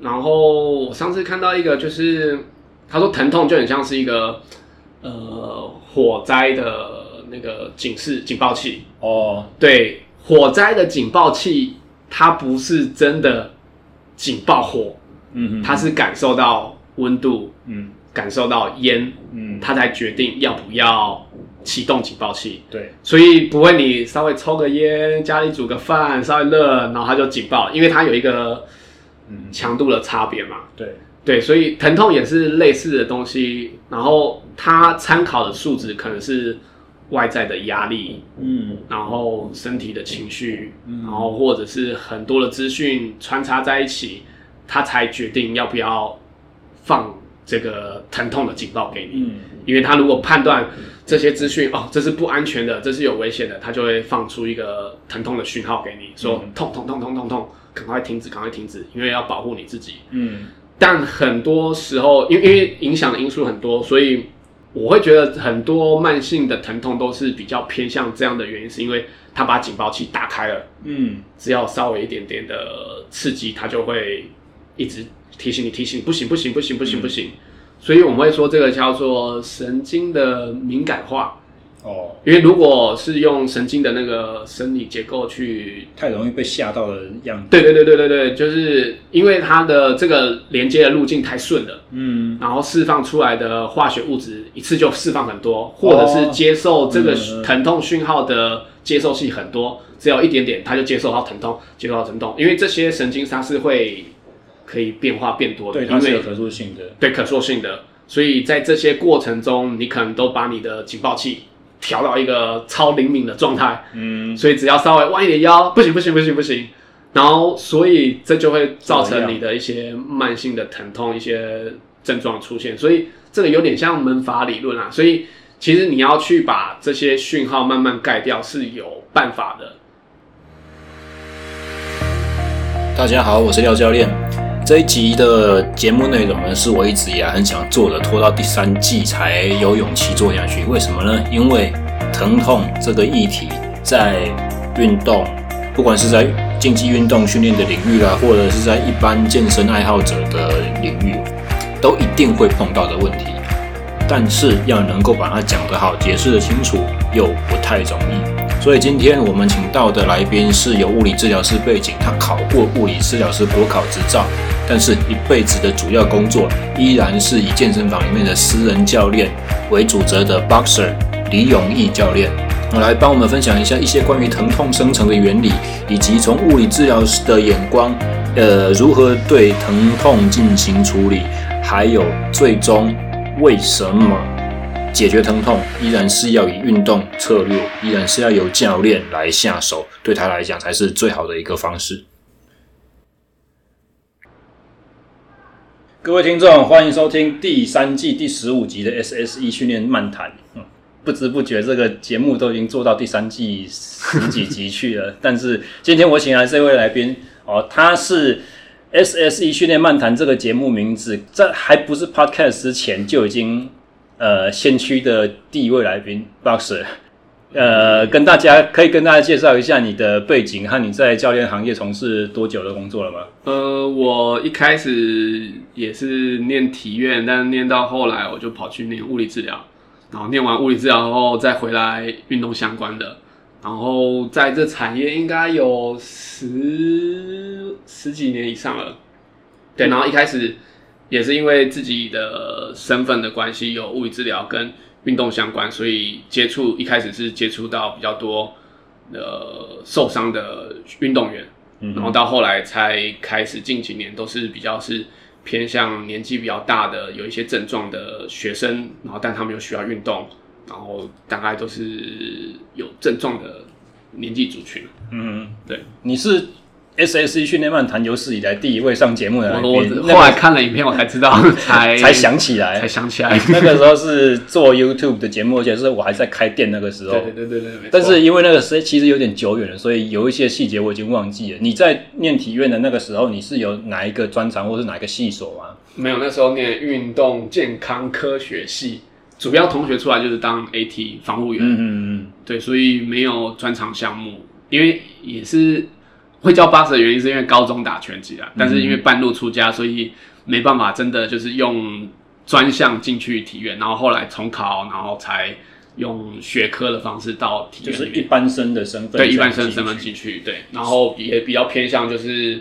[0.00, 2.38] 然后我上次看到一个，就是
[2.88, 4.40] 他说疼痛就很像是一个
[5.02, 6.90] 呃火灾的
[7.30, 8.82] 那个警示警报器。
[9.00, 11.76] 哦，对，火灾的警报器
[12.10, 13.52] 它不是真的
[14.16, 14.96] 警报火，
[15.32, 21.26] 嗯，它是感受到温度，嗯，感受到烟，嗯，它才决定要不要
[21.64, 22.62] 启动警报器。
[22.70, 28.64] 对，所以不会你稍微抽个烟，家里煮个饭，稍微热，然后它就警报，因为它有一个
[29.28, 30.64] 嗯，强度的差别嘛。
[30.76, 36.58] 对，对，所以疼痛也是类似的东西，然后它参考的数值可能是
[37.10, 41.02] 外在的压力，嗯，然后身体的情绪，嗯。
[41.02, 44.22] 然后或者是很多的资讯穿插在一起，
[44.66, 46.18] 它才决定要不要
[46.82, 47.14] 放
[47.44, 49.20] 这个疼痛的警报给你。
[49.20, 49.30] 嗯，
[49.64, 50.68] 因为他如果判断
[51.04, 56.52] 这些资讯哦，这是不安全的，这是有危险的，他就会放出一个疼痛的讯号给你，说嗯。
[56.54, 59.96] 痛痛痛痛痛痛，赶快停止，赶快停止，因为要保护你自己。
[60.10, 60.46] 嗯，
[60.78, 64.24] 但很多时候，因为因为影响的因素很多，所以
[64.72, 74.24] 我会觉得很多慢性的疼痛都是比较偏向这样的原因，是因为他把警报器打开了，嗯，只要稍微一点点的刺激，它就会
[74.76, 75.04] 一直
[75.36, 77.30] 提醒你，提醒不行不行不行不行不行。
[77.78, 81.38] 所以我们会说这个叫做神经的敏感化。
[81.86, 87.46] 哦，因为如果是用神经的那个生理结构去，太容易被吓到的样子。
[87.48, 104.06] 对对对对对对，就是因为它的这个连接的路径太顺了，嗯，然后释放出来的化学物质一次就释放很多，或者是接受这个嗯疼痛讯号的接受器很多，只要一点点它就接受到疼痛，接受到疼痛，因为这些神经它是会
[104.64, 106.82] 可以变化变多的，对，它是有可塑性的。
[106.98, 111.42] 对可塑性的，所以在这些过程中，你可能都把你的警报器
[111.80, 116.66] 调到一个超灵敏的状态，嗯，所以只要稍微弯一点腰，不行不行不行不行，
[117.12, 125.26] 然后所以这就会造成你的一些慢性的疼痛，一些症状出现，所以这个有点像门阀理论啊，所以
[125.58, 129.74] 其实你要去把这些讯号慢慢盖掉是有办法的。
[132.96, 134.08] 大家好，我是廖教练。
[134.66, 140.64] 这一集的节目内容呢，是我一直以来很想做的，拖到第三季才有勇气做下去。
[140.64, 141.22] 为什么呢？
[141.30, 141.72] 因为
[142.12, 143.48] 疼痛这个议题，
[143.84, 144.16] 在
[144.76, 145.24] 运动，
[145.72, 146.26] 不管是在
[146.58, 150.50] 竞技运动训练的领域啦，或者是在一般健身爱好者的
[150.82, 151.14] 领域，
[151.80, 153.26] 都一定会碰到的问题。
[154.08, 156.78] 但是要能够把它讲得好，解释得清楚，
[157.14, 158.35] 又不太容易。
[158.66, 164.24] 所以今天我们请到的来宾是有物理治疗师背景，他考过物理治疗师国考执照，
[164.68, 169.30] 但是一辈子的主要工作依然是以健身房里面的私人教练
[169.70, 170.88] 为主责的 Boxer
[171.30, 172.28] 李永毅教练，
[172.72, 175.52] 来帮我们分享一下一些关于疼痛生成的原理，
[175.88, 177.94] 以及从物理治疗师的眼光，
[178.34, 181.20] 呃，如何对疼痛进行处理，
[181.62, 182.92] 还有最终
[183.38, 184.18] 为什么。
[184.92, 192.04] 解决疼痛依然是要以运动策略，依然是要由教练来下手，对他来讲才是最好的一个方式。
[196.00, 200.32] 各位听众，欢迎收听第三季第十五集的 SSE 训练漫谈。
[201.04, 207.14] 不知不觉这个节目都已经做到第三季十几集去了， 但是今天我请来这位来宾
[207.44, 208.40] 哦，他是
[208.92, 213.68] SSE 训练漫谈这个节目名字，在还不是 Podcast 之前就已经。
[214.18, 216.84] 呃，先驱的第一位来宾 Boxer，
[217.52, 223.18] 呃，跟大家可以跟大家介绍一下你的背景和你在教练行业从事多久的工作了吗？
[223.44, 229.62] 呃，我一开始也是念体院，但念到后来我就跑去念物理治疗，
[230.10, 233.18] 然后念完物理治疗后再回来运动相关的，
[233.62, 238.96] 然后在这产业应该有十十几年以上了。
[239.76, 240.56] 对，然后一开始。
[241.08, 244.72] 也是因为自己的身份的关系，有物理治疗跟
[245.04, 248.54] 运动相关，所以接触一开始是接触到比较多
[249.12, 251.44] 呃受伤的运动员，
[251.80, 255.06] 嗯，然后到后来才开始近几年都是比较是
[255.44, 260.28] 偏向年纪比较大的，有一些症状的学生，然后但他们又需要运动，
[260.68, 263.64] 然后大概都是有症状的
[264.10, 264.82] 年纪族群。
[265.12, 266.48] 嗯，对，你是。
[266.96, 269.70] SSE 训练漫谈有史以来第一位上节目的来宾，
[270.02, 277.12] 我后来看了影片，我才知道， 才才想起来，才想起来， 那个时候是做 YouTube 的节目，而且是我还在开店那个时候。
[277.20, 277.90] 对对对对对。
[277.90, 281.58] 但是因为那个时其实有点久远了，所以有一些细节我已经忘记了。
[281.60, 285.76] 你在念体院的那个时候，你是有哪一个专长，或是哪一个系所吗？
[285.96, 289.02] 没有，那时候念运动健康科学系，
[289.38, 291.62] 主要同学出来就是当 AT 防护员。
[291.62, 292.26] 嗯嗯嗯。
[292.46, 294.40] 对，所以没有专长项目，
[294.70, 295.86] 因为也是。
[296.40, 300.12] 会叫 box 的原因是因为高中打拳击啊，但是因为半路出家，所以
[300.44, 302.08] 没办法真的就是用
[302.44, 305.56] 专项进去体院，然后后来重考，然后才
[305.96, 312.60] 用学科的方式到体院，就是一般生的身份，对一般生的身份进去，对，然后也比较偏向就是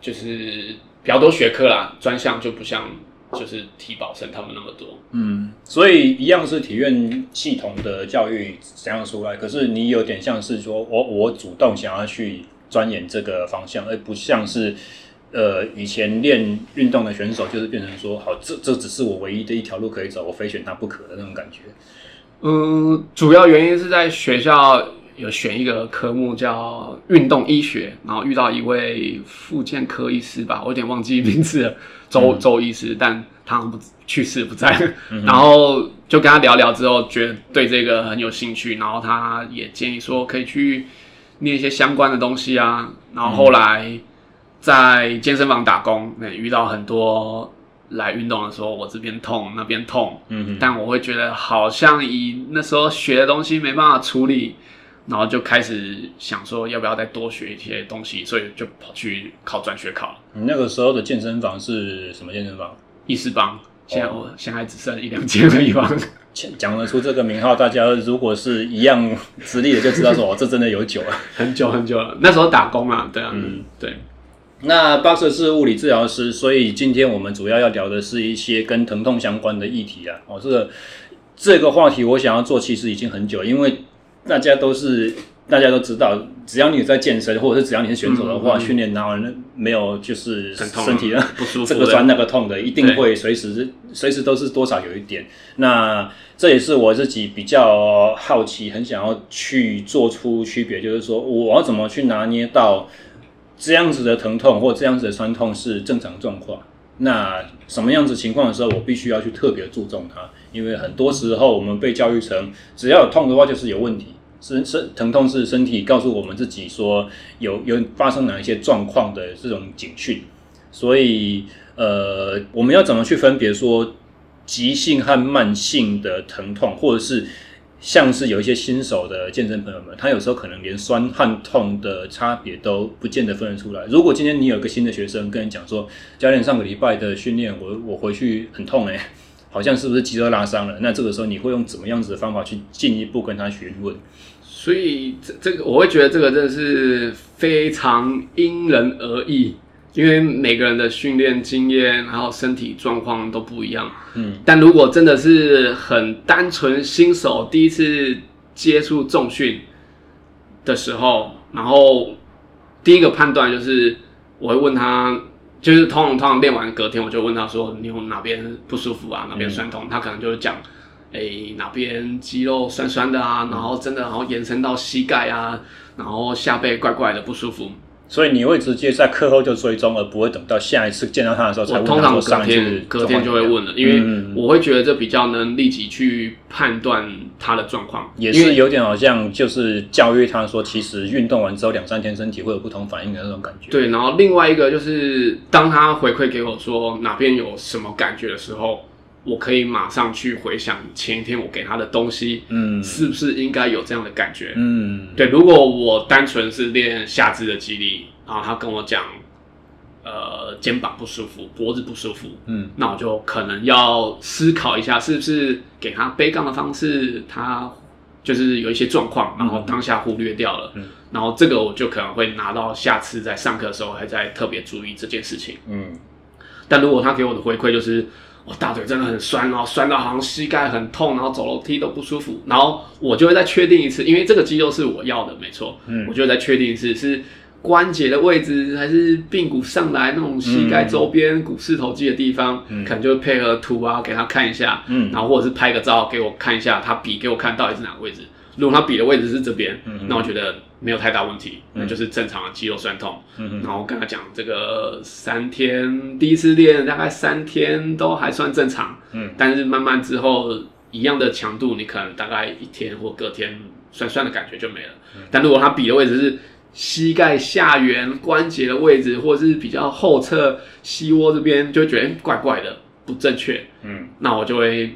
[0.00, 2.84] 就是比较多学科啦，专项就不像。
[3.32, 14.74] 就是体保生他们那么多，嗯，所以一样是体院系统的教育怎样出来，可是你有点像是说我我主动想要去钻研这个方向，而不像是
[15.32, 21.60] 呃以前练运动的选手，就是变成说好这这只是我唯一的一条路可以走，我非选它不可的那种感觉。
[22.42, 24.86] 嗯，主要原因是在学校
[25.16, 31.74] 有选一个科目叫运动医学，然后遇到一位复健科医师吧，我有点忘记名字了。
[32.08, 33.76] 周周医师，但他不
[34.06, 34.70] 去世不在，
[35.10, 40.86] 嗯、然后就跟他聊聊之后，觉得对这个很有兴趣，然后他也建议说可以去
[41.38, 42.88] 念一些相关的东西啊。
[43.14, 43.98] 然后后来
[44.60, 47.52] 在健身房打工，那遇到很多
[47.90, 54.56] 来运动的时候，我这边痛那边痛，嗯，但我会觉得好像以那时候学的东西没办法处理。
[55.08, 60.16] 然后就开始想说要不要再多学一些东西，所以就跑去考转学考。
[60.32, 62.74] 你那个时候的健身房是什么健身房？
[63.06, 63.56] 医师帮。
[63.86, 65.62] 现在我现在只剩一两间了。
[65.62, 65.96] 一帮
[66.58, 72.16] 讲得出这个名号，大家如果是一样资历的，就知道说 哦，这真的有久了，很久很久了。
[72.20, 73.96] 那时候打工啊，对啊，嗯，对。
[74.62, 80.16] 那 Box 是物理治疗师，所以今天我们主要要聊的是一些跟疼痛相关的议题啊。
[80.26, 80.70] 哦，这个
[81.34, 83.82] 这个话题我想要做，其实已经很久，因为。
[84.28, 85.14] 大家都是，
[85.48, 89.12] 大家都知道，只要你在健身，或者是只要你是选手的话，训练然后
[89.54, 95.26] 没有就是身体的不舒服，这个酸那个痛的，一定会随时随时都是多少有一点。
[95.56, 102.88] 那这也是我自己比较好奇，很想要去做出区别，就是说我要怎么去拿捏到
[103.56, 106.60] 这样子的疼痛或这样子的酸痛是正常状况。
[106.98, 114.15] 那什么样子情况的时候，我必须要去特别注重它，因为很多时候我们被教育成只要有痛的话就是有问题。
[114.40, 120.22] 身身疼痛是身体告诉我们自己说有有发生哪一些状况的这种警讯，
[120.70, 121.44] 所以
[121.74, 123.94] 呃，我们要怎么去分别说
[124.44, 127.26] 急性和慢性的疼痛，或者是
[127.80, 133.84] 像是有一些新手的健身朋友们，他有时候可能连酸和痛的差别都不见得分得出来。
[133.86, 135.86] 如果今天你有个新的学生跟你讲说，
[136.18, 138.98] 教练上个礼拜的训练，我我回去很痛诶，
[139.56, 140.80] 好像是不是肌肉拉伤了？
[140.82, 143.96] 那这个时候你会用怎么样子的方法去进一步跟他询问？
[144.42, 149.56] 所以这这个我会觉得这个真的是非常因人而异，
[149.94, 153.90] 因为每个人的训练经验还有身体状况都不一样。
[154.14, 158.18] 嗯，但如果真的是很单纯新手第一次
[158.54, 159.60] 接触重训
[160.66, 162.14] 的时候，然后
[162.84, 163.96] 第一个判断就是
[164.38, 165.18] 我会问他，
[165.66, 169.82] 就是通常通常练完隔天我就问他说，你有哪边不舒服啊，哪边酸痛？
[169.86, 170.54] 嗯，他可能就会讲。
[171.12, 173.48] 哎、欸，哪边肌肉酸酸的啊？
[173.50, 175.58] 然后真的，然后延伸到膝盖啊，
[175.96, 177.72] 然后下背怪怪的不舒服。
[178.08, 181.82] 所以你会直接在课后就追踪，而不会等到下一次见到他的时候才问。
[181.82, 188.12] 我通常隔天隔天就会问了，因为我会觉得这比较能立即去判断他的状况。
[188.16, 193.70] 也是有点好像就是教育他说，其实运动完之后两三天身体会有不同反应的那种感觉。
[193.70, 198.84] 对，然后另外一个就是当他回馈给我说哪边有什么感觉的时候。
[199.26, 204.52] 我可以马上去回想前一天我给他的东西，嗯，是不是应该有这样的感觉？
[204.54, 205.26] 嗯，对。
[205.26, 209.02] 如果我单纯是练下肢的肌力，然后他跟我讲，
[210.04, 217.68] 呃，肩膀不舒服，脖子不舒服，嗯，那我就可能要思考一下，是不是给他背杠的方式，他
[218.22, 225.98] 就是有一些状况，然后当下忽略掉了，嗯，然后这个我就可能会拿到下次在上课的时候还在特别注意这件事情，嗯。
[226.68, 228.06] 但如果他给我的回馈就是。
[228.46, 232.40] 我大腿真的很酸哦，酸到好像膝盖很痛，然后走楼梯都不舒服。
[232.46, 235.78] 然后我就会再确定一次，因为这个肌肉是我要的，没错。
[235.88, 237.20] 嗯，我就会再确定一次是
[237.60, 248.20] 关节的位置，还是髌骨上来那种膝盖周边股四头肌的地方，嗯，可能就会配合图啊给他看一下，嗯，然后或者是拍个照给我看一下，他比给我看到底是哪个位置。
[248.56, 250.54] 如果他比的位置是这边，嗯，那我觉得
[250.86, 253.20] 没有太大问题，那就是正常的肌肉酸痛。
[253.38, 260.56] 嗯，然后跟他讲这个三天第一次练大概三天都还算正常，嗯，但是慢慢之后
[260.92, 263.58] 一样的强度，你可能大概一天或隔天
[263.90, 264.92] 酸酸的感觉就没了。
[265.28, 266.38] 但如果他比的位置是
[266.72, 274.94] 膝盖下缘关节的位置，或者是比较后侧膝窝这边，就会觉得怪怪的不正确，嗯，那我就会。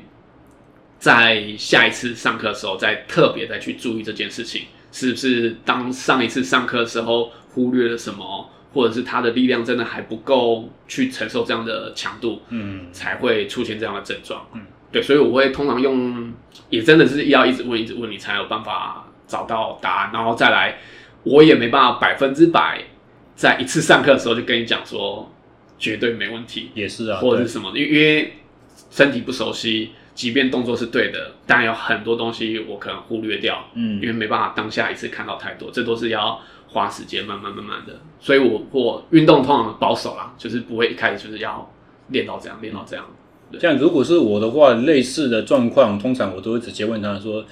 [1.01, 14.47] 在下一次上课的时候，再特别再去注意这件事情，是不是当上一次上课的时候忽略了什么，或者是他的力量真的还不够去承受这样的强度，嗯，才会出现这样的症状。
[14.55, 16.33] 嗯，对，所以我会通常用，
[16.69, 20.79] 也真的是要一直问，一直问你才有办法找到答案，然后再来，
[21.23, 22.83] 我也没办法百分之百
[23.35, 25.33] 在一次上课的时候就跟你讲说
[25.79, 28.35] 绝对没问题，也是啊，或者是什么，因因为
[28.91, 29.91] 身体不熟悉。
[30.21, 37.95] 即便动作是对的，但有很多东西我可能忽略掉，嗯，因为没办法当下一次看到太多，这都是要花时间慢慢慢慢的。
[38.21, 41.73] 所以我我运动通常保守啦，就是不会一开始就是要
[42.09, 43.07] 练到这样，练到这样。
[43.59, 47.43] 这样如果是我的话，类似的状况，通常我都会直接问他说：“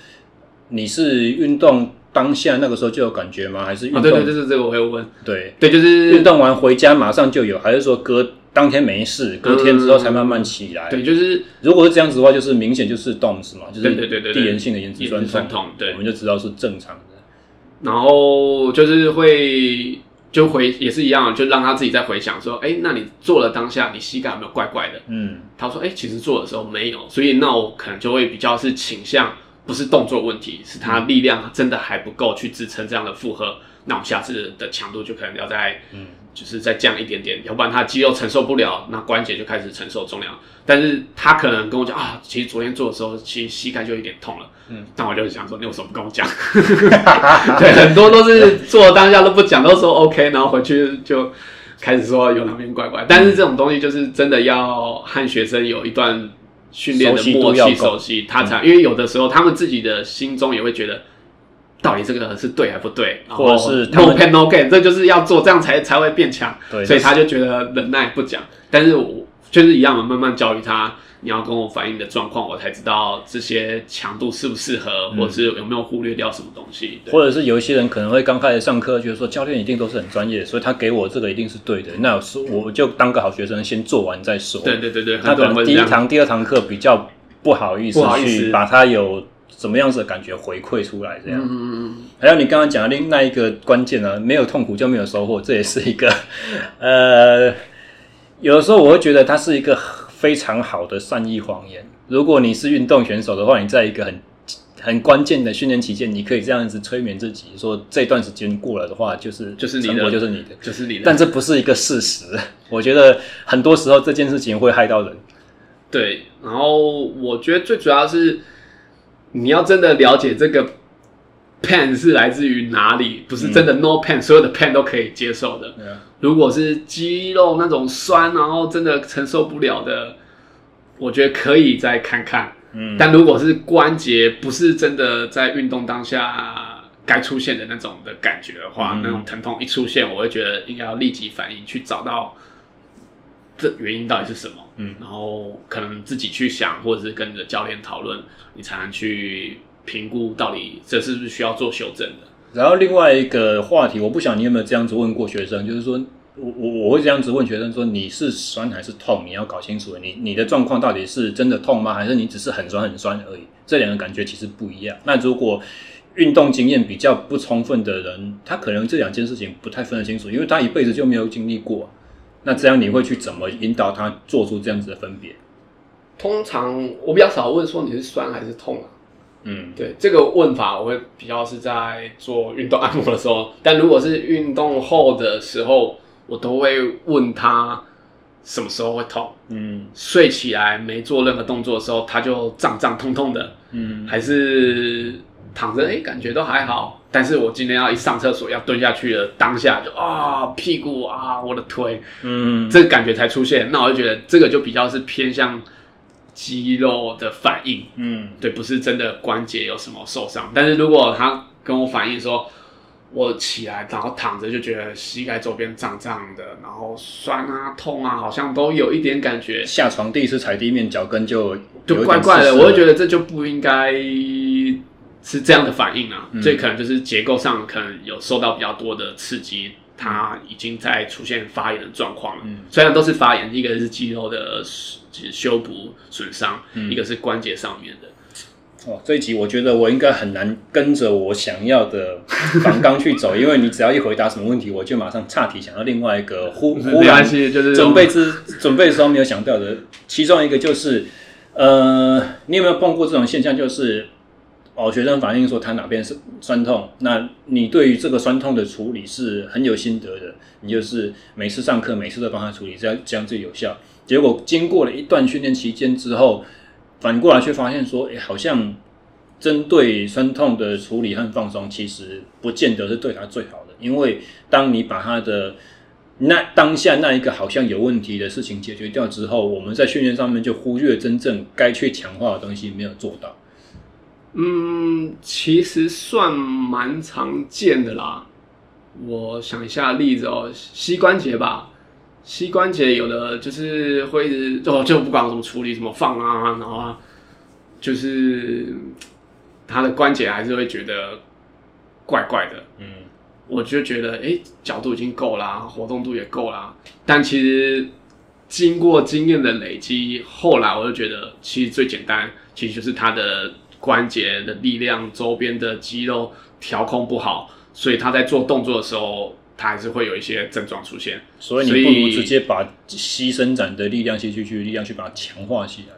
[0.69, 3.65] 你是运动当下那个时候就有感觉吗？
[3.65, 5.07] 还是运动？”对对，就是这个我会问。
[5.25, 8.33] 对对，就是运动完回家马上就有，还是说隔？
[8.53, 10.89] 当天没事，隔天之后才慢慢起来。
[10.89, 17.03] 嗯、对，就是如果是这样子的话，就是明显就是 DOMS 嘛，就是对对对递延性的延迟酸痛，痛，对，我们就知道是正常的。
[17.83, 20.01] 然后就是会
[20.33, 25.01] 就回也是一样，就让他自己再回想说，哎，那你做了当下，你膝盖有没有怪怪的？
[25.07, 33.59] 嗯，他说，哎，其实做的时候没有，所以那我可能就会比较是倾向不是动作问题，是他力量真的还不够去支撑这样的负荷。
[33.85, 36.07] 那我们下次的强度就可能要在，嗯，
[36.39, 40.39] 就是再降一点点，要不然他肌肉承受不了，那关节就开始承受重量。
[40.65, 46.25] 但是他可能跟我讲啊，其实昨天做的时候，其实膝盖就有点痛了，嗯，但我就想说，你为什么不跟我讲？
[47.59, 51.33] 对，很多都是做当下都不讲，都说 OK，然后回去就
[51.81, 53.05] 开始说有哪边怪怪。
[53.09, 56.31] 但是这种东西就是真的要和学生有一段
[56.71, 61.03] 训练的默契，熟悉他才，因为有的时候他们自己的心中也会觉得。
[61.81, 63.23] 到底这个是对还不对？
[63.29, 66.57] 或者是 no pain no gain，这就是要做，这样才才会变强。
[66.71, 68.43] 对，所以他就觉得忍耐不讲。
[68.71, 77.01] 但是我就是一样的，慢慢教育他，你要跟我反映的状况，我才知道这些强度适不适合，嗯、或者是有没有忽略掉什么东西。
[77.11, 81.93] 或者是有一些人可能会刚开始上课，觉得说教练一定都是很专业，所以他给我这个一定是对的。
[82.01, 82.21] 那
[82.51, 84.61] 我就当个好学生，先做完再说。
[84.63, 87.09] 对对对对，他可能第一堂、第二堂课比较
[87.43, 89.25] 不好意思去把他有。
[89.57, 91.21] 什么样子的感觉回馈出来？
[91.25, 91.97] 这样，嗯嗯嗯。
[92.21, 94.19] 还有你刚刚讲的另那一个关键呢？
[94.21, 96.13] 没有痛苦就没有收获，这也是一个，
[96.79, 97.55] 呃，
[98.41, 99.77] 有的时候我会觉得它是一个
[100.09, 101.85] 非常好的善意谎言。
[102.07, 104.21] 如果你是运动选手的话，你在一个很
[104.81, 111.03] 很关键的训练期间，你可以这样子催眠自己，说这段时间过了的话，就是就是你的就是你的，就是你的。
[111.05, 112.25] 但这不是一个事实。
[112.69, 115.17] 我觉得很多时候这件事情会害到人。
[115.91, 118.39] 对，然后我觉得最主要是。
[119.33, 120.75] 你要真的了解这个
[121.63, 125.75] pain 是来自于哪里，不是真的 no pain，、嗯、所有的 pain 都可以接受的。
[125.79, 130.17] 嗯、如果是肌肉那种酸，然后真的承受不了的，
[130.99, 132.53] 我觉得可以再看看。
[132.73, 142.37] 嗯，但如果是关节不是真的在运动当下该出现的那种的感觉的话，嗯、那种疼痛一出现，我会觉得应该要立即反应，去找到
[143.59, 144.55] 这原因到底是什么。
[144.77, 148.21] 嗯，然后可能自己去想，或者是跟你的教练讨论，
[148.55, 152.29] 你才能去评估到底这是不是需要做修正的。
[152.55, 156.01] 然后另外一个话题，我不晓得你有没有这样子问过学生，就是说
[156.37, 159.25] 我我我会这样子问学生说，你是酸还是痛？
[159.27, 161.93] 你要搞清楚，你你的状况到底是真的痛吗？
[161.93, 163.41] 还是你只是很酸很酸而已？
[163.67, 164.97] 这两个感觉其实不一样。
[165.05, 165.61] 那如果
[166.15, 171.91] 运动经验比较不充分的人，他可能这两件事情不太分得清楚，因为他一辈子就没有经历过。
[172.45, 175.35] 那这样你会去怎么引导他做出这样子的分别？
[176.17, 178.87] 通常我比较少问说你是酸还是痛啊。
[179.45, 187.81] 嗯，对，这个问法我会比较是在做运动按摩的时候，但如果是运动后的时候，我都会问他
[188.43, 189.31] 什么时候会痛。
[189.49, 193.53] 嗯，睡起来没做任何动作的时候，他就胀胀痛痛的。
[193.71, 195.15] 嗯，还是
[195.55, 197.03] 躺着，哎，感觉都还好。
[197.11, 205.63] 但是我今天要一上厕所要蹲下去了，当下就啊、哦、屁股啊我的腿，嗯，这个感觉才出现，那我就觉得这个就比较是偏向
[206.35, 210.51] 肌肉的反应，嗯，对，不是真的关节有什么受伤。
[210.53, 212.47] 但是如果他跟我反映说，
[213.11, 219.65] 我起来然后躺着就觉得膝盖周边胀胀的，然后酸啊痛啊，好像都有一点感觉。
[219.65, 223.95] 下床第一次踩地面，脚跟就就怪怪的，我就觉得这就不应该。
[225.23, 232.43] 是这样的反应啊，这、嗯、可能就是结构上可能有受到比较多的刺激，它已经在出现发炎的状况了。
[232.47, 234.63] 嗯，虽然都是发炎，一个是肌肉的
[235.13, 238.09] 修补损伤，嗯、一个是关节上面的。
[238.87, 242.21] 哦，这一集我觉得我应该很难跟着我想要的
[242.63, 251.07] 反纲去走， 因为你只要一回答什么问题，我就马上岔题，想到另外一个忽忽然就是准备之准备的时候没有想到的，其中一个就是
[251.55, 254.07] 呃，你有没有碰过这种现象，就是？
[254.81, 263.77] 哦，学生反映说他哪边是酸痛，那你对于这个酸痛的处理是很有心得的，你就是每次上课每次都帮他处理，这样这样最有效。
[264.07, 266.45] 结果经过了一段训练期间之后，
[267.01, 268.73] 反过来却发现说，哎，好像
[269.41, 275.57] 针对酸痛的处理和放松，其实不见得是对他最好的，因为当你把他的
[276.19, 283.37] 那当下那一个好像有问题的事情解决掉之后，我们在训练上面就忽略真正该去强化的东西没有做到。
[284.41, 288.25] 嗯，其实算蛮常见的啦。
[289.05, 291.71] 我想一下例子哦，膝关节吧，
[292.23, 296.99] 膝关节有的就是会一直哦，就不管怎么处理，怎么放啊，然后啊，
[297.81, 298.75] 就是
[299.67, 301.19] 他的关节还是会觉得
[302.07, 302.63] 怪怪的。
[302.79, 302.87] 嗯。
[303.51, 306.77] 我就觉得，哎、欸，角度已经够啦，活动度也够啦。
[307.07, 307.89] 但其实
[308.47, 321.21] 经过经验的累积，后来我就觉得，其实最简单，其实就是他的关节的力量、周边的肌肉调控不好，所以他在做动作的时候，他还是会有一些症状出现。
[321.39, 325.95] 所以你不如直接把膝伸展的力量、膝屈曲的力量去把它强化起来，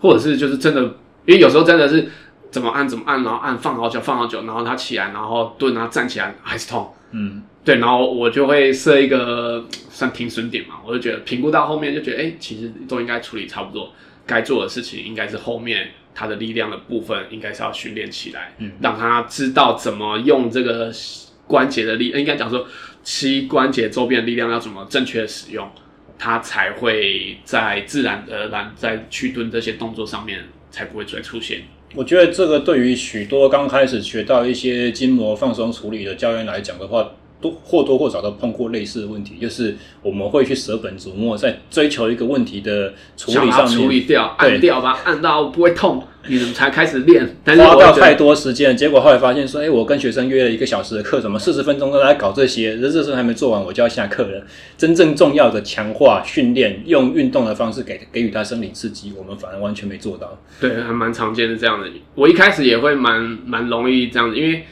[0.00, 0.82] 或者是就是真的，
[1.26, 2.08] 因为有时候真的是。
[2.50, 13.92] 怎么按怎么按，然后按放好久放好久，然后他起来，然后蹲啊站起来还是痛，嗯，对，然后我就会设一个算停损点嘛，我就觉得评估到后面就觉得，哎，其实都应该处理差不多，
[14.26, 20.92] 该做的事情应该是后面他的力量的部分应该是要训练起来，嗯，让他知道怎么用这个
[21.46, 22.66] 关节的力，应该讲说
[23.02, 25.70] 膝关节周边的力量要怎么正确的使用，
[26.18, 31.62] 他才会在自然而然在去蹲这些动作上面才不会再出现。
[31.94, 37.10] 我觉得这个对于许多刚开始学到一些筋膜放松处理的教练来讲的话，
[37.40, 47.36] 都或多或少都碰过类似的问题，就是我们会去舍本逐末，在追求一个问题的处理上面，处理掉、按掉吧，按到不会痛，你们才开始练。
[47.42, 52.78] 但是花掉太多时间，结果后来发现说，哎，我跟学生约了一个小时的课，怎么四十分钟都在搞这些？
[52.78, 54.44] 这这事还没做完，我就要下课了。
[54.76, 60.38] 真正重要的强化训练，用运动的方式给给予他生理刺激，我们反而完全没做到。
[60.60, 61.86] 对，还蛮常见的这样的。
[62.14, 64.64] 我一开始也会蛮蛮容易这样子，因为。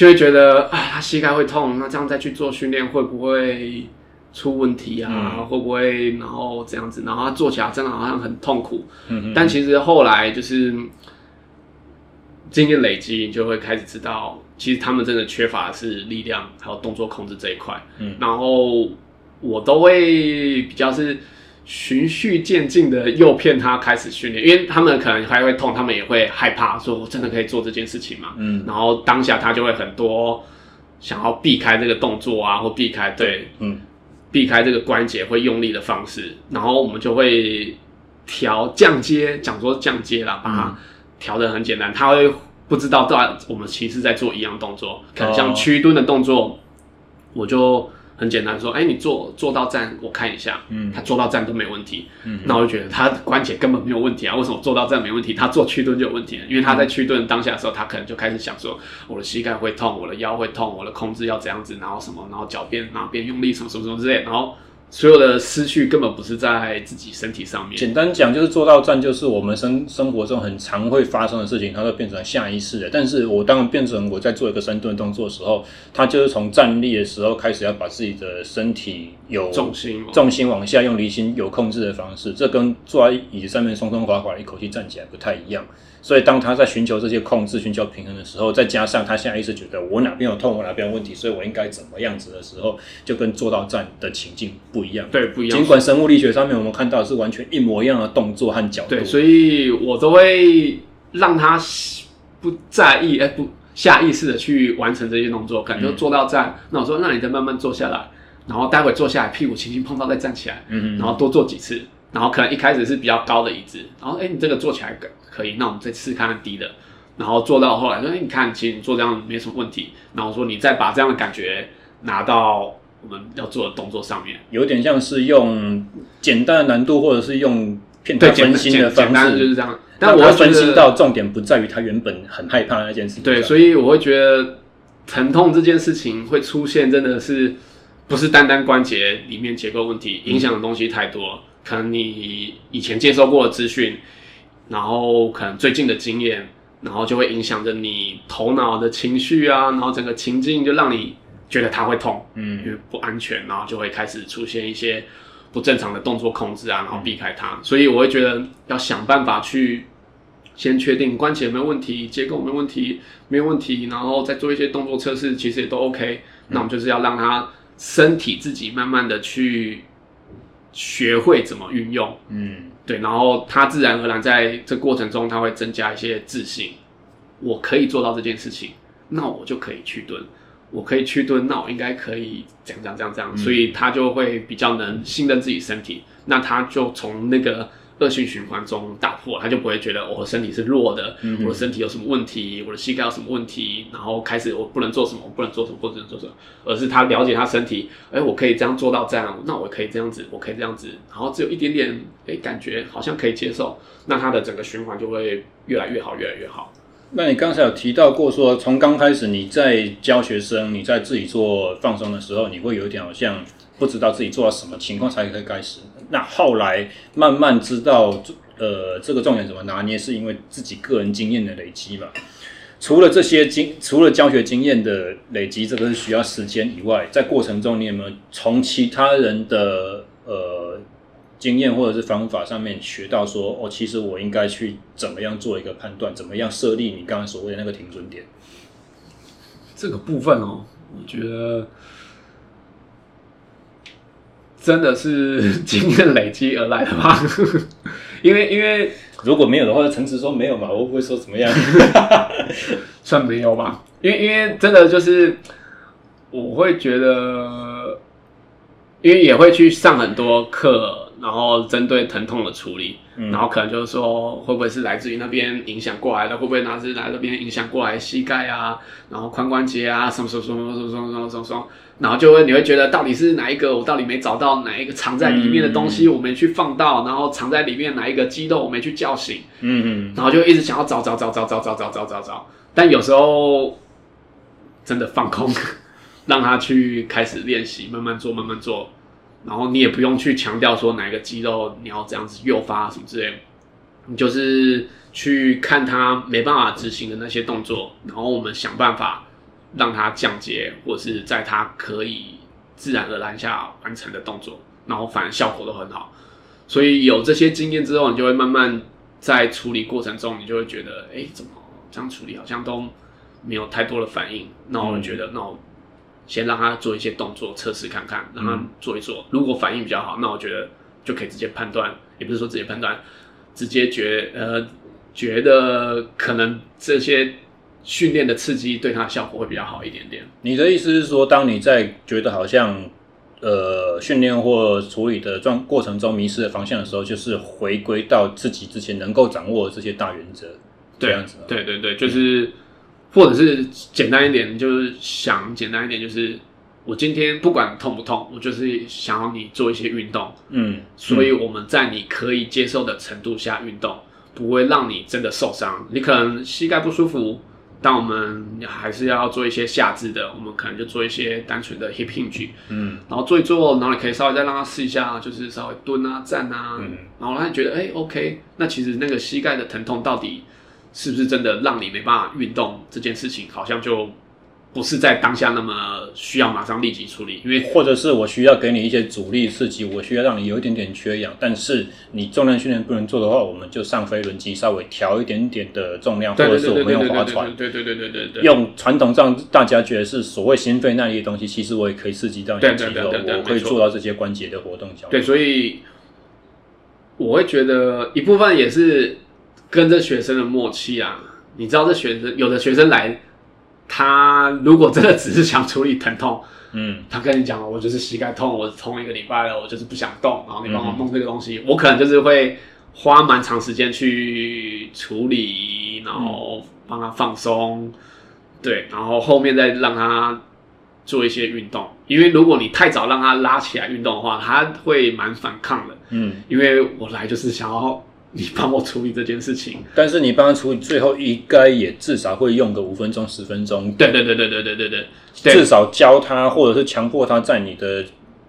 [0.00, 3.86] 就会觉得啊，他膝盖会痛，那这样再去做训练会不会
[4.32, 5.34] 出问题啊？
[5.36, 8.86] 嗯、会不会然后这样子，然后他做起来真的好像很痛苦。
[9.08, 9.34] 嗯嗯。
[9.34, 10.74] 但其实后来就是
[12.50, 17.78] 经验累积，你就会开始知道，其实他们真的缺乏的是力量还有动作控制这一块。
[17.98, 18.14] 嗯。
[18.18, 18.88] 然后
[19.42, 21.18] 我都会比较是。
[21.72, 28.30] 循序渐进的诱骗他开始训练，因为他们可能还会痛，他们也会害怕，说我真的可以做这件事情吗？
[28.38, 30.44] 嗯，然后当下他就会很多
[30.98, 33.80] 想要避开这个动作啊，或避开对，嗯，
[34.32, 37.76] 避开这个关节会用力的方式，然后我们就会
[38.26, 40.76] 调降阶，讲说降阶啦，把它
[41.20, 42.34] 调的很简单，他会
[42.66, 46.58] 不知道，到我们其实在做一样动作，可能像屈蹲的动作，
[47.32, 47.88] 我就。
[48.20, 56.44] 很简单，说，哎、欸，你做做到站，我看一下，嗯，他做到站都没问题，嗯，那我就觉得他关节根本没有问题啊，为什么做到站没问题，他做屈蹲就有问题呢？
[56.46, 58.78] 因为他在屈蹲当下的时候，他可能就开始想说，
[59.08, 64.54] 我的膝盖会痛，我的腰会痛，我的控制要怎样子，然后什么，然后脚边哪边用力，什么什么什么之类，然后。
[64.90, 67.78] 所有的失去根本不是在自己身体上面。
[67.78, 72.90] 简单讲，就是做到站，就是我们生生活中很常会发生的事情，它会变成下意识的。
[72.90, 85.64] 但是我当变成我在做一个深蹲动作的时候，它就是从站立的时候开始要把自己的身体有重心重心往下用离心有控制的方式，这跟坐在椅子上面松松垮垮一口气站起来不太一样。
[86.02, 95.06] 所以，当他在寻求这些控制、寻求平衡的时候，再加上他下意识觉得我哪边有痛，我哪边有问题，所以我应该怎么样子的时候，就跟做到站的情境不一样。
[95.12, 95.58] 对，不一样。
[95.58, 98.90] 尽管生物力学上面我们看到是完全一模一样的动作和角度。
[98.90, 100.80] 对，所以我都会
[101.12, 101.60] 让他
[102.40, 106.54] 不在意，哎，不下意识的去完成这些动作，感觉做到站。
[106.56, 108.08] 嗯、那我说，那你再慢慢坐下来，
[108.46, 111.80] 然后待会坐下来，屁股轻轻碰到再站起来，嗯嗯，然后多做几次。
[112.12, 114.98] 然后可能一开始是比较高的椅子，然后哎，你这个坐起来
[115.30, 116.72] 可可以，那我们再试看看低的，
[117.16, 119.90] 然后做到后来说，哎，你看，其实你做这样没什么问题。
[120.14, 121.68] 然后说你再把这样的感觉
[122.02, 125.86] 拿到我们要做的动作上面，有点像是用
[126.20, 129.78] 简单的难度，或者是用骗他分心的方式，简单就是这样。
[129.98, 133.22] 但我要分心到重点不在于他原本很害怕那件事情。
[133.22, 134.58] 对，所以我会觉得
[135.06, 137.54] 疼痛这件事情会出现，真的是
[138.08, 141.34] 不是单单关节里面结构问题，影响的东西太多。
[141.34, 143.98] 嗯可能你以前接收过的资讯，
[144.70, 146.48] 然后可能最近的经验，
[146.80, 151.16] 然后就会影响着你头脑的情绪啊，然后整个情境就让你
[151.48, 155.04] 觉得它会痛，嗯，因为不安全，然后就会开始出现一些
[155.52, 157.58] 不正常的动作控制啊，然后避开它。
[157.62, 159.86] 所以我会觉得要想办法去
[160.54, 166.22] 先确定关节有没有问题，结构有没有问题，没有问题，然后再做一些动作测试，其实也都 OK。
[166.48, 169.84] 那我们就是要让他身体自己慢慢的去
[170.72, 176.72] 学会怎么运用，嗯，对，然后他自然而然在这过程中，他会增加一些自信。
[177.38, 178.72] 我可以做到这件事情，
[179.10, 180.20] 那我就可以去蹲。
[180.72, 196.32] 我可以去蹲，那我应该可以这样这样这样这样，所以他就会比较能信任自己身体，那他就从那个恶性循环中打破，他就不会觉得我的身体是弱的，我的身体有什么问题，我的膝盖有什么问题，然后开始我不能做什么，我不能做什么，不能做什么，
[196.64, 206.72] 而是他了解他身体，哎，我可以这样做到这样，那我可以这样子，我可以这样子，然后只有一点点，哎，感觉好像可以接受，那他的整个循环就会越来越好，越来越好。
[207.12, 213.44] 那你刚才有提到过说，从刚开始你在教学生，你在自己做放松的时候，你会有一点好像
[213.80, 215.80] 不知道自己做到什么情况才可以开始。
[216.10, 218.22] 那后来慢慢知道，
[218.58, 222.08] 呃，这个重点怎么拿捏，是因为自己个人经验的累积嘛？
[222.78, 230.80] 除了这些经，除了教学经验的累积，这个是需要时间以外，在过程中你有没有从其他人的呃？
[231.40, 238.24] 经验或者是方法上面学到说，哦，其实我应该去怎么样做一个判断，怎么样设立你刚才所谓的那个停损点。
[239.74, 241.66] 这个部分哦，我觉得
[244.62, 247.18] 真的是经验累积而来的吗？
[248.22, 248.92] 因为因为
[249.24, 251.50] 如果没有的话，诚实说没有嘛，我不会说怎么样，
[253.02, 253.82] 算没有吧？
[254.02, 255.38] 因为因为真的就是
[256.30, 257.98] 我会觉得，
[259.02, 260.99] 因为也会去上很多课。
[261.20, 266.36] 然后针对疼痛的处理，嗯、然后可能就是说，会不会是来自于那边影响过来的？
[266.38, 268.78] 会不会哪是来这边影响过来膝盖啊？
[269.10, 273.76] 然后髋关节啊，什么什么什么什么什么什么什么什么，然后就会你会觉得到底是哪一个？
[273.76, 279.42] 我到底没找到哪一个藏在里面的东西，我没去放到，然后藏在里面哪一个肌肉我没去叫醒？
[279.60, 283.78] 嗯嗯，然后就一直想要找找找找找找找找找找，但有时候
[284.86, 285.52] 真的放空，
[286.24, 288.88] 让他去开始练习，慢慢做，慢慢做。
[289.44, 293.40] 然后你也不用去强调说哪个肌肉你要这样子诱发什么之类，
[294.06, 299.24] 你就是去看他没办法执行的那些动作，然后我们想办法
[299.76, 302.34] 让他降阶，或是在他可以
[302.76, 306.12] 自然而然下完成的动作，然后反而效果都很好。
[306.68, 308.82] 所以有这些经验之后，你就会慢慢
[309.20, 311.50] 在处理过程中，你就会觉得，哎，怎么
[311.90, 312.84] 这样处理好像都
[313.42, 315.58] 没有太多的反应，那我觉得那我。
[316.30, 320.68] 先让他做一些动作测试看看，让他做一做，嗯、如果反应比较好，那我觉得
[321.04, 323.00] 就可以直接判断，也不是说直接判断，
[323.52, 324.64] 直接觉呃
[325.12, 327.34] 觉得可能这些
[327.82, 330.22] 训练的刺激对他的效果会比较好一点点。
[330.42, 332.80] 你的意思是说，当你在觉得好像
[333.40, 340.46] 呃训练或处理的状过程中迷失了方向的时候，就是回归到自己之前能够掌握的这些大原则，
[340.96, 341.38] 这样子。
[341.48, 342.52] 对对对，就是。
[343.10, 346.38] 嗯或者是简单一点，就是想简单一点，就是
[346.84, 353.98] 我今天不管痛不痛，我就是想要你做一些运动，嗯，所以我们在你可以接受的程度下运动，
[354.32, 355.88] 不会让你真的受伤。
[355.90, 357.40] 你可能膝盖不舒服，
[357.82, 370.44] 但我们还是要做一些下肢的，我们可能就做一些单纯的 hip hinge，嗯，然后做一做，然后你可以稍微再让他试一下，就是稍微蹲啊、站啊，嗯，然后让他觉得哎、欸，OK，那其实那个膝盖的疼痛到底。
[370.92, 374.10] 是不是真的让你没办法运动这件事情，好像就
[374.72, 394.88] 不是在当下那么需要马上立即处理，因为或者是我需要给你一些阻力刺激，我需要让你有一点点缺氧，但是你重量训练不能做的话，我们就上飞轮机，稍微调一点点的重量，或者是我们用划船，对对对对对对，用传统上大家觉得是所谓心肺耐力的东西，其实我也可以刺激到你的肌肉，我可以做到这些关节的活动。
[395.10, 395.80] 对，所以
[397.16, 399.18] 我会觉得一部分也是。
[399.70, 401.20] 跟着学生的默契啊，
[401.56, 403.20] 你知道这学生有的学生来，
[403.86, 412.58] 他如果真的只是想处理疼痛，嗯，他跟你讲，我就是膝盖痛，我痛一个礼拜了，我就是不想动，然后你帮我弄这个东西，嗯、我可能就是会
[412.92, 417.92] 花蛮长时间去处理，然后帮他放松，嗯、
[418.60, 420.40] 对，然后后面再让他
[421.06, 428.04] 做一些运动，因为如果你太早让他拉起来运动的话，他会蛮反抗的，嗯，因为我来就是想要。
[428.32, 433.90] 你帮我处理这件事情，但是你帮他处理，最后应该也至少会用个五分钟、十分钟。
[433.94, 435.06] 对对对对对对对
[435.42, 438.04] 对，至少教他，或者是强迫他在你的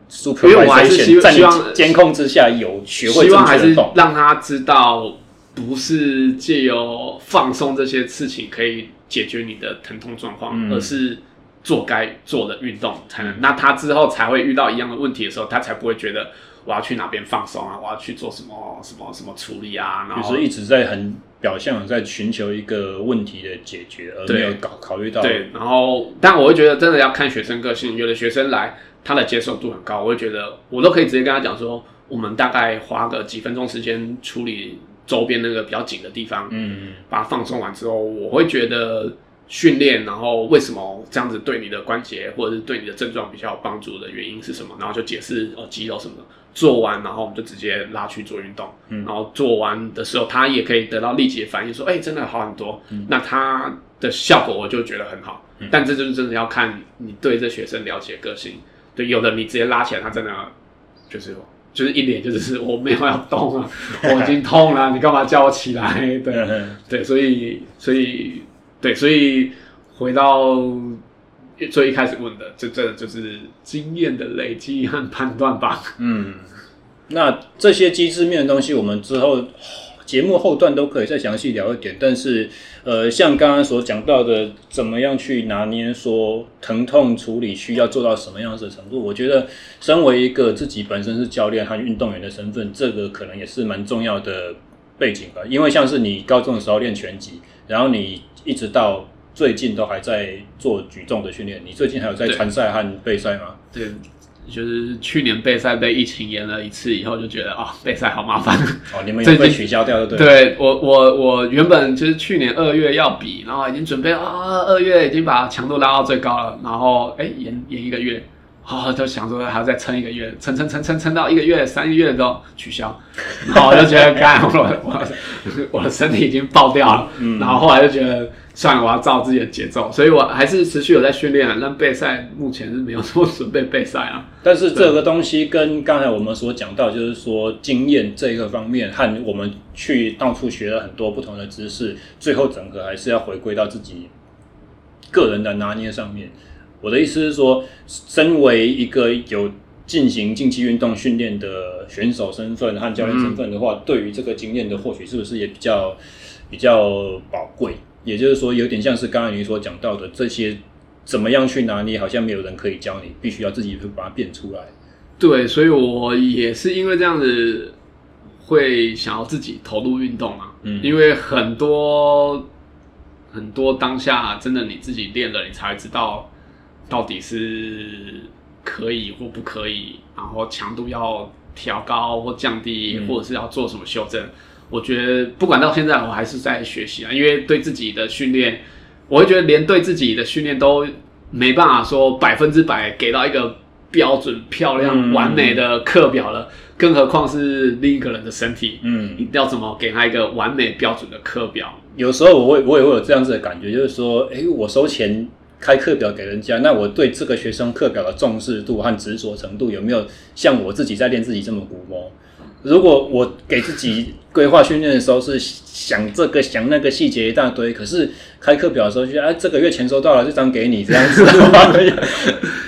[0.07, 5.17] 是希望，希望监控之下有学会希望还是让他知道，
[5.55, 11.17] 不是借由放松这些事情可以解决你的疼痛状况，嗯、而是
[11.63, 13.33] 做该做的运动才能。
[13.39, 16.29] 那他之后才会遇到一样的问题的时候，他才不会觉得。
[16.65, 25.49] 我要去哪边放松啊，我要去做什么什么什么处理啊，然后就是一直在很表象在寻求一个问题的解决，而没有考考虑到对。
[25.53, 39.11] 然后，但我会觉得真的要看学生个性，有的学生来他的接受度很高，我会觉得我都可以直接跟他讲说，我们大概花个几分钟时间处理周边那个比较紧的地方，嗯，把它放松完之后，我会觉得。
[39.51, 44.77] 训练，然后为什么这样子对你的关节或者是对你的症状比较有帮助的原因是什么？
[44.79, 46.23] 然后就解释哦，肌肉什么的。
[46.53, 48.69] 做完，然后我们就直接拉去做运动。
[48.87, 52.81] 嗯，然后做完的时候，他也可以得到立即的反应，说：“哎、欸，真的好很多。
[52.91, 55.45] 嗯”那他的效果我就觉得很好。
[55.59, 58.53] 嗯、但这就是真的要看你对这学生了解个性。
[58.95, 60.31] 对，有的你直接拉起来，他真的
[61.09, 61.35] 就是
[61.73, 63.69] 就是一脸就是我没有要动了，
[64.03, 65.99] 我已经痛了，你干嘛叫我起来？
[66.23, 68.41] 对对，所以所以。
[68.81, 69.51] 对，所以
[69.97, 70.59] 回到
[71.69, 75.83] 最一开始问的，这这就是经验的累积和判断吧。
[75.99, 76.33] 嗯，
[77.09, 79.45] 那这些机制面的东西，我们之后
[80.03, 81.97] 节目后段都可以再详细聊一点。
[81.99, 82.49] 但是，
[82.83, 88.99] 呃，像刚刚所讲到的，怎么样去拿捏说疼痛处理需要做到什么样子的程度？
[88.99, 89.45] 我觉得，
[89.79, 94.55] 身为一个自己本身是教练和运动员的身份，这个可能也是蛮重要的
[94.97, 95.41] 背景吧。
[95.47, 98.23] 因为像是你高中的时候练拳击，然后你。
[98.43, 101.61] 一直到最近都还在做举重的训练。
[101.65, 103.55] 你最近还有在参赛和备赛吗？
[103.71, 103.87] 对，
[104.49, 108.57] 就是去年备赛被疫情延了一次以后，就觉得啊，备赛好麻烦。
[108.93, 110.17] 哦，你们也被取消掉了，对？
[110.17, 118.23] 对，我我我原本就是去年二月要比，然后已经准备啊，二月已经把强度拉到最高了，然后哎延延一个月。
[118.63, 122.97] 哦，就想说还要再撑一个月，撑撑撑撑撑到一个月、三个月都取消，
[123.53, 124.49] 然后我就觉得，干我
[124.83, 125.07] 我
[125.71, 134.29] 我的身体已经爆掉了，嗯，然后后来就觉得算了，我要照自己的节奏，所以我还是持续有在训练啊，但备赛目前是没有说准备备赛啊。
[134.41, 144.07] 但是这个东西跟刚才我们所讲到，就是说经验这个方面和我们去到处学了很多不同的知识，最后整个还是要回归到自己
[145.11, 146.31] 个人的拿捏上面。
[146.81, 149.51] 我的意思是说，身为一个有
[149.85, 155.95] 进行竞技运动训练的选手身份和教练身份的话，嗯、对于这个经验的获取，是不是也比较
[156.49, 157.75] 比较宝贵？
[158.03, 160.57] 也就是说，有点像是刚才你所讲到的这些，
[161.05, 164.61] 怎么样去拿捏，好像没有人可以教你，必须要自己去把它变出来。
[165.19, 167.73] 对，所以我也是因为这样子，
[168.45, 170.51] 会想要自己投入运动啊。
[170.63, 172.47] 嗯，因为很多
[173.31, 176.30] 很多当下，真的你自己练了，你才知道。
[176.91, 177.87] 到底是
[178.65, 184.21] 可以或不可以，然后强度要调高或降低，或者是要做什么修正？
[184.21, 184.29] 嗯、
[184.69, 187.11] 我觉得不管到现在，我还是在学习啊。
[187.13, 188.63] 因为对自己的训练，
[189.07, 190.85] 我会觉得连对自己的训练都
[191.31, 193.55] 没办法说百分之百给到一个
[193.89, 198.79] 标准、漂亮、完美的课表了，嗯、更何况是另一个人的身体。
[198.83, 201.73] 嗯，你要怎么给他一个完美标准的课表？
[201.95, 205.27] 有时候我会，我也会有这样子的感觉，就是说，哎，我收钱。
[205.61, 212.11] 开课表给人家，那我对这个学生课表的重视度和执着程度有没有像我自己在练自己这么鼓膜？
[212.63, 221.73] 如果我给自己规划训练的时候是想这个想那个细节一大堆，可是开课表的时候就哎，这个月钱收到了，这张给你这样子的话，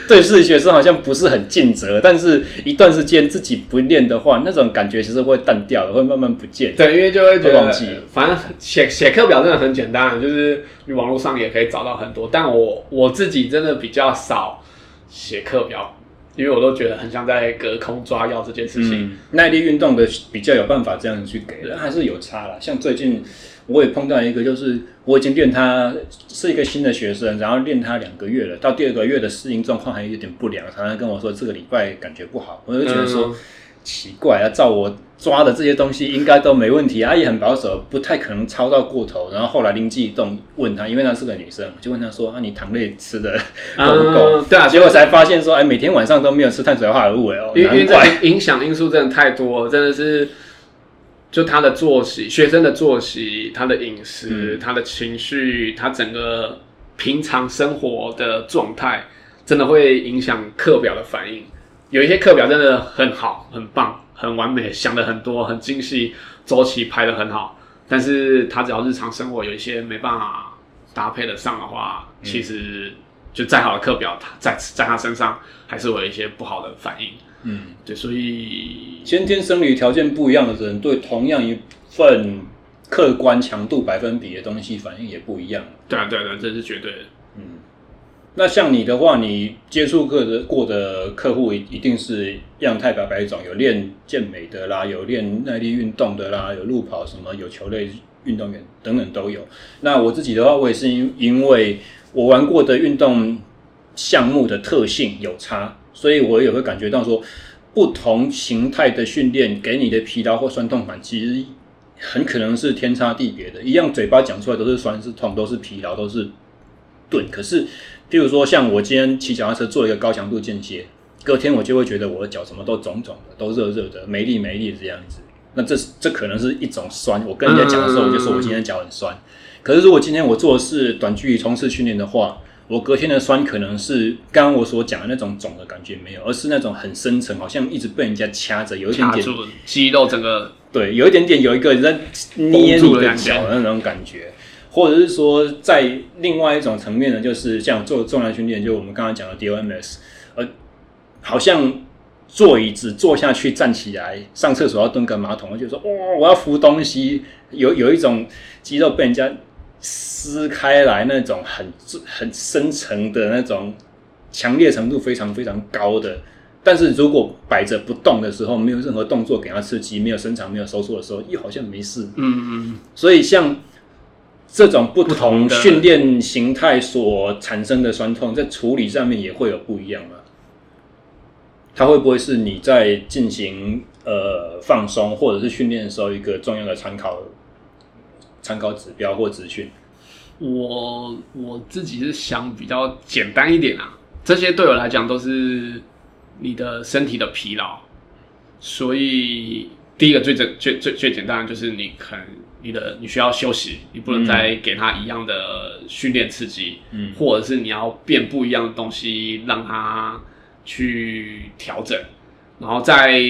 [0.08, 2.02] 对自己学生好像不是很尽责。
[2.02, 6.76] 但是一段时间自己不练的话，那种感觉其实会淡掉的，会慢慢不见。
[6.76, 7.88] 对，因为就会觉得忘记。
[8.12, 12.28] 反正写写课表真的很简单，就是你网络上也可以找到很多。
[12.32, 14.62] 但我我自己真的比较少
[15.10, 15.96] 写课表。
[16.36, 22.58] 因为我都觉得很像在隔空抓药这件事情，嗯、耐力运动的比较有办法这样去给，人还是有差啦。
[22.60, 23.24] 像最近
[23.67, 25.93] 我也碰到一个，就是我已经练他
[26.28, 33.28] 是一个新的学生，然后练他两个月了，到第二个月的适应状况还有点不良，常常跟我说这个礼拜感觉不好，我就觉得说。
[33.28, 33.36] 嗯
[33.84, 39.30] 奇怪啊，照我抓的这些东西应该都没问题啊，也很保守，不太可能超到过头。
[39.32, 43.38] 然后后来灵机一动，问他，因为她是个女生，就问她说：“啊，你糖类吃的
[43.78, 47.88] 够不够？”嗯、对啊，结果才发现说，哎，每天晚上都没有吃碳水化合物哦，因为
[48.22, 50.28] 影响因素真的太多，真的是
[51.32, 56.60] 就他的作息、学生的作息、他的饮食、嗯、他的情绪、他整个
[56.98, 59.06] 平常生活的状态，
[59.46, 61.43] 真的会影响课表的反应。
[61.94, 67.60] 有一些课表真的很好、很棒、很完美，想的很多、很精细，周期排的很好。
[67.88, 70.58] 但是他只要日常生活有一些没办法
[70.92, 72.92] 搭配得上的话，嗯、其实
[73.32, 77.10] 就再好的课表，他在在他身上还是会有一些不好的反应。
[77.44, 82.42] 嗯，对，所以先天生理条件不一样的人，对同样一份
[82.90, 85.64] 客观强度百分比的东西反应也不一样。
[85.88, 86.98] 对啊，对啊，对啊，这是绝对的。
[88.36, 97.88] 那像你的话，你接触过的过的客户一一定是样态百百种，有练健美的啦，有练耐力运动的啦，有路跑什么，有球类
[98.24, 99.41] 运动员等等都有。
[99.82, 101.78] 那我自己的话，我也是因因为
[102.12, 103.38] 我玩过的运动
[103.96, 107.22] 项目的特性有差，所以我也会感觉到说，
[107.76, 111.46] 不同形态的训练给你的疲劳或酸痛感，其实
[112.00, 113.62] 很可能是天差地别的。
[113.62, 116.28] 一样嘴巴讲出来都是酸是痛，都是疲劳，都是
[117.12, 117.67] 钝，可是。
[118.13, 120.86] 譬如说，像我今天骑脚踏车做了一个高强度间歇，
[121.23, 125.21] 隔天我就会觉得我的脚什么都肿肿的，都热热的，没力没力的这样子。
[125.56, 127.26] 那这这可能是一种酸。
[127.26, 129.19] 我跟人家讲的时候，我就说我今天脚很酸。
[129.63, 139.26] 可是如果今天我做的是短距离冲刺训练的话，我隔天的酸可能是刚刚我所讲的那种肿的感觉没有，而是那种很深层，好像一直被人家掐着，有一点点
[139.65, 141.99] 肌肉整个对，有一点点有一个人在
[142.36, 144.33] 捏你的脚的那种感觉。
[144.74, 149.98] 或者是说，在另外一种层面呢，就是像做重量训练，就我们刚刚讲的 DOMS，
[150.34, 150.48] 呃，
[151.22, 151.82] 好像
[152.28, 158.26] 坐椅子坐下去，站起来，上厕所要蹲个马桶，就说哇、哦，我要扶东西，有有一种
[158.64, 159.32] 肌肉被人家
[159.80, 161.72] 撕开来那种很
[162.04, 163.76] 很深层的那种
[164.32, 166.18] 强烈程度非常非常高的，
[166.64, 172.08] 但是如果摆着不动的时候，没有任何动作给它刺激，没有伸长，没有收缩的时候，又好像没事。
[172.16, 173.56] 嗯嗯，所以像。
[174.54, 180.18] 这种不同训练形态所产生的酸痛，在处理上面也会有不一样吗？
[181.74, 187.24] 它会不会是你在进行呃放松或者是训练的时候一个重要的参考
[188.44, 189.72] 参考指标或资讯？
[190.38, 195.82] 我我自己是想比较简单一点啊，这些对我来讲都是
[196.42, 197.80] 你的身体的疲劳，
[198.60, 202.24] 所以第一个最最最最最简单的就是你可能。
[202.63, 210.19] 你的你需要休息，你不能再给他一样的训练刺激，嗯，或者是你要变不一样的东西让他
[210.63, 211.99] 去调整。
[212.60, 213.21] 然后在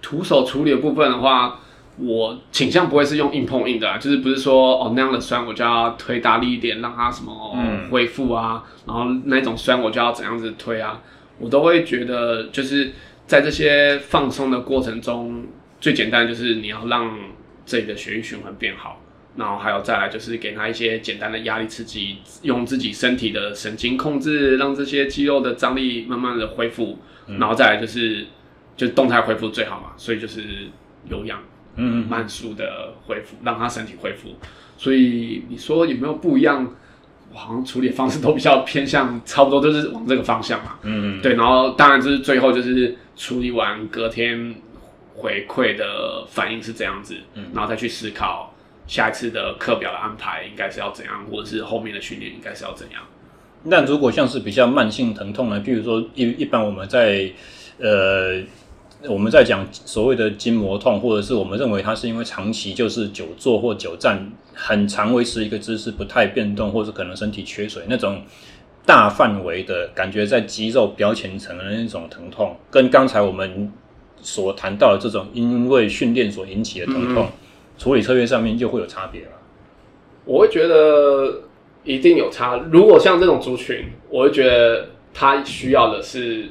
[0.00, 1.60] 徒手处理的部分的话，
[1.98, 7.54] 我倾向不会是用硬碰硬的啊，就是不是说哦那样的酸我就要推大力一点让他什么
[7.90, 11.02] 恢复啊，然后那种酸我就要怎样子推啊，
[11.38, 12.92] 我都会觉得就是
[13.26, 15.44] 在这些放松的过程中，
[15.80, 17.14] 最简单就是你要让。
[17.66, 19.00] 这里的血液循环变好，
[19.36, 28.26] 然后还有再来就是给他一些简单的压力刺激，用自己身体的神经控制，让这些肌肉的张力慢慢的恢复，嗯、然后再来就是
[28.76, 30.42] 就动态恢复最好嘛，所以就是
[31.08, 31.42] 有氧，
[31.76, 34.28] 嗯，慢速的恢复，让他身体恢复。
[34.76, 36.70] 所以你说有没有不一样？
[37.32, 41.34] 我好像处理方式都比较偏向，差不多都是往这个方向嘛，嗯，对。
[41.34, 44.54] 然后当然就是最后就是处理完隔天。
[45.16, 48.52] 回馈的反应是这样子，嗯，然后再去思考
[48.86, 53.00] 下一次的课表的安排应该是要怎样，或者是后面的训练应该是要怎样。
[53.62, 55.62] 那如果像是比较慢性疼痛呢？
[55.64, 57.30] 譬如说一一般我们在
[57.78, 58.42] 呃
[59.08, 68.22] 我们在讲所谓的筋膜痛，或者是我们认为它是因为长期就是久坐或久站，很长维持一个姿势不太变动，或是可能身体缺水那种
[68.84, 73.72] 大范围的感觉在肌肉表浅层的那种疼痛，跟刚才我们。
[74.24, 77.32] 所谈到的这种因为训练所引起的疼痛，嗯、
[77.78, 79.28] 处理策略上面就会有差别了。
[80.24, 81.42] 我会觉得
[81.84, 82.56] 一定有差。
[82.72, 86.46] 如果像这种族群，我会觉得他需要的是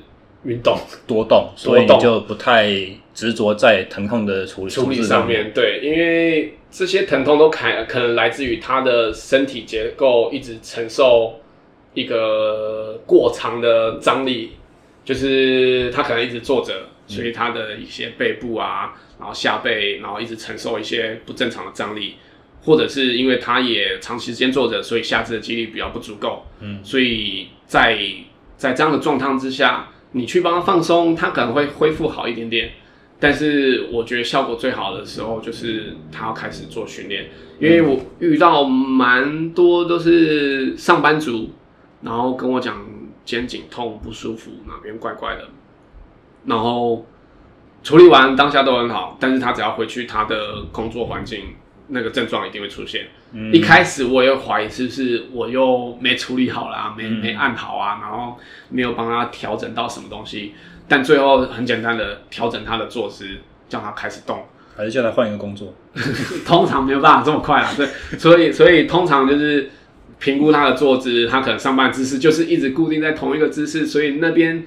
[0.45, 2.69] 运动多动，所以你就不太
[3.15, 5.51] 执着在疼痛的处理处理上面。
[5.51, 11.39] 对，因为这些疼痛都可可能来自于他的身体结构一直承受
[11.95, 14.51] 一个过长的张力，
[15.03, 16.73] 就是他可能一直坐着。
[17.07, 22.15] 所以他的一些背部啊，然后下背，然后一直承受一些不正常的张力，
[22.61, 26.45] 或者是因为他也长期时间坐着，所以下肢的肌力比较不足够。
[26.61, 27.99] 嗯，所以在
[28.55, 32.71] 在这样的状态之下，你去帮他放松，他可能会恢复好一点点。
[33.19, 41.51] 但是我觉得效果最好的时候就是他要开始做训练，因为我遇到蛮多都是上班族，
[42.01, 42.85] 然后跟我讲
[43.23, 45.47] 肩颈痛不舒服，哪边怪怪的。
[46.45, 47.05] 然后
[47.83, 51.55] 处理完当下都很好，但是他只要回去他的工作环境，
[51.87, 53.07] 那个症状一定会出现。
[53.33, 58.37] 嗯、一开始我也怀疑是不是我又没处理好啦，没、嗯、没按好啊，然后
[58.69, 60.53] 没有帮他调整到什么东西。
[60.87, 63.27] 但最后很简单的调整他的坐姿，
[63.67, 64.45] 叫他开始动，
[64.77, 65.73] 还是叫他换一个工作？
[66.45, 67.87] 通常没有办法这么快啊，对，
[68.17, 69.71] 所以所以通常就是
[70.19, 74.65] 评估他的坐姿，他可能上班姿势就是一直固定在同一个姿势，所以那边。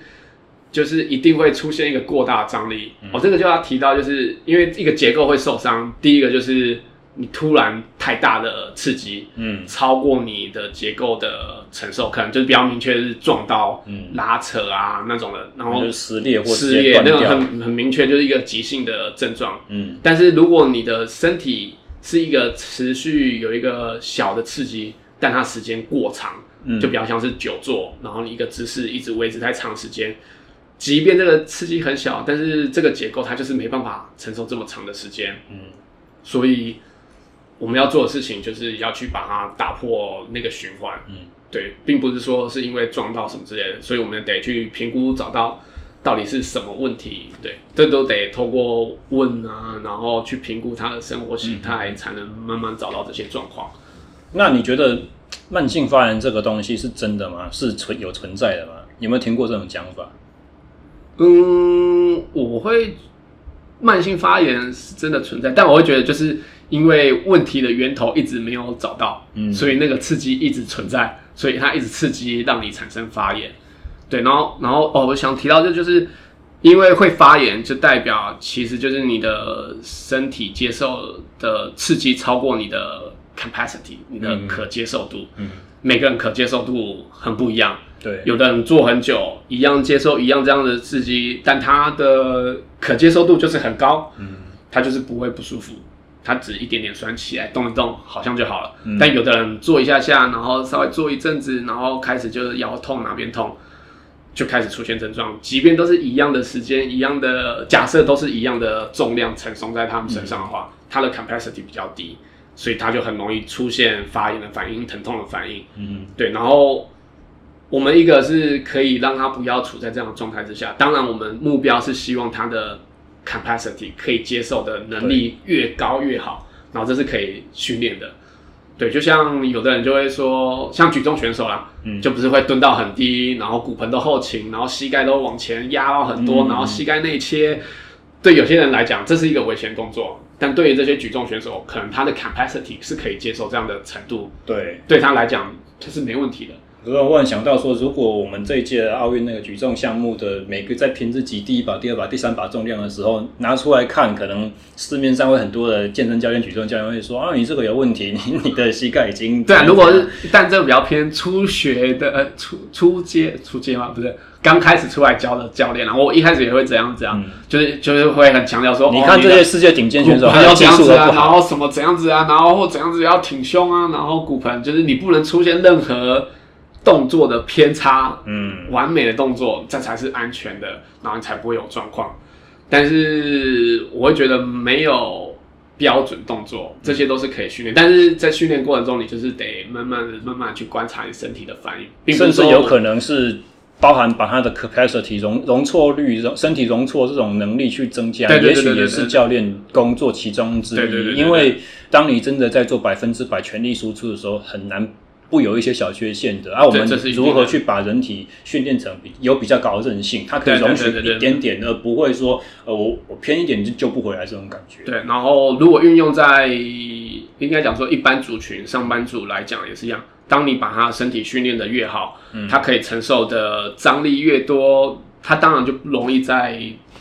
[0.73, 5.95] 就是一定会出现一个过大的张力，嗯、哦，这个就要提到，就是因为一个结构会受伤。
[6.03, 6.81] 第一个就是
[7.15, 14.09] 你突然太大的刺激，嗯，超过你的结构的承受，可能就是比较明确是撞到、嗯。
[14.15, 19.59] 拉扯啊那种的，然后就是撕裂或撕裂那种很很明确，就是一个急性的症状。
[19.69, 19.97] 嗯。
[20.03, 26.33] 但是如果你的身体是一个持续有一个小的刺激，但它时间过长，
[26.65, 30.15] 嗯，就比较像是久坐，然后你一个姿势一直维持太长时间，
[30.79, 35.37] 即便这个刺激很小，但是这个结构它就是没办法承受这么长的时间。
[35.51, 35.59] 嗯
[36.23, 36.77] 所以
[37.59, 40.99] 我们要做的事情就是要去把它打破那个循环。
[41.09, 41.15] 嗯，
[41.53, 45.63] 对，并不是说是因为撞到什么之类的，所以我们得去评估，找到
[46.03, 47.31] 到底是什么问题。
[47.41, 53.71] 对，这都得透过问啊，然后去评估他的生活形态，才能慢慢找到这些状况。
[54.33, 55.03] 那你觉得
[55.49, 57.49] 慢性发炎这个东西是真的吗？
[57.53, 58.73] 是存有存在的吗？
[58.99, 60.11] 有没有听过这种讲法？
[61.19, 62.97] 嗯，我会
[63.81, 66.39] 慢性发炎是真的存在，但我会觉得就是
[66.69, 73.51] 因为问题的源头一直没有找到，嗯所以那个刺激一直存在，所以它一直刺激让你产生发炎。
[74.09, 76.09] 对，然后然后哦，我想提到这就是
[76.63, 85.27] 因为会发炎，就代表其实就是你的身体接受的刺激超过你的 capacity，你的可接受度。
[85.37, 85.51] 嗯，
[85.83, 87.77] 每个人可接受度很不一样。
[88.01, 94.29] 对，有的人做很久，一样接受一样这样的刺激，但他的可接受度就是很高，嗯
[94.71, 95.75] 他就是不会不舒服，
[96.23, 98.73] 他只一点点酸起来动一动，好像就好了。
[98.85, 103.57] 嗯但有的人做一下下，然后稍微做一阵子，然后开始就是腰痛哪边痛，
[104.35, 105.39] 就开始出现症状。
[105.41, 112.19] 即便都是一样的时间，一样的假设都是一样的重量承重在他们身上的话，他的 capacity 比较低，
[112.55, 115.65] 所以他就很容易出现发炎的反应、疼痛的反应。
[115.77, 116.91] 嗯对，然后
[117.69, 122.79] 我们一个是可以让他不要处在这样的状态之下，当然我们目标是希望他的
[123.27, 128.13] capacity 可以接受的能力越高越好，然后这是可以训练的。
[128.79, 137.61] 对，就像有的人就会说，像举重选手啦，嗯就不是会蹲到很低，然后骨盆都后倾，然后膝盖都往前压到很多，嗯然后膝盖内切。
[138.23, 144.81] 对有些人来讲，这是一个危险动作，但对于这些举重选手，可能他的 capacity 是可以接受这样的程度，对。
[144.87, 146.53] 对他来讲这是没问题的。
[146.87, 167.25] 可是我忽然想到说，如果我们这一届奥运那个举重项目的每个在拼自己第一把、第二把、第三把重量的时候拿出来看，可能市面上会很多的健身教练、举重教练会说啊，你这个有问题，你你的膝盖已经对啊，如果是但这个比较偏初学的呃初初阶初阶嘛，不是刚开始出来教的教练啊，我一开始也会这样子啊，嗯。
[167.49, 176.29] 就是就是会很强调说，你看这些世界顶尖选手，他要这样子啊，然后什么怎样子啊，然后或怎样子要挺胸啊，然后骨盆就是你不能出现任何
[176.87, 180.69] 动作的偏差，嗯完美的动作，这才是安全的，
[181.03, 182.15] 然后你才不会有状况。
[182.71, 185.37] 但是我会觉得没有
[185.77, 193.39] 标准动作，这些都是可以训练，但是在训练过程中，你就是得慢慢的、慢慢的去观察你身体的反应，并不甚至有可能是
[193.81, 201.17] 包含把他的 capacity 容容错率、容身体容错这种能力去增加，也许也是教练工作其中之一。
[201.17, 201.59] 因为
[201.91, 204.89] 当你真的在做百分之百全力输出的时候，很难。
[205.29, 210.25] 不有一些小缺陷的啊，我们如何去把人体训练成比有比较高的韧性？
[210.29, 214.85] 它可以容许一点点，而不会说呃我我偏一点就救不回来这种感觉。
[214.85, 226.61] 对，然后如果运用在应该讲说一般族群上班族来讲也是一样，当你把他身体训练的越好，嗯他可以承受的张力越多，他当然就不容易在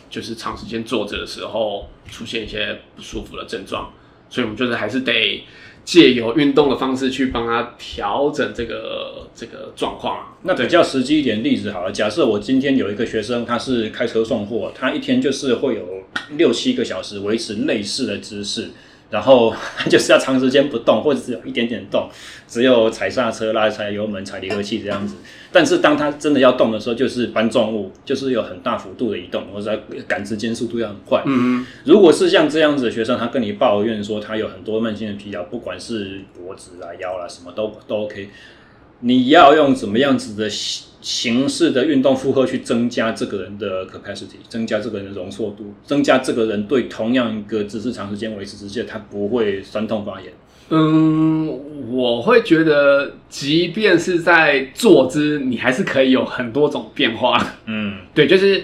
[0.10, 3.92] 就是长时间坐着的时候出现一些不舒服的症状，
[4.30, 5.44] 所以我们就是还是得
[5.86, 10.34] 借由运动的方式去帮他调整这个这个状况啊。
[10.42, 16.04] 那比较实际一点例子好了，假设我今天有一个学生，他是开车送货，他一天就是会有
[16.38, 18.72] 六七个小时维持类似的姿势，
[19.16, 19.56] 然后
[19.90, 22.10] 就是要长时间不动，或者只有一点点动，
[22.50, 25.16] 只有踩刹车、拉踩油门、踩离合器这样子。
[25.54, 31.24] 但是当他真的要动的时候，就是搬重物，就是有很大幅度的移动，或者赶时间速度要很快。
[31.26, 38.30] 嗯如果是像这样子的学生，他跟你抱怨说他有很多慢性的疲劳，不管是脖子啊、腰啦，什么都都 OK。
[39.00, 40.50] 你要用怎么样子的
[41.06, 50.34] 形形式的运动负荷去增加这个人的 capacity，增加这个人的容错度，增加这个人对同样一个姿势长时间维持之下，他不会酸痛发炎。
[50.70, 51.48] 嗯，
[51.92, 57.40] 我会觉得，即便是在坐姿，你还是可以有很多种变化。
[57.68, 58.64] 嗯，对，就是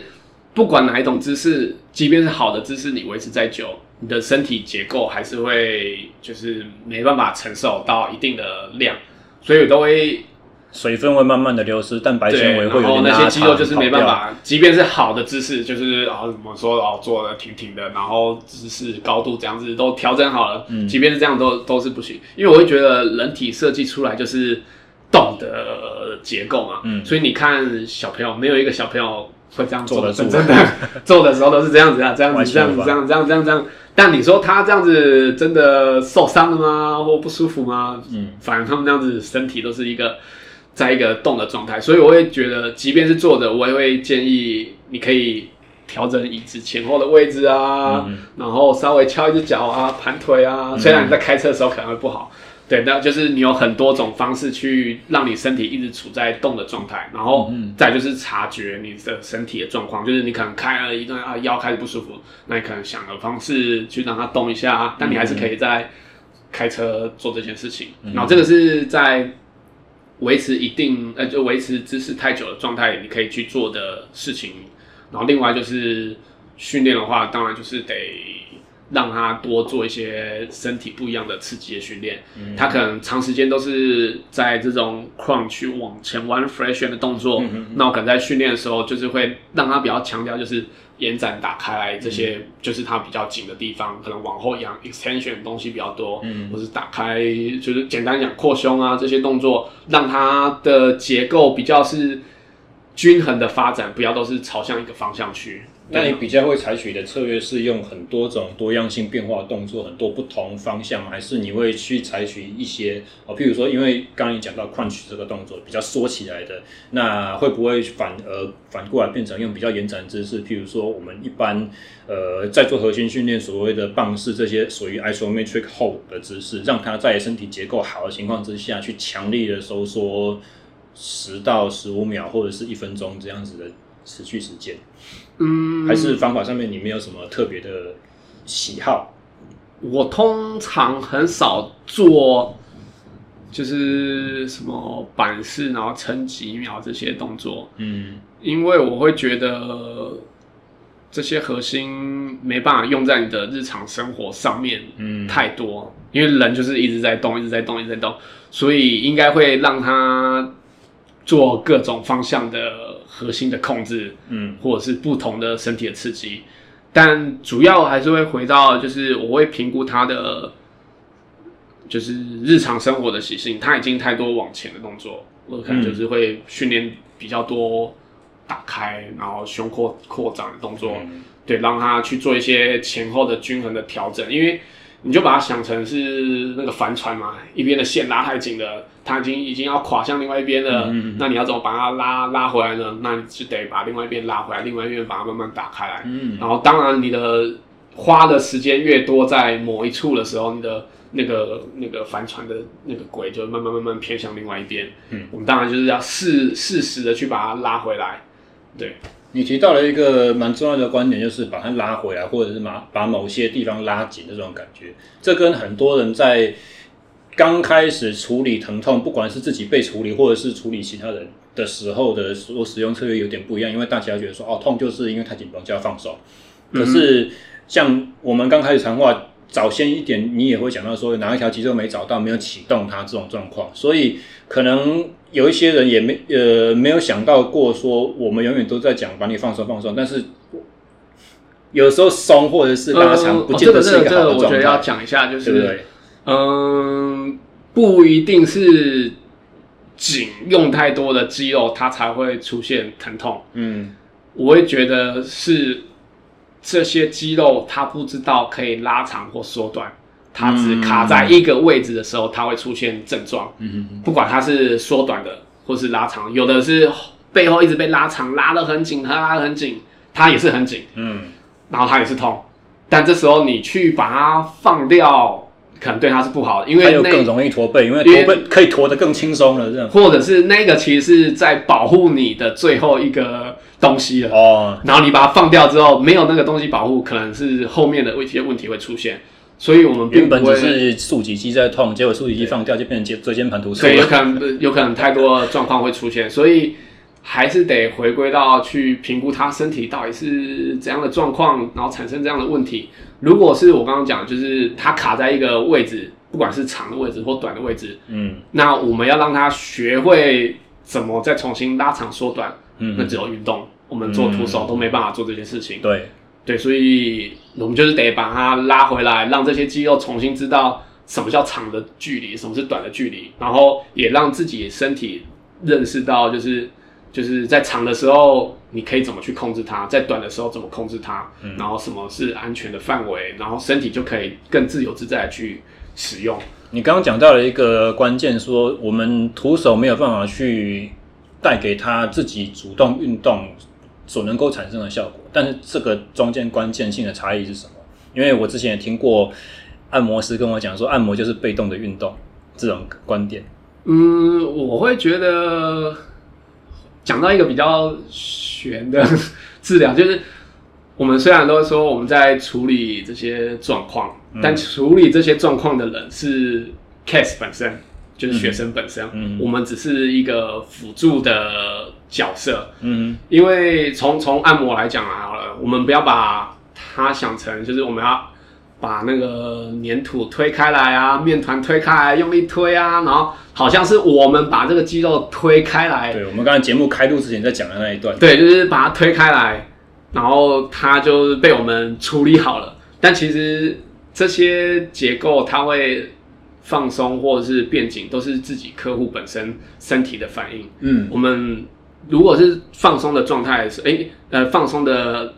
[0.56, 3.68] 不管哪一种姿势，即便是好的姿势，你维持再久，
[4.00, 8.96] 你的身体结构还是会就是没办法承受到一定的量，
[9.44, 10.26] 所以我都会
[10.72, 13.12] 水分会慢慢的流失，蛋白纤维会有点拉长。
[13.12, 24.62] 然后那些肌肉就是没办法，即便是好的姿势，就是啊怎么说哦，坐的挺挺的，然后姿势高度这样子都调整好了，嗯，即便是这样都都是不行，因为我会觉得人体设计出来就是
[25.12, 30.68] 动的结构嘛，嗯，所以你看小朋友，没有一个小朋友会这样做的，真的
[31.04, 33.66] 做的时候都是这样子啊，这样子，这样子，这样，这样，这样，这样。
[33.94, 37.04] 但你说他这样子真的受伤了吗？
[37.04, 38.02] 或不舒服吗？
[38.14, 40.16] 嗯，反正他们这样子身体都是一个
[40.74, 45.50] 在一个动的状态，所以我会觉得，即便是坐着，我也会建议你可以
[45.88, 50.78] 调整椅子前后的位置啊，嗯、然后稍微翘一只脚啊，盘腿啊。
[50.78, 52.32] 虽然你在开车的时候可能会不好。
[52.70, 62.14] 对，那就是你有很多种方式去让你身体一直处在动的状态，然后再就是察觉你的身体的状况，就是你可能开了一段啊腰开始不舒服，
[62.46, 65.90] 那你可能想个方式去让它动一下，但你还是可以在
[66.50, 67.90] 开车做这件事情。
[68.14, 69.30] 然后这个是在
[70.22, 74.54] 维持一定呃就维持姿势太久的状态，你可以去做的事情。
[75.12, 76.16] 然后另外就是
[76.58, 78.41] 训练的话，当然就是得。
[78.92, 90.66] 让他多做一些身体不一样的刺激的训练，嗯、他可能长时间都是在这种 crunch 往前弯 flexion 的动作，嗯、那我可能在训练的时候，就是会让他比较强调，就是
[90.98, 97.20] 延展打开来这些，嗯、就是他比较紧的地方，可能往后仰 extension 的东西比较多，嗯、或是打开，
[97.62, 102.20] 就是简单讲扩胸啊这些动作，让他的结构比较是
[102.94, 105.62] 均衡的发展，不要都是朝向一个方向去。
[105.92, 113.36] 那你比较会采取的策略是用很多种多样性变化动作，很多不同方向，还是你会去采取一些哦？
[113.36, 120.44] 譬如说，因为刚刚你讲到 crunch 这个动作比较缩起来的，那会不会反而反过来变成用比较延展姿势？
[120.44, 121.70] 譬如说，我们一般
[122.08, 130.40] 呃在做核心训练，所谓的棒式这些属于 isometric hold 的姿势，让它在身体结构好的情况之下去强力的收缩
[130.96, 133.66] 十到十五秒或者是一分钟这样子的
[134.06, 134.78] 持续时间。
[135.44, 137.70] 嗯，还是方法上面你没有什么特别的
[138.46, 139.12] 喜好？
[139.82, 142.56] 我通常很少做，
[143.52, 147.68] 就是什么板式，然后撑几秒这些动作。
[147.78, 150.20] 嗯，因为我会觉得
[151.10, 155.92] 这些核心没办法用在你的日常生活上面，嗯，太多。
[156.12, 158.14] 因为人就是一直在动，一直在动，一直在动，
[158.52, 160.54] 所以应该会让他
[161.26, 162.91] 做各种方向的。
[163.22, 166.42] 核心的控制，嗯，或者是不同的身体的刺激，
[166.92, 170.54] 但主要还是会回到，就是我会评估他的，
[171.88, 177.96] 就是日常生活的习性，他已经太多往前的动作，我可能就是会训练比较多
[178.48, 184.60] 打开，然后胸廓扩展的动作，嗯、对，让他去做一些前后的均衡的调整，因为。
[185.04, 190.86] 你就把它想成是那个帆船嘛，一边的线拉太紧了，它已经已经要垮向另外一边了。
[190.90, 193.00] 嗯嗯，那你要怎么把它拉拉回来呢？
[193.02, 196.04] 那你就得把另外一边拉回来，另外一边把它慢慢打开来。
[196.06, 197.56] 嗯，然后当然你的
[197.96, 204.90] 花的时间越多，在某一处的时候，你的那个那个帆船的那个轨就慢慢慢慢偏向另外一边。
[205.10, 208.22] 嗯，我们当然就是要适适时的去把它拉回来。
[208.78, 208.96] 对。
[209.34, 214.94] 你提到了一个蛮重要的观点，就是把它拉回来，或者是把把某些地方拉紧的这种感觉。
[215.22, 216.54] 这跟很多人在
[217.42, 223.72] 刚开始处理疼痛，不管是自己被处理，或者是处理其他人的时候的所使用策略有点不一样。
[223.72, 226.20] 因为大家觉得说，哦，痛就是因为太紧绷就要放手。
[226.72, 227.32] 可是
[227.68, 235.10] 像我们刚开始谈话早先一点，你也会想到说，哪一条肌肉没找到，没有启动它这种状况，所以可能。
[235.32, 240.26] 有一些人也没呃没有想到过说，我们永远都在讲把你放松放松，但是
[241.72, 244.42] 有时候松或者是拉长，不见得是一个好的状态。
[244.42, 245.86] 这个我觉得要讲一下，就是对对
[246.26, 247.40] 嗯，
[247.74, 249.14] 不一定是
[249.96, 253.42] 紧用太多的肌肉，它才会出现疼痛。
[253.54, 253.96] 嗯，
[254.34, 255.84] 我会觉得是
[256.62, 259.92] 这些肌肉它不知道可以拉长或缩短。
[260.34, 263.52] 它只卡在一个位置的时候，它会出现症状。
[263.58, 266.90] 嗯哼，不管它是缩短的，或是拉长，有的是
[267.34, 269.82] 背后一直被拉长，拉得很紧，它拉得很紧，
[270.14, 270.86] 它也是很紧。
[270.96, 271.24] 嗯，
[271.70, 272.42] 然后它也是痛。
[272.88, 275.51] 但这时候你去把它放掉，
[275.82, 279.72] 可能对他是不好的，因为那更容易驼背，因为驼背可以驼得更轻松了。
[279.72, 284.30] 这样，或者是那个其实是在保护你的最后一个东西了。
[284.30, 289.22] 哦，然后你把它放掉之后，没有那个东西保护，可能是后面的一些问题会出现。
[289.58, 293.82] 所以我们原本只是竖脊肌在痛，结果竖脊肌放掉就变成椎间盘突出。
[293.82, 296.76] 对，有可能有可能太多状况会出现，所以
[297.22, 302.90] 还是得回归到去评估他身体到底是怎样的状况，然后产生这样的问题。
[303.20, 315.80] 如果是我刚刚讲，就是他卡在一个位置，不管是长的位置或短的位置，嗯，那我们要让他学会怎么再重新拉长缩短，嗯，那只有运动，我们做徒手都没办法做这些事情。
[315.82, 316.10] 对，
[316.44, 325.22] 对，所以我们就是得把它拉回来，让这些肌肉重新知道什么叫长的距离，什么是短的距离，然后也让自己身体
[325.64, 326.70] 认识到，就是
[327.12, 335.62] 就是在长的时候你可以怎么去控制它，在短的时候怎么控制它，嗯，然后什么是安全的范围，然后身体就可以更自由自在的去
[335.96, 336.38] 使用。
[336.72, 340.92] 你刚刚讲到了一个关键，说我们徒手没有办法去
[341.42, 343.50] 带给他自己主动运动
[344.08, 347.74] 所能够产生的效果，但是这个中间关键性的差异是什么？
[348.14, 349.32] 因为我之前也听过
[349.90, 352.16] 按摩师跟我讲说，按摩就是被动的运动
[352.56, 353.44] 这种观点。
[353.84, 355.96] 嗯，我会觉得
[357.04, 359.06] 讲到一个比较悬的
[359.62, 360.22] 治疗，就是
[360.96, 364.16] 我们虽然都说我们在处理这些状况。
[364.42, 366.72] 但处理这些状况的人是
[367.06, 367.82] case 本身，
[368.18, 369.06] 就是学生本身。
[369.12, 372.70] 嗯，我们只是一个辅助的角色。
[372.80, 378.31] 嗯，因为从从按摩来讲啊，好了，我们不要把它想成就是我们要
[378.82, 386.12] 把那个粘土推开来啊，面团推开来，用力推啊，然后好像是我们把这个肌肉推开来。
[386.12, 388.18] 对，我们刚才节目开录之前在讲的那一段。
[388.20, 389.70] 对，就是把它推开来，
[390.12, 392.76] 然后它就被我们处理好了。
[393.00, 393.78] 但其实。
[394.14, 396.12] 这些结构它会
[396.64, 400.68] 放松或者是变紧，都是自己客户本身身体的反应。
[400.82, 401.66] 嗯，我们
[402.10, 405.34] 如果是放松的状态是，诶，呃，放松的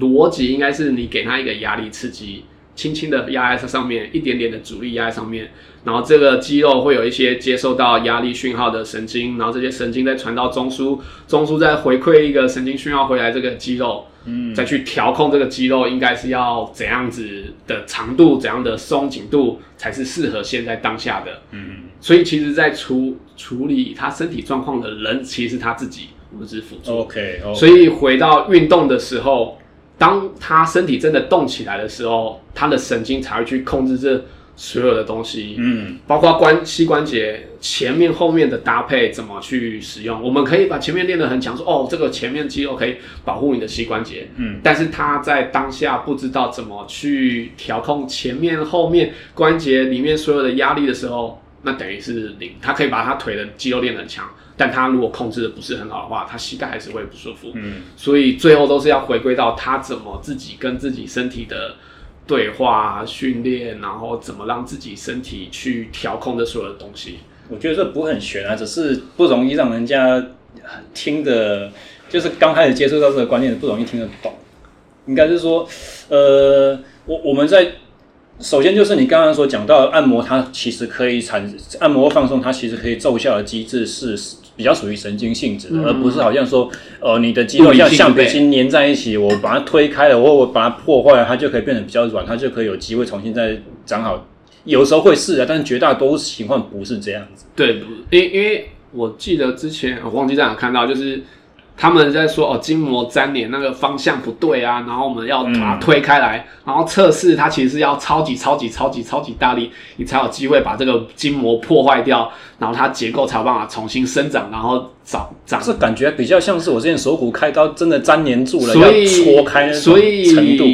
[0.00, 5.50] 逻辑应该是你给他一个压力刺激，轻轻的压在这上面，一点点的阻力压在上面，
[5.84, 10.98] 然后这个肌肉会有一些接受到压力讯号的神经，然后这些神经再传到中枢，
[11.28, 14.06] 中枢再回馈一个神经讯号回来这个肌肉。
[14.26, 21.42] 嗯，再去调控这个肌肉应该是要怎样子的长度，怎样的松紧度才是适合现在当下的。
[21.50, 27.00] 嗯，所以其实，在处处理他身体状况的人，其实他自己，我们只是辅助。
[27.00, 27.54] OK，, okay.
[27.54, 29.58] 所以回到运动的时候，
[29.98, 34.24] 当他身体真的动起来的时候，他的神经才会去控制这。
[34.56, 40.22] 所有的东西，嗯，包括关膝关节前面后面的搭配怎么去使用？
[40.22, 52.52] 我们可以把前面练得很强，说哦，这个前面肌肉可以保护你的膝关节，嗯，但是他在当下不知道怎么去调控前面后面关节里面所有的压力的时候，那等于是零。
[52.62, 54.24] 他可以把他腿的肌肉练得很强，
[54.56, 61.76] 但他如果控制的不是很好的话，他膝盖还是会不舒服，嗯，所以最后都是要回归到他怎么自己跟自己身体的。
[62.26, 67.18] 对话训练，然后怎么让自己身体去调控这所有的东西？
[67.50, 70.24] 我觉得这不会很悬啊，只是不容易让人家
[70.94, 71.70] 听的，
[72.08, 74.32] 就是刚开始接触到这个观念不容易听得懂。
[75.06, 75.68] 应该是说，
[76.08, 77.70] 呃，我我们在
[78.40, 84.18] 首先就是你刚刚所讲到的按摩，它其实可以产按摩放松，它其实可以奏效的机制是。
[84.56, 86.70] 比较属于神经性质的，嗯、而不是好像说，
[87.00, 94.24] 呃，你的肌肉像橡皮筋粘在一起，我把它推开了，或我把它破坏了，它就可以变得比较软，它就可以有机会重新再长好。
[94.62, 97.46] 有时候会是啊，但是绝大多数情况不是这样子。
[97.56, 101.20] 对，因因为我记得之前我忘记在哪看到，就是。
[101.76, 115.60] 他们在说哦，筋膜粘连那个方向不对啊，然后我们要把它推开来，嗯、然后测试它其实是要超级超级超级超级大力，你才有机会把这个筋膜破坏掉，然后它结构才有办法重新生长，然后长长。
[115.60, 119.96] 这感觉比较像是我之前手骨开刀真的粘连住了，所以要戳开那种
[120.34, 120.64] 程度，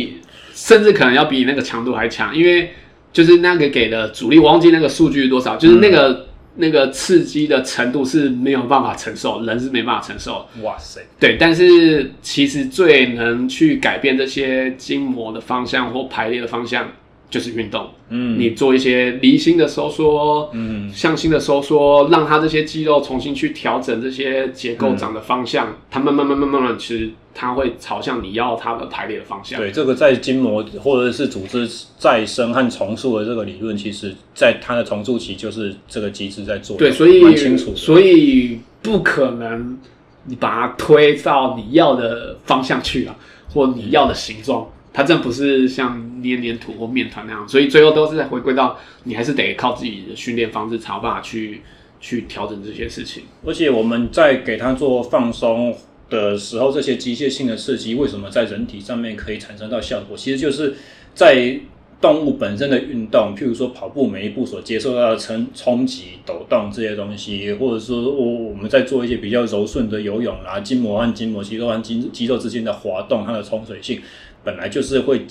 [0.53, 2.71] 甚至可能要比那个强度还强，因为
[3.13, 6.09] 就是那个给的阻力，我忘记那个数据是多少，就是那个。
[6.11, 6.27] 嗯
[6.61, 10.47] 那个刺激的程度是没有办法承受，人是没办法承受。
[10.63, 11.01] 哇塞！
[11.19, 16.89] 对，但是其实最能去改变这些筋膜的方向或排列的方向，
[17.31, 17.89] 就是运动。
[18.09, 29.61] 嗯，你做一些离心的收缩，嗯，向心的收缩，让它这些肌肉重新去调整这些结构长的方向，嗯、它慢慢慢慢慢慢其实它会朝向你要它的排列的方向。
[29.61, 36.77] 对，这个在筋膜或者是组织再生和重塑的这个理论，其实在它的重塑期就是这个机制在做。
[36.77, 39.79] 对，所以蛮清楚，所以不可能
[40.25, 43.15] 你把它推到你要的方向去了，
[43.55, 44.63] 或你要的形状。
[44.63, 51.61] 嗯它这不是像捏黏土或面团那样，所以最后都是在回归到你还是得靠自己的训练方式，才有办法去
[52.01, 53.23] 去调整这些事情。
[53.45, 55.75] 而且我们在给它做放松
[56.09, 60.17] 的时候，这些机械性的刺激为什么在人体上面可以产生到效果？
[60.17, 60.75] 其实就是
[61.15, 61.61] 在
[62.01, 74.01] 动物本身的运动，譬如说跑步，每一步所接受到的冲冲击、抖动这些东西，或者说我我们在做一些比较柔顺的游泳啦，筋膜和筋膜、肌肉和筋肌肉之间的滑动，它的冲水性。
[74.43, 75.27] 本来就是会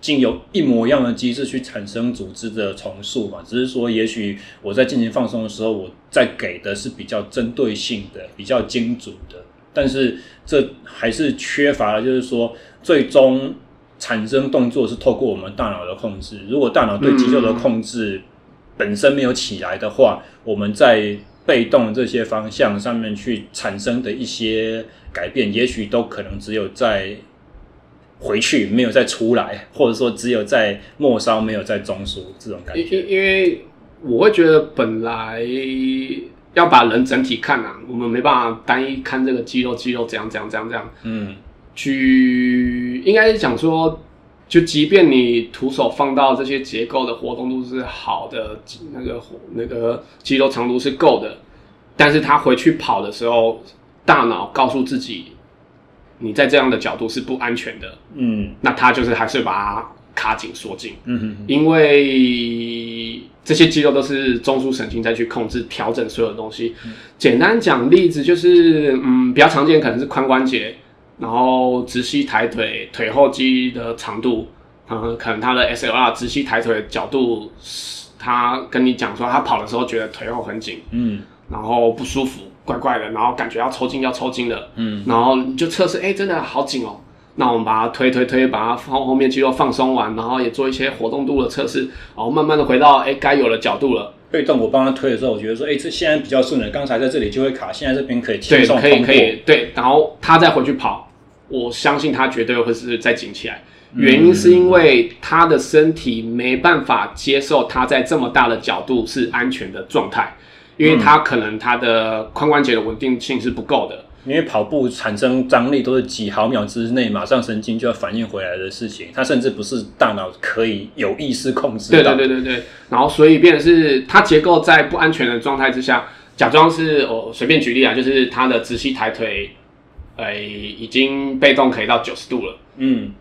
[0.00, 9.36] 经由一模一样的机制去产生组织的重塑嘛，只是说也许我在进行放松的时候，我在给的是比较针对性的、比较精准的，
[9.72, 12.52] 但是这还是缺乏了，就是说
[12.82, 13.54] 最终
[14.00, 16.40] 产生动作是透过我们大脑的控制。
[16.48, 18.20] 如果大脑对肌肉的控制
[18.76, 27.16] 本身没有起来的话，嗯、我们在被动这些方向上面去产生的一些改变，也许都可能只有在。
[28.22, 32.82] 回去没有再出来，或者说只有在末梢没有在中枢这种感觉。
[32.82, 33.64] 因因为
[34.00, 35.42] 我会觉得本来
[36.54, 40.90] 要把人整体看啊，我们没办法单一看这个肌肉，肌肉怎样怎样怎样怎样。
[41.02, 41.34] 嗯，
[41.74, 44.00] 去应该是讲说，
[44.48, 48.60] 就即便你徒手放到这些结构的活动度是好的，
[48.92, 49.20] 那个
[49.54, 51.38] 那个肌肉长度是够的，
[51.96, 53.62] 但是他回去跑的时候，
[54.04, 55.32] 大脑告诉自己。
[56.22, 66.76] 你在这样的角度是不安全的，嗯，那他就是还是把它卡紧缩紧，嗯哼，因为这些肌肉都是中枢神经再去控制调整所有的东西。
[66.84, 70.76] 嗯、简单讲例子就是，嗯，比较常见可能是髋关节，
[71.18, 74.48] 然后直膝抬腿，腿后肌的长度，
[74.88, 77.50] 嗯，可能他的 SLR 直膝抬腿的角度，
[78.18, 82.42] 他跟你讲说他跑的时候觉得腿后很紧，嗯，然后不舒服。
[82.64, 87.00] 怪怪的，然后感觉要抽筋，要抽筋了，嗯，然后你就测试，哎、欸，真的好紧哦。
[87.36, 91.80] 那我们把它推推推，把它放后面肌肉放松完，然后也做一些活动度的测试，
[92.14, 94.14] 然后慢慢的回到哎该有的角度了。
[94.30, 98.80] 被动我帮他推的时候，我觉得说，哎、欸，这现在比较顺了，刚才在这里就会卡，现在这边可以轻松。
[98.80, 101.10] 对，可以可以，对，然后他再回去跑，
[101.48, 103.62] 我相信他绝对会是再紧起来。
[103.94, 110.34] 原因是因为他的身体没办法接受他在这么大的角度是安全的状态。
[110.82, 121.92] 因为它可能它的髋关节的稳定性是不够的，因为跑步产生张力都是几毫秒之内马上神经就要反应回来的事情，它甚至不是大脑可以有意识控制。
[121.92, 129.50] 对对对对对，然后所以变成是它结构在不安全的状态之下，假装是我随便举例啊，就是他的直膝抬腿，
[130.16, 133.12] 呃，已经被动可以到九十度了，嗯，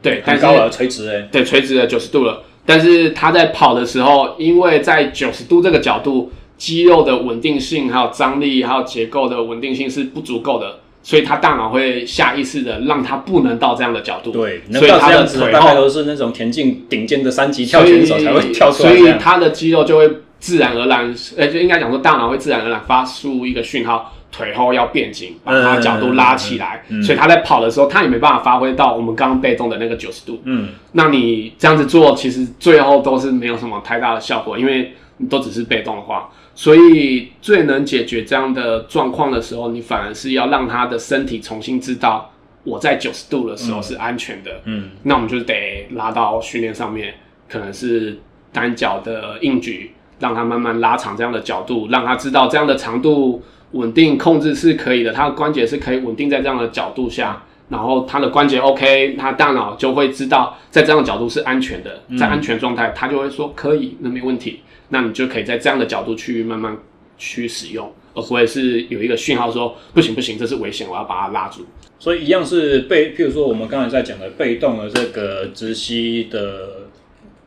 [0.00, 6.32] 对，很高了，垂直哎，对，垂直的九十度了，但是他在跑的时候，因为在九十度这个角度。
[6.62, 14.30] 肌肉的稳定性，还有张力，还有结构的稳定性是不足够的，所以他大脑会下意识的让他不能到这样的角度。
[14.30, 18.94] 对，所以他的腿大概都是那种田径顶尖的三级跳选手才会跳出来。
[18.94, 20.08] 所以他的肌肉就会
[20.38, 26.84] 自然而然，呃，就应该讲说大脑会自然而然发出一个讯号，腿后要变紧，把他的角度拉起来。
[26.88, 30.40] 嗯嗯嗯嗯、所以他在跑的时候，他也没办法发挥到我们刚刚被动的那个九十度。
[30.44, 36.30] 嗯，那你这样子做，其实最后都是没有什么太大的效果，因为你都只是被动的话。
[36.54, 42.30] 所以最能解决这样的状况的时候，你反而是要让他的身体重新知道
[42.64, 44.60] 我在九十度的时候是安全的。
[44.64, 47.14] 嗯，那我们就得拉到训练上面，
[47.48, 48.18] 可能是
[48.52, 64.60] 单脚的硬举，让他慢慢拉长这样的角度，让他知道这样的长度稳定控制是可以的，他的关节是可以稳定在这样的角度下，然后他的关节 OK，他大脑就会知道在这样的角度是安全的，在安全状态，他就会说可以，那没问题。
[64.92, 66.76] 那你就可以在这样的角度去慢慢
[67.16, 71.64] 去使用，而不会是有一个讯号说不行不行，这是危险，我要把它拉住。
[71.98, 76.88] 所以一样是被，譬如说我们刚才在讲的被动的这个直膝的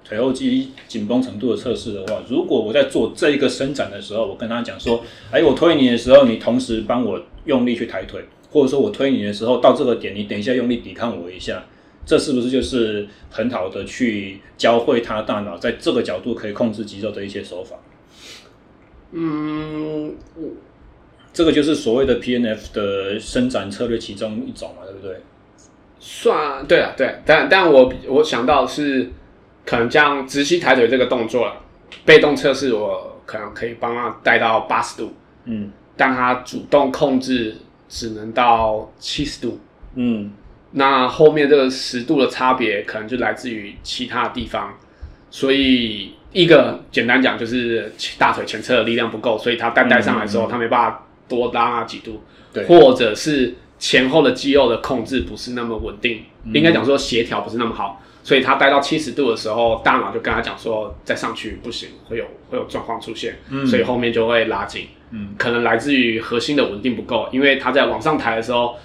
[0.04, 11.64] 腿后肌紧绷程度的测试的话，如果我在做这一个伸展的时候，我跟他讲说，哎，我推你的时候，你同时帮我用力去抬腿，或者说我推你的时候到这个点，你等一下用力抵抗我一下。
[12.06, 17.76] 这是不是就是很好的去教会他大脑在这个角度可以控制肌肉的一些手法？
[19.12, 20.16] 嗯，
[21.34, 25.16] 这个就是所谓的 PNF 的伸展策略其中一种嘛，对不对？
[25.99, 29.10] 算对啊，对，但但我我想到是
[29.66, 31.56] 可能将直膝抬腿这个动作了，
[32.06, 35.12] 被动测试我可能可以帮他带到八十度，
[35.45, 37.56] 嗯，但他主动控制
[37.89, 39.58] 只能到七十度，
[39.95, 40.32] 嗯。
[40.78, 44.78] 那后面这个十度的差别，可能就来自于其他的地方，
[45.32, 52.21] 所以一个简单讲就是大腿前侧的力量不够，所以他带带上来的时候，他没办法多拉那几度，
[52.51, 56.23] 对，或者是前后的肌肉的控制不是那么稳定，
[56.53, 68.76] 应该讲说协调不是那么好，所以他带到七十度的时候，大脑就跟他讲说再上去不行，会有会有状况出现，所以后面就会拉紧，嗯，可能来自于核心的稳定不够，因为他在往上抬的时候。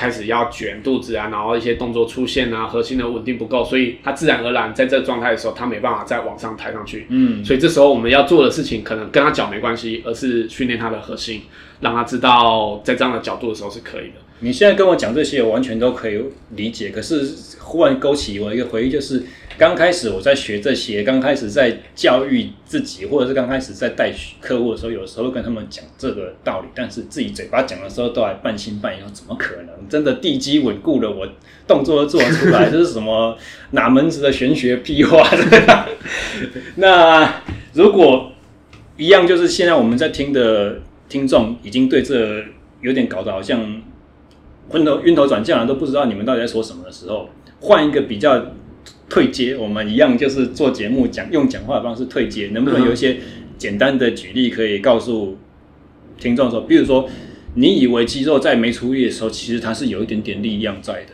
[0.00, 7.06] 开始要卷肚子啊，然后一些动作出现啊，核心的稳定不够，所以他自然而然在这个状态的时候，他没办法再往上抬上去。
[7.10, 11.42] 嗯，所以这时候我们要做的事情，可能跟他脚没关系，而是训练他的核心，
[11.80, 14.14] 让他知道在这样的角度的时候是可以的。
[14.38, 16.18] 你现在跟我讲这些，我完全都可以
[16.56, 16.88] 理解。
[16.88, 17.28] 可是
[17.58, 19.22] 忽然勾起我一个回忆，就是
[19.60, 29.86] 刚开始我在学这些，刚开始在教育自己，或者是刚开始在带客户的时候，有时候跟他们讲这个道理，但是自己嘴巴讲的时候都还半信半疑，怎么可能？
[29.86, 31.28] 真的地基稳固了，我
[31.66, 33.36] 动作都做出来，这是什么
[33.72, 35.30] 哪门子的玄学屁话？
[36.76, 37.42] 那
[37.74, 38.32] 如果
[38.96, 42.42] 一样，就是现在我们在听的听众已经对这
[42.80, 43.82] 有点搞得好像
[44.70, 47.28] 昏头晕头转向了，都不知道你们到底在说什么的时候，
[47.60, 48.42] 换一个比较。
[49.10, 53.16] 退阶，我们一样就是做节目讲用讲话的方式退阶，能不能有一些
[53.58, 55.36] 简单的举例可以告诉
[56.16, 57.08] 听众说，比如说
[57.54, 61.08] 你以为肌肉在没出力的时候，其实它是有一点点力量在的，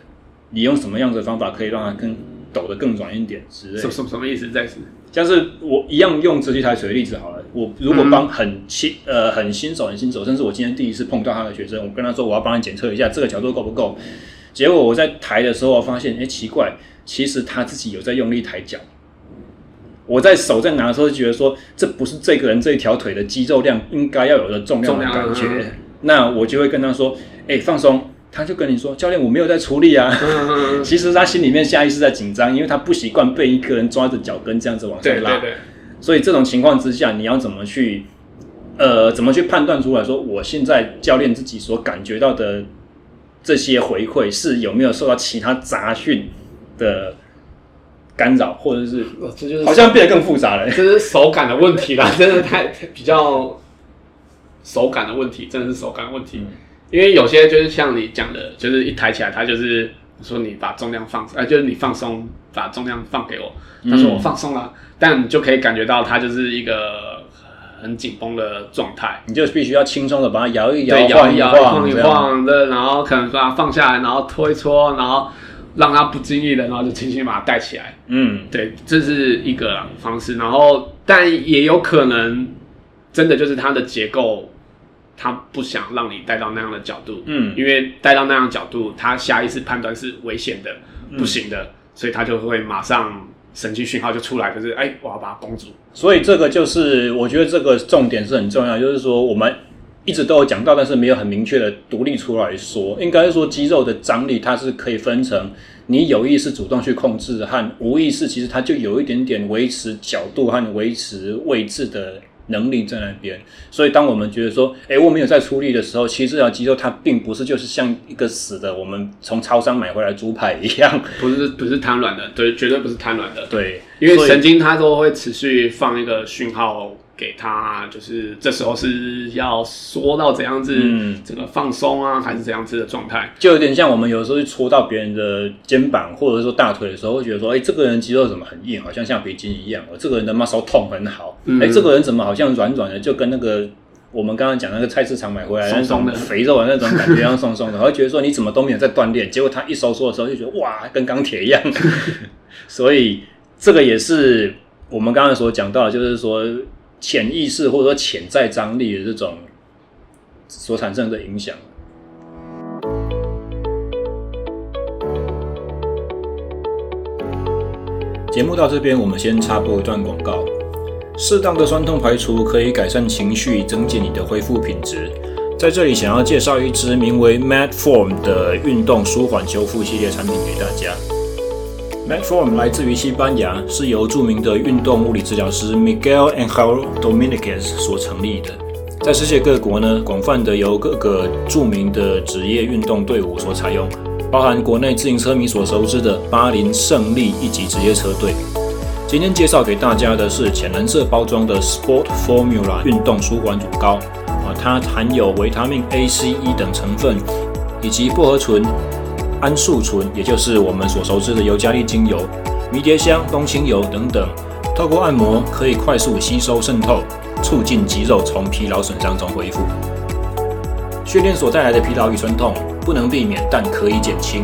[0.50, 2.14] 你用什么样的方法可以让它更
[2.52, 3.80] 抖得更软一点之类？
[3.80, 4.50] 什什什么意思？
[4.50, 4.76] 再次，
[5.10, 13.96] 像是我一样用直立抬水的例子好了，我如果帮很新呃很新手很新手，甚至我今天第一次碰到他的学生，我跟他说我要帮你检测一下这个角度够不够，
[14.52, 16.76] 结果我在抬的时候我发现，哎、欸，奇怪。
[17.06, 18.78] 其实他自己有在用力抬脚，
[20.04, 25.46] 我在手在拿的时候就觉得说，这不是这个人这一条腿的肌肉量应该要有的重量的感觉。
[25.46, 27.16] 嗯、那我就会跟他说
[27.48, 30.14] ：“哎、欸，放松。”他就跟你说：“教练，我没有在出力啊。
[30.20, 35.38] 嗯” 其实他心里面下意识在紧张，因为他不习惯被一个人抓着脚跟这样子往上拉。
[35.38, 35.56] 对对对。
[36.02, 38.04] 所以这种情况之下，你要怎么去
[38.76, 42.62] 呃，怎么去判断出来说，我现在教练自己所感觉到的
[43.42, 46.28] 这些回馈是有没有受到其他杂讯？
[46.78, 47.14] 的
[48.16, 49.04] 干扰，或者是，
[49.36, 50.70] 这就是好像变得更复杂了。
[50.70, 52.64] 这是手感的问题啦，真的太
[52.94, 53.60] 比较
[54.64, 56.38] 手感的问题，真的是手感问题。
[56.40, 56.46] 嗯、
[56.90, 63.52] 因为有些就是像你讲的，就是一抬起来，它就是说你把重量放，哎，就是你放松，把重量放给我。
[63.90, 67.22] 他说我放松了，嗯、但你就可以感觉到它就是一个
[67.82, 75.28] 很紧绷的状态，你就必须要轻松的把它摇一摇，摇一摇，晃一晃的，然后可能把它放下来，然后拖一搓，然后。
[75.76, 77.94] 让他不经意的，然后就轻轻把它带起来。
[78.06, 80.36] 嗯，对，这是一个方式。
[80.36, 82.48] 然后，但也有可能，
[83.12, 84.50] 真的就是它的结构，
[85.16, 87.22] 他不想让你带到那样的角度。
[87.26, 90.76] 嗯，因为带到那样的角度，他下意识判断是危险的、
[91.18, 95.68] 不行的，嗯、所以他就会马上神经讯号就出来，就是哎，我要把它绷住。
[95.92, 99.54] 所以这个就是，我觉得这个重点是很重要，就是说我们。
[100.06, 102.96] 一直都有讲到，但是没有很明确的独立出来说。
[103.00, 105.50] 应该说，肌肉的张力它是可以分成
[105.88, 112.14] 你有意识主动去控制和无意识，其实它就有一点点维持角度和维持位置的
[112.46, 113.40] 能力在那边。
[113.70, 126.94] 所以，当我们觉得说，哎，我没有在出力的时候，其实这条肌肉它并不是就是像一个死的，我们从超商买回来猪排一样，不是不是瘫软的，对，绝对不是瘫软的，对，因为神经它都会持续放一个讯号。
[127.16, 133.32] 给他就是这时候是要说到怎样子，嗯，这个放松啊，还是怎样子的状态？
[133.38, 139.82] 就有点像我们有时候去戳到别人的肩膀或者说大腿的时候，会觉得说，哎，这个人肌肉怎么很硬，好像橡皮筋一样。
[139.98, 143.66] 这个人的 muscle tone 很好，哎，这个人怎么好像软软的，就跟那个
[144.12, 147.78] 我们刚刚讲那个菜市场买回来那种肥肉的那种感觉一样松松的。
[147.78, 151.62] 会觉得说你怎么都没有在锻炼，结果他一收缩的时候就觉得哇，跟钢铁一样。
[152.68, 153.22] 所以
[153.58, 154.54] 这个也是
[154.90, 156.44] 我们刚刚所讲到的，就是说。
[157.00, 159.38] 潜意识或者说潜在张力的这种
[160.48, 161.54] 所产生的影响。
[168.32, 170.44] 节目到这边，我们先插播一段广告。
[171.16, 175.10] 适当的酸痛排除可以改善情绪，增进你的恢复品质。
[175.58, 180.92] 在这里，想要介绍一支名为 Medform 的运动舒缓修复系列产品给大家。
[182.08, 188.50] Metform 来自于西班牙，是由著名的运动物理治疗师 Miguel Angel Dominguez 所成立的。
[189.02, 193.88] 在世界各国呢，广泛的由各个著名的职业运动队伍所采用，
[194.30, 198.32] 包含国内自行车迷所熟知的巴林胜利一级职业车队。
[199.08, 203.98] 今天介绍给大家的是浅蓝色包装的 Sport Formula 运动舒缓乳膏
[204.28, 207.16] 啊，它含有维他命 A、C、E 等成分，
[207.82, 208.62] 以及薄荷醇。
[209.46, 212.18] 桉树醇，也就是我们所熟知的尤加利精油、
[212.72, 214.28] 迷迭香、冬青油等等，
[214.74, 217.04] 透过按摩可以快速吸收渗透，
[217.44, 219.60] 促进肌肉从疲劳损伤中恢复。
[221.04, 224.42] 训练所带来的疲劳与酸痛不能避免，但可以减轻。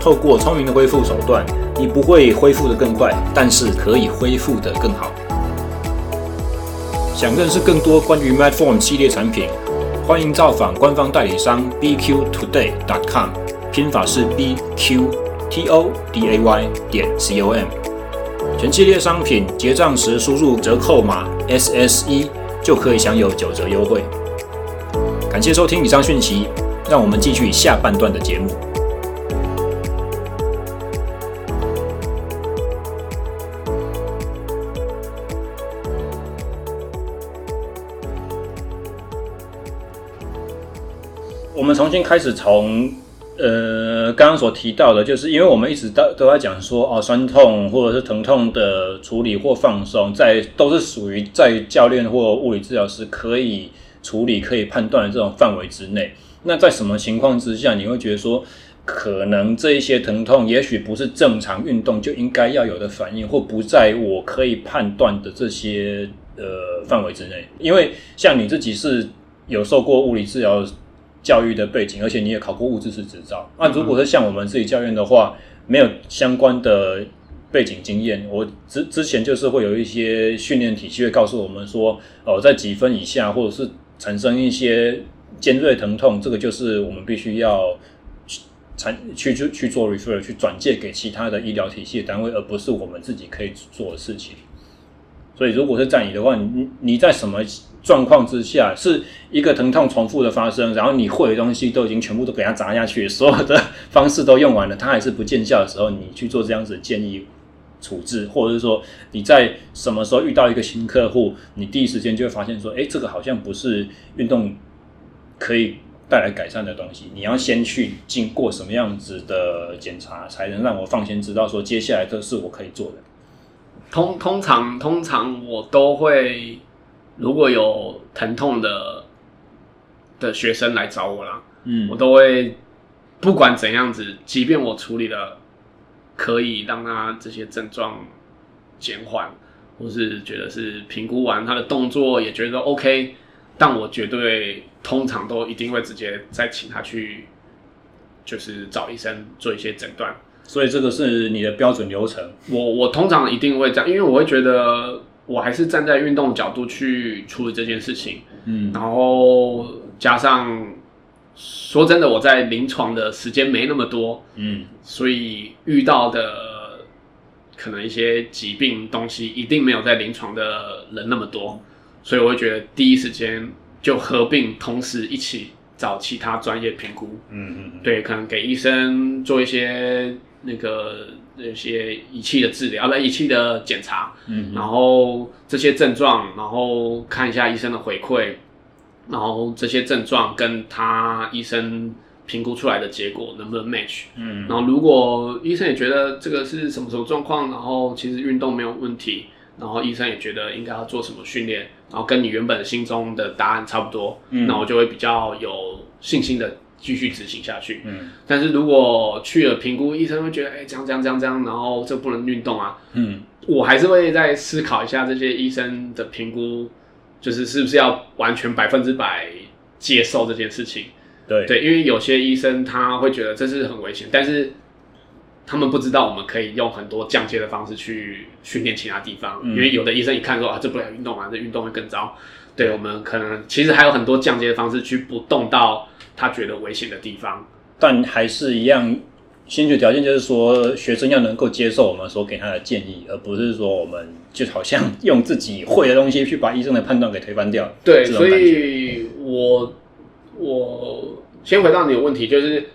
[0.00, 1.44] 透过聪明的恢复手段，
[1.76, 5.10] 你不会恢复得更快，但是可以恢复得更好。
[7.16, 9.48] 想认识更多关于 Medform 系列产品，
[10.06, 13.49] 欢迎造访官方代理商 bqtoday.com。
[13.72, 15.08] 拼法是 bq
[15.48, 17.54] today 点 com
[18.58, 22.28] 全系列商品结账时输入折扣码 sse
[22.62, 24.04] 就可以享有九折优惠。
[25.30, 26.48] 感谢收听以上讯息
[26.90, 28.48] 让我们继续下半段的节目。
[41.54, 42.92] 我们重新开始从
[43.40, 53.70] 呃刚刚所提到的，就是因为我们一直都都在讲说哦，酸痛或者是疼痛的处理或放松，在都是属于在教练或物理治疗师可以
[54.02, 56.12] 处理、可以判断的这种范围之内。
[56.42, 58.42] 那在什么情况之下，你会觉得说，
[58.84, 67.46] 可能这一些疼痛，也许不是正常运动就应该要有的反应，或不在我可以判断的这些呃范围之内？
[67.58, 69.06] 因为像你自己是
[69.48, 70.64] 有受过物理治疗
[71.22, 73.50] 教育的背景，而且你也考过物理治师执照。
[73.58, 77.04] 那如果是像我们自己教练的话，没有相关的
[77.50, 85.00] 背景经验，我之之前就是会有一些训练体系会告诉我们说，哦，在几分以下，或者是产生一些。
[85.38, 87.74] 尖锐疼痛，这个就是我们必须要
[89.14, 94.34] 去去去做 refer 去转介给其他的医疗体系的单位，而不是我们自己可以做的事情。
[95.38, 97.42] 所以，如果是在你的话，你你在什么
[97.82, 103.60] 状况之下，是一个疼痛重复的发生，然后你会的东西都已经全部都给它砸下去，所有的
[103.90, 107.26] 方式都用完了，它还是不见效的时候，你去做这样子建议
[107.80, 114.54] 处置，或者是说你在什么时候遇到一个新客户，你第一时间就会发现说，哎，这个好像不是运动。
[115.42, 115.76] 可以
[116.06, 122.98] 带来改善的东西，你要先去经过什么样子的检查，才能让我放心知道说接下来这是我可以做的。
[123.90, 126.58] 通通常通常我都会，
[127.20, 129.04] 如果有疼痛的
[130.18, 132.56] 的学生来找我啦，嗯，我都会
[133.20, 135.38] 不管怎样子，即便我处理了
[136.16, 138.06] 可以让他这些症状
[138.78, 139.30] 减缓，
[139.78, 143.14] 或是觉得是评估完他的动作也觉得 OK。
[143.58, 147.26] 但我绝对通常都一定会直接再请他去，
[148.24, 150.16] 就是找医生做一些诊断。
[150.44, 152.32] 所以这个是你的标准流程。
[152.48, 158.22] 我我通常一定会这样，因为我会觉得我还是站在运动角度去处理这件事情。
[158.46, 159.64] 嗯，然后
[159.96, 160.74] 加上
[161.36, 164.24] 说真的，我在临床的时间没那么多。
[164.34, 166.80] 嗯，所以遇到的
[167.56, 171.62] 可能一些疾病东西一定没有在临床的人那么多。
[172.02, 173.48] 所以我会觉得第一时间
[173.80, 177.20] 就合并，同时一起找其他专业评估。
[177.30, 181.06] 嗯嗯，对，可能给医生做一些那个
[181.42, 184.12] 那些仪器的治疗，啊，不，仪器的检查。
[184.26, 188.34] 嗯，然后这些症状，然后看一下医生的回馈，
[189.08, 191.94] 然后这些症状跟他医生
[192.26, 194.04] 评估出来的结果能不能 match？
[194.16, 199.26] 嗯，然后如果医生也觉得这个是什么什么状况，然后其实运动没有问题。
[199.58, 207.82] 然后医生也觉得应该要做什么训练，然后跟你原本心中的答案差不多，嗯，那我就会比较有信心的继续执行下去。
[207.84, 216.70] 嗯，但是如果去了评估，医生会觉得，哎，这样这样这样这样，然后这不能运动啊，嗯，我还是会再思考一下这些医生的评估，
[217.20, 219.28] 就是是不是要完全百分之百
[219.78, 220.86] 接受这件事情。
[221.28, 224.54] 对对，因为有些医生他会觉得这是很危险，但是。
[225.46, 232.16] 他们不知道我们可以用很多降阶的方式去训练其他地方，嗯、因为有的医生一看说啊，这不能运动啊，这运动会更糟。
[232.54, 235.88] 对，我们可能其实还有很多降阶的方式去不动到
[236.20, 237.48] 他觉得危险的地方，
[237.78, 238.94] 但还是一样，
[239.46, 247.72] 先决条件就是说学生要能够接受我们所给他的建议，而不是说我们就好像用自己会的东西去把医生的判断给推翻掉。
[247.82, 249.72] 对，所以我
[250.38, 252.68] 我先回到你的问题，就是。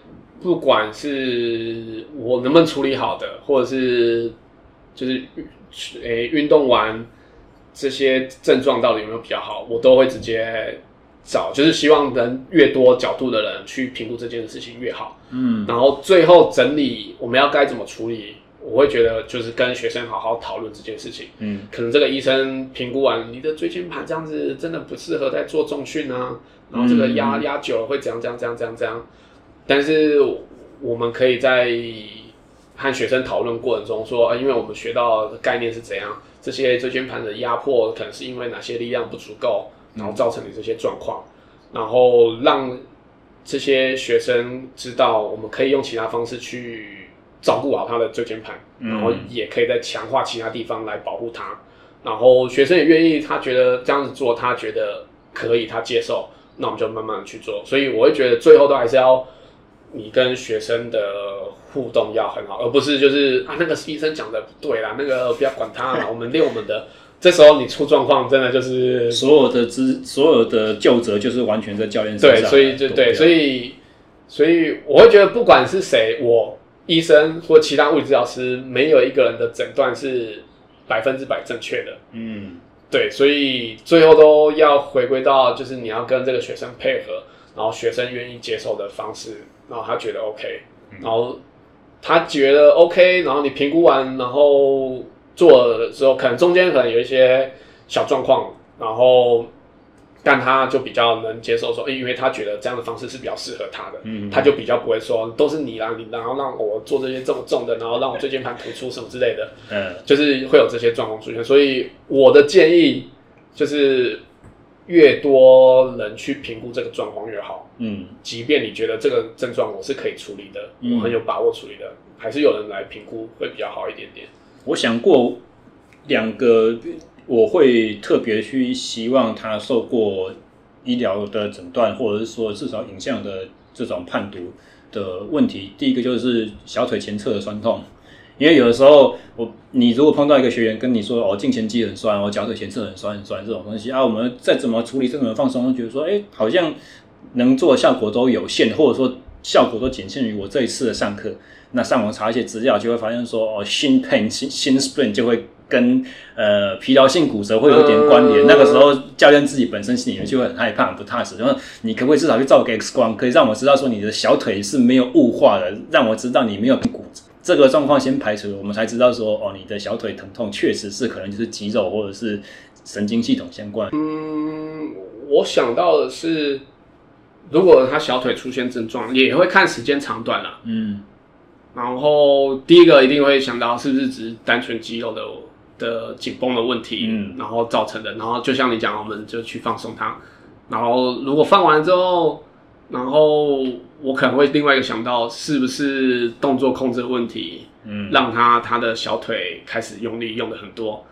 [0.43, 4.31] 不管是我能不能处理好的，或者是
[4.93, 5.23] 就是
[6.03, 7.03] 诶运动完
[7.73, 10.77] 这些症状到底有没有比较好，我都会直接
[11.25, 15.19] 找，就是希望能越多角度的人去评估这件事情越好。
[15.31, 21.29] 嗯，然后最后整理我们要该怎么处理，我会觉得就是跟学生好好讨论这件事情。
[21.39, 26.39] 嗯，可能这个医生评估完你的椎间盘这样子真的不适合再做重训啊，
[26.71, 29.05] 然后这个压压久了会怎样怎样怎样怎样怎样。
[29.65, 30.19] 但是
[30.79, 31.71] 我们可以在
[32.75, 41.23] 和学生讨论过程中说，啊，因为我们学到的概念是怎样，这些椎间盘的压迫可能是因为哪些力量不足够，然后造成的这些状况，
[41.73, 42.77] 然后让
[43.43, 47.09] 这些学生知道我们可以用其他方式去
[47.41, 51.59] 照顾好他的椎间盘，然后也可以再强化其他地方来保护他，
[52.03, 59.25] 然后学生也愿意，他觉得这样子做他觉得可以，他接受，那我们就慢慢去做，所以我会觉得最后都还是要。
[59.97, 60.99] 你跟学生的
[61.75, 66.87] 互动要很好，而不是就是啊，那个医生讲的不对啦，那个不要管他啦， 我们练我们的。
[67.19, 72.41] 这时候你出状况，真的就是所有的资，所有的究责就是完全在教练身上。
[72.41, 73.75] 对，所以就对，所以
[74.27, 80.43] 所以我会觉得，不管是谁，我医生或其他物理治疗师，没有一个人的诊断是
[80.87, 81.97] 百分之百正确的。
[82.13, 82.57] 嗯，
[82.89, 87.23] 对，所以最后都要回归到，就是你要跟这个学生配合。
[87.55, 90.59] 然后学生愿意接受的方式，然后他觉得 OK，
[91.01, 91.39] 然后
[92.05, 95.03] 他觉得 OK，然后你评估完，然后
[95.35, 97.51] 做了之后，可能中间可能有一些
[97.87, 99.47] 小状况，然后。
[100.27, 111.43] 但他就比较能接受说，因为他觉得这样的方式是比较适合他的，嗯，他就比较不会说都是你啦，你然后让我做这些这么重的，然后让我椎间盘突出什么之类的，嗯，就是会有这些状况出现。
[111.43, 113.07] 所以我的建议
[113.53, 114.19] 就是，
[114.87, 124.27] 越多人去评估这个状况越好，嗯，即便你觉得这个症状我是可以处理的，我很有把握处理的，还是有人来评估会比较好一点点。
[124.65, 125.37] 我想过
[126.07, 126.77] 两个。
[127.27, 130.31] 我会特别去希望他受过
[130.83, 134.53] 医疗的诊断，或者是说至少影像的这种判读
[134.91, 135.71] 的问题。
[135.75, 137.83] 第一个就是小腿前侧的酸痛，
[138.37, 146.73] 因为有的时候我你如果碰到一个学员跟你说哦，胫前肌很酸，我脚腿前侧很酸很酸这种东西啊，我们再怎么处理，再怎么放松，都觉得说哎，好像
[147.33, 151.35] 能做的效果都有限，或者说效果都仅限于我这一次的上课。
[151.71, 155.47] 那上网查一些资料，就会发现说哦，新 pain 新新 sprain 就会。
[155.67, 156.05] 跟
[156.35, 161.37] 呃疲劳性骨折会有一点关联，那个时候教练自己本身心里面就会很害怕、很不踏实。
[161.37, 167.23] 然后你可不可以至少去照个 X 光，可以让我知道说你的小腿是没有雾化的，让我知道你没有骨折。
[167.45, 172.41] 这个状况先排除，我们才知道说哦，你的小腿疼痛确实是可能就是肌肉或者是
[172.83, 173.87] 神经系统相关。
[173.93, 174.95] 嗯，
[175.27, 176.59] 我想到的是，
[177.51, 180.59] 如果他小腿出现症状，也会看时间长短啦。
[180.63, 181.03] 嗯，
[181.75, 185.21] 然后第一个一定会想到是不是只是单纯肌肉的。
[185.77, 190.15] 的紧绷的问题，嗯，然后造成的，然后就像你讲，我们就去放松它，
[190.69, 192.41] 然后如果放完之后，
[192.87, 193.61] 然后
[194.01, 201.05] 我可能会另外一个想到，是不是动作控制的问题，嗯，让他他的小腿开始用力用的很多，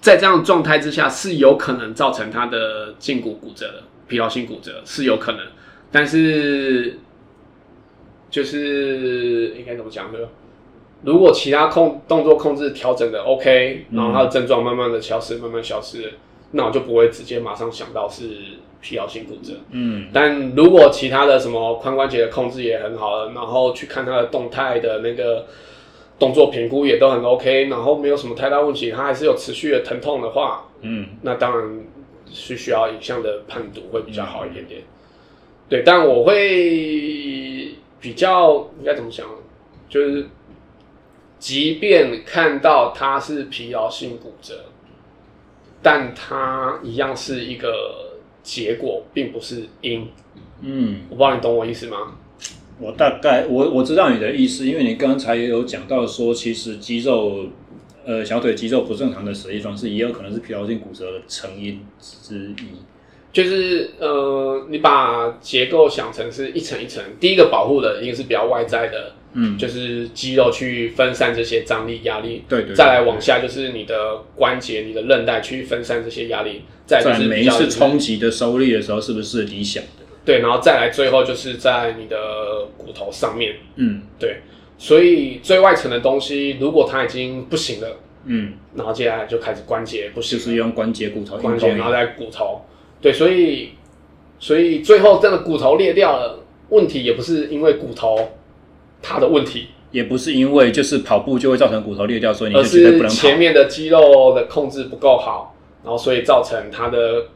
[0.00, 5.40] 在这样的状态之下，是有可能造成他的胫骨骨折的，疲劳性骨折是有可能，
[5.90, 6.98] 但是
[8.30, 10.18] 就是应该怎么讲呢？
[11.04, 16.12] 如果其他控动作控制调整的 OK，然后他的症状慢慢的消失，慢慢消失，
[16.52, 18.30] 那我就不会直接马上想到是
[18.82, 19.54] 疲劳性骨折。
[19.70, 25.46] 嗯，但如果其他的什么髋关节的控制也很好了，然后去看他的动态的那个
[26.18, 31.80] 动作评估也都很 OK，然后没有什么太大问题，他还是有持续的疼痛的话，嗯，那当然
[32.30, 34.82] 是需要影像的判读会比较好一点点。
[35.68, 39.26] 对，但我会比较应该怎么讲，
[39.88, 40.26] 就是。
[41.38, 44.54] 即便看到他是疲劳性骨折，
[45.82, 48.11] 但他一样是一个
[48.42, 50.08] 结果，并不是因。
[50.60, 51.96] 嗯，我不知道你懂我意思吗？
[52.80, 57.46] 我大概我我知道你的意思，因为你刚才也有讲到说，其实肌肉
[58.04, 62.54] 呃小腿肌肉不正常的实际方式也有可能是疲劳性骨折的成因之一。
[63.32, 69.14] 就是呃，你把结构想成是一层一层，第一个保护的一定是比较外在的。
[69.34, 80.04] 嗯，就是肌肉去分散这些张力压力，对，对对，再来往下就是你的关节、你的韧带去分散这些压力，再就是每一次冲击的收力的时候是不是理想的？
[80.24, 82.16] 对，然后再来最后就是在你的
[82.76, 84.42] 骨头上面，嗯，对，
[84.76, 92.60] 所以最外层的东西如果它已经不行了，嗯，然后接下来就开始关节不行，就是用关节骨头关节，然后再骨头，
[93.00, 93.70] 对，所以
[94.38, 98.30] 所以最后真的骨头裂掉了，问题也不是因为骨头。
[99.02, 103.12] 他的问题也不是因为就是跑步就会造成骨头裂掉，所以你就绝对不能跑。
[103.12, 107.26] 前面的肌肉的控制不够好，然后所以造成他的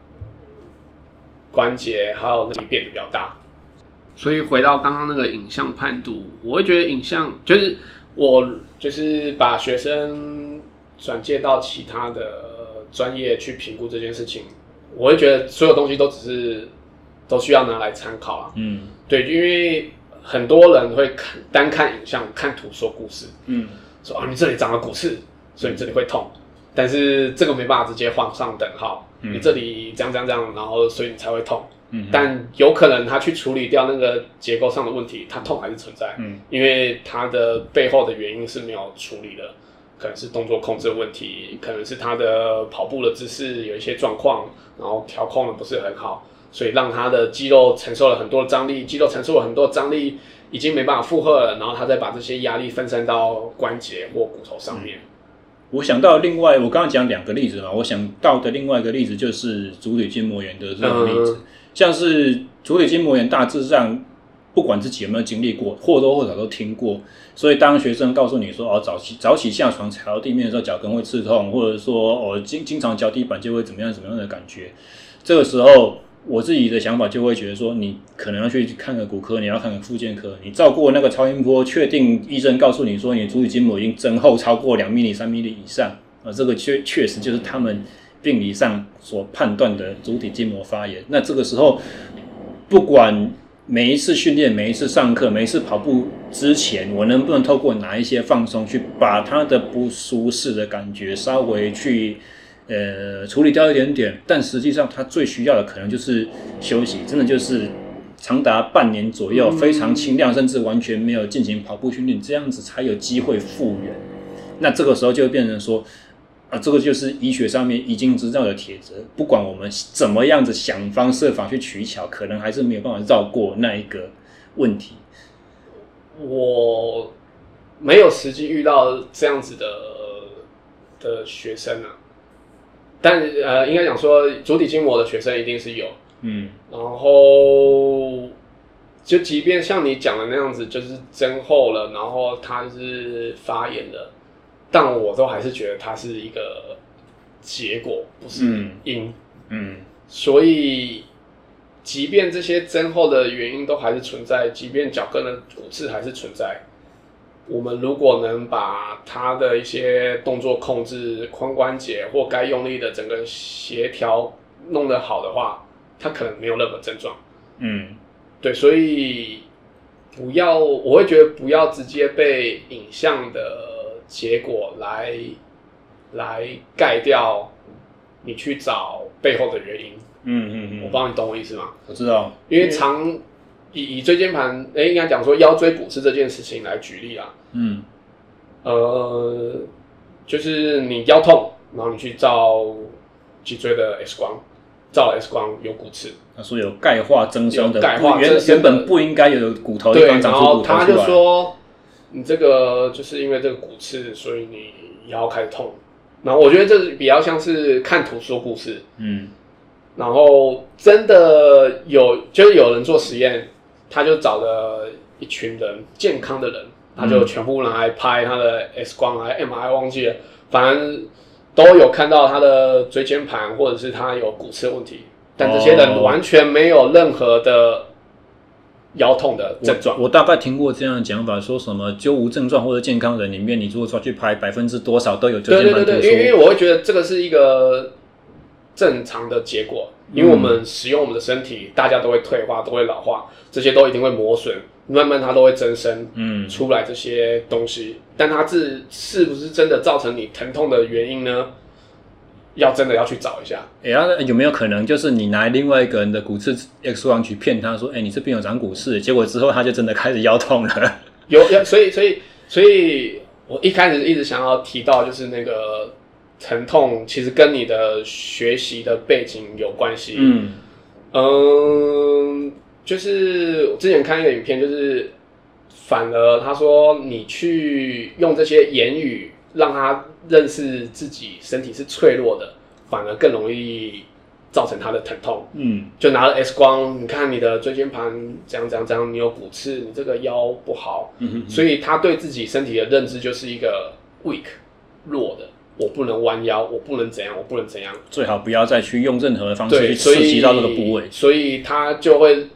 [1.51, 3.37] 关节还有那里变得比较大。
[4.15, 7.77] 所以回到刚刚那个影像判读，我会觉得影像就是
[8.15, 8.49] 我
[8.79, 10.63] 就是把学生
[10.97, 14.45] 转介到其他的专业去评估这件事情，
[14.97, 16.69] 我会觉得所有东西都只是
[17.29, 18.53] 都需要拿来参考啊。
[18.55, 19.91] 嗯，对，因为。
[20.29, 23.27] 很多人会看单看影像，看图说故事。
[23.47, 23.69] 嗯，
[24.03, 25.17] 说啊，你这里长了骨刺，
[25.55, 26.29] 所以你这里会痛。
[26.75, 29.09] 但是这个没办法直接画上等号。
[29.21, 31.65] 嗯，你这里这样这样这样，然后所以你才会痛。
[31.91, 36.17] 嗯，但有可能他去处理掉那个结构上的问题，他痛还是存在。
[36.19, 39.55] 嗯，因为他的背后的原因是没有处理的，
[39.97, 46.27] 可能是动作控制的问题，可能是他的跑步的姿势有一些状况，然后调控的不是很好。
[46.57, 50.17] 所以让他的肌肉承受了很多的张力，肌肉承受了很多的张力，
[50.51, 55.01] 已经没办法负荷了，然后他再把这些压力分散到关节或骨头上面。
[55.73, 64.03] 我想到另外，我刚刚讲两个例子嘛，我想到的另外一个例子就是足底筋膜炎的这种例子，嗯、像是足底筋膜炎，大致上
[64.55, 67.03] 不管自己有没有经历过，或多或少都听过。
[67.35, 74.73] 所以当学生告诉你说哦，早起早起下床踩到地面的时候脚跟会刺痛，或者说哦经经常脚底板就会怎么样怎么样的感觉，
[75.23, 75.99] 这个时候。
[76.29, 87.85] 我自己的想法就会觉得说，你可能要去看个骨科，你要看个复健科，你照过那个超音波，确定医生告诉你说你足底筋膜已经增厚超过两 mm、三 mm 以上，啊，这个确确实就是他们
[88.21, 91.05] 病理上所判断的足底筋膜发炎。
[91.09, 91.81] 那这个时候，
[92.69, 93.31] 不管
[93.67, 102.17] 每一次训练、每一次上课、每一次跑步之前，我能不能透过哪一些放松，去把他的不舒适的感觉稍微去。
[102.69, 106.27] 呃，处理掉一点点，但实际上他最需要的可能就是
[106.61, 107.69] 休息，真的就是
[108.17, 113.95] 长达半年左右，非常轻量，甚至完全没有进行跑步训练，这样子才有机会复原。
[114.59, 115.85] 那这个时候就会变成说，
[116.51, 124.11] 啊，这个就是医学上面已经知道的铁则，不管我们怎么样子想方设法去取巧，可能还是没有办法绕过那一个
[124.57, 124.95] 问题。
[126.19, 127.13] 我
[127.79, 129.67] 没有实际遇到这样子的
[130.99, 131.99] 的学生啊。
[133.01, 135.87] 但呃，应该讲说，足底筋膜的学生一定是有，
[136.23, 138.29] 嗯，然后
[139.05, 144.11] 就即便像你讲的那样子，就是增厚了，然后它是发炎了，
[144.71, 146.77] 但我都还是觉得它是一个
[147.41, 148.45] 结果，不是
[148.85, 149.13] 因，嗯，
[149.51, 149.77] 嗯，
[150.09, 151.05] 所以
[151.83, 153.65] 即便这些增厚的原因。
[153.67, 156.61] 都还是存在，即便脚跟的骨刺还是存在。
[157.49, 164.33] 我们如果能把他的一些动作控制、髋关节或该用力的整个协调
[164.69, 165.65] 弄得好的话，
[165.99, 167.17] 他可能没有任何症状。
[167.59, 167.95] 嗯，
[168.41, 169.45] 对，所以
[170.17, 175.17] 不要，我会觉得不要直接被影像的结果来
[176.15, 177.53] 来盖掉
[178.23, 179.93] 你去找背后的原因。
[180.25, 181.75] 嗯嗯嗯，我帮你懂我意思吗？
[181.87, 183.19] 我知道，因为长。
[183.73, 187.35] 以以椎间盘，哎，应该讲说腰椎骨刺这件事情来举例啊。
[187.53, 187.83] 嗯，
[188.63, 189.55] 呃，
[190.27, 192.75] 就是你腰痛，然后你去照
[193.45, 194.41] 脊椎的 X 光，
[194.93, 200.69] 照了 X 光有骨刺，他说有钙化增生的，钙化增生原本不应该有骨头的地方长出骨头出。
[200.69, 201.57] 然后他就说，
[202.13, 204.73] 你这个就是因为这个骨刺，所以你
[205.09, 205.75] 腰开始痛。
[206.23, 208.83] 然后我觉得这比较像是看图说故事。
[208.97, 209.29] 嗯，
[209.97, 213.49] 然后真的有，就是有人做实验。
[213.91, 214.89] 他就找了
[215.19, 216.63] 一群人，健康的人，
[216.97, 220.15] 他就全部拿来拍他的 X 光啊、MRI，忘记了，
[220.51, 221.07] 反正
[221.55, 225.01] 都有看到他的椎间盘或者是他有骨刺问题，
[225.37, 227.87] 但这些人完全没有任何的
[228.95, 229.97] 腰痛的症状。
[229.99, 235.85] 我，我大概听过这样的讲法，说什么就无症状或者健康人里面，你如果说去拍百分之多少都有椎间盘。
[235.85, 237.93] 对对对，因为因为我会觉得这个是一个
[238.77, 239.91] 正常的结果。
[240.15, 244.55] 因为我们使用我们的身体，大家都会退化，都会老化，这些都一定会磨损，
[244.87, 247.97] 慢慢它都会增生，嗯，出来这些东西。
[248.17, 251.49] 但它是是不是真的造成你疼痛的原因呢？
[252.55, 253.67] 要真的要去找一下。
[253.83, 260.99] 哎呀，有没有可能就是你拿另外一个人的骨刺 X 光去骗他说，哎，你这边有长骨刺，结果之后他就真的开始腰痛了。
[261.27, 265.93] 有，所以，所以，所以我一开始一直想要提到就是那个。
[266.39, 270.17] 疼痛其实跟你的学习的背景有关系。
[270.19, 270.53] 嗯
[271.13, 272.53] 嗯，
[272.85, 275.13] 就是我之前看一个影片，就是
[275.69, 282.53] 反而他说你去用这些言语让他认识自己身体是脆弱的，
[282.91, 284.05] 反而更容易
[284.53, 285.47] 造成他的疼痛。
[285.55, 291.15] 嗯，就拿了 X 光，你看你的椎间盘怎样怎样怎样，你有骨刺，你这个腰不好。
[291.21, 293.93] 嗯哼，所以他对自己身体的认知就是一个
[294.23, 294.45] weak
[295.07, 295.49] 弱的。
[295.79, 297.95] 我不能弯腰，我不能怎样，我不能怎样。
[298.11, 301.05] 最好不要再去用任何的方式去刺激到这个部位。
[301.11, 302.47] 所以他就会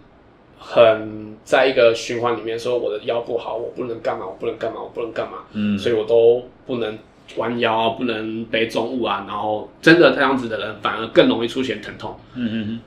[0.58, 6.98] 很在一个循环里面说：“我的腰不好，我不能干嘛，我不能干嘛，我不能干嘛。”嗯，所以我都不能
[7.36, 9.24] 弯腰啊，不能背重物啊。
[9.26, 12.14] 然后真的这样子的人，反而更容易出现疼痛。
[12.34, 12.80] 嗯嗯嗯。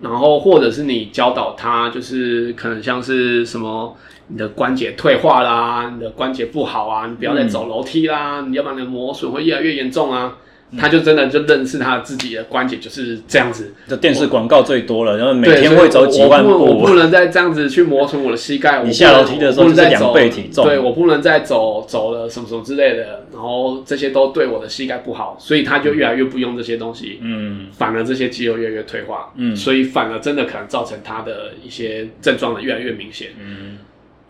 [0.00, 3.96] 然后或者是你教导他，就是可能像是什么。
[4.28, 10.36] 你的关节退化啦，你的关节不好啊，你不要再走楼梯啦，嗯、你要不然你的磨损会越来越严重啊。
[10.70, 13.72] 嗯、他就真的就认识他自己的关节就是这样子。
[13.88, 16.50] 这电视广告最多了，然后每天会走几万步。
[16.52, 18.82] 我不能再这样子去磨损我的膝盖。
[18.82, 20.64] 你下楼梯的时候就是两倍体重。
[20.64, 27.18] 对，我不能再走走了什么什么之类的，然后这些都对我的膝盖不好，所以他就越来越不用这些东西。
[27.22, 29.32] 嗯，反而这些肌肉越来越退化。
[29.36, 33.28] 嗯，所以反而真的可能造成他的一些症状的越来越明显。
[33.40, 33.78] 嗯。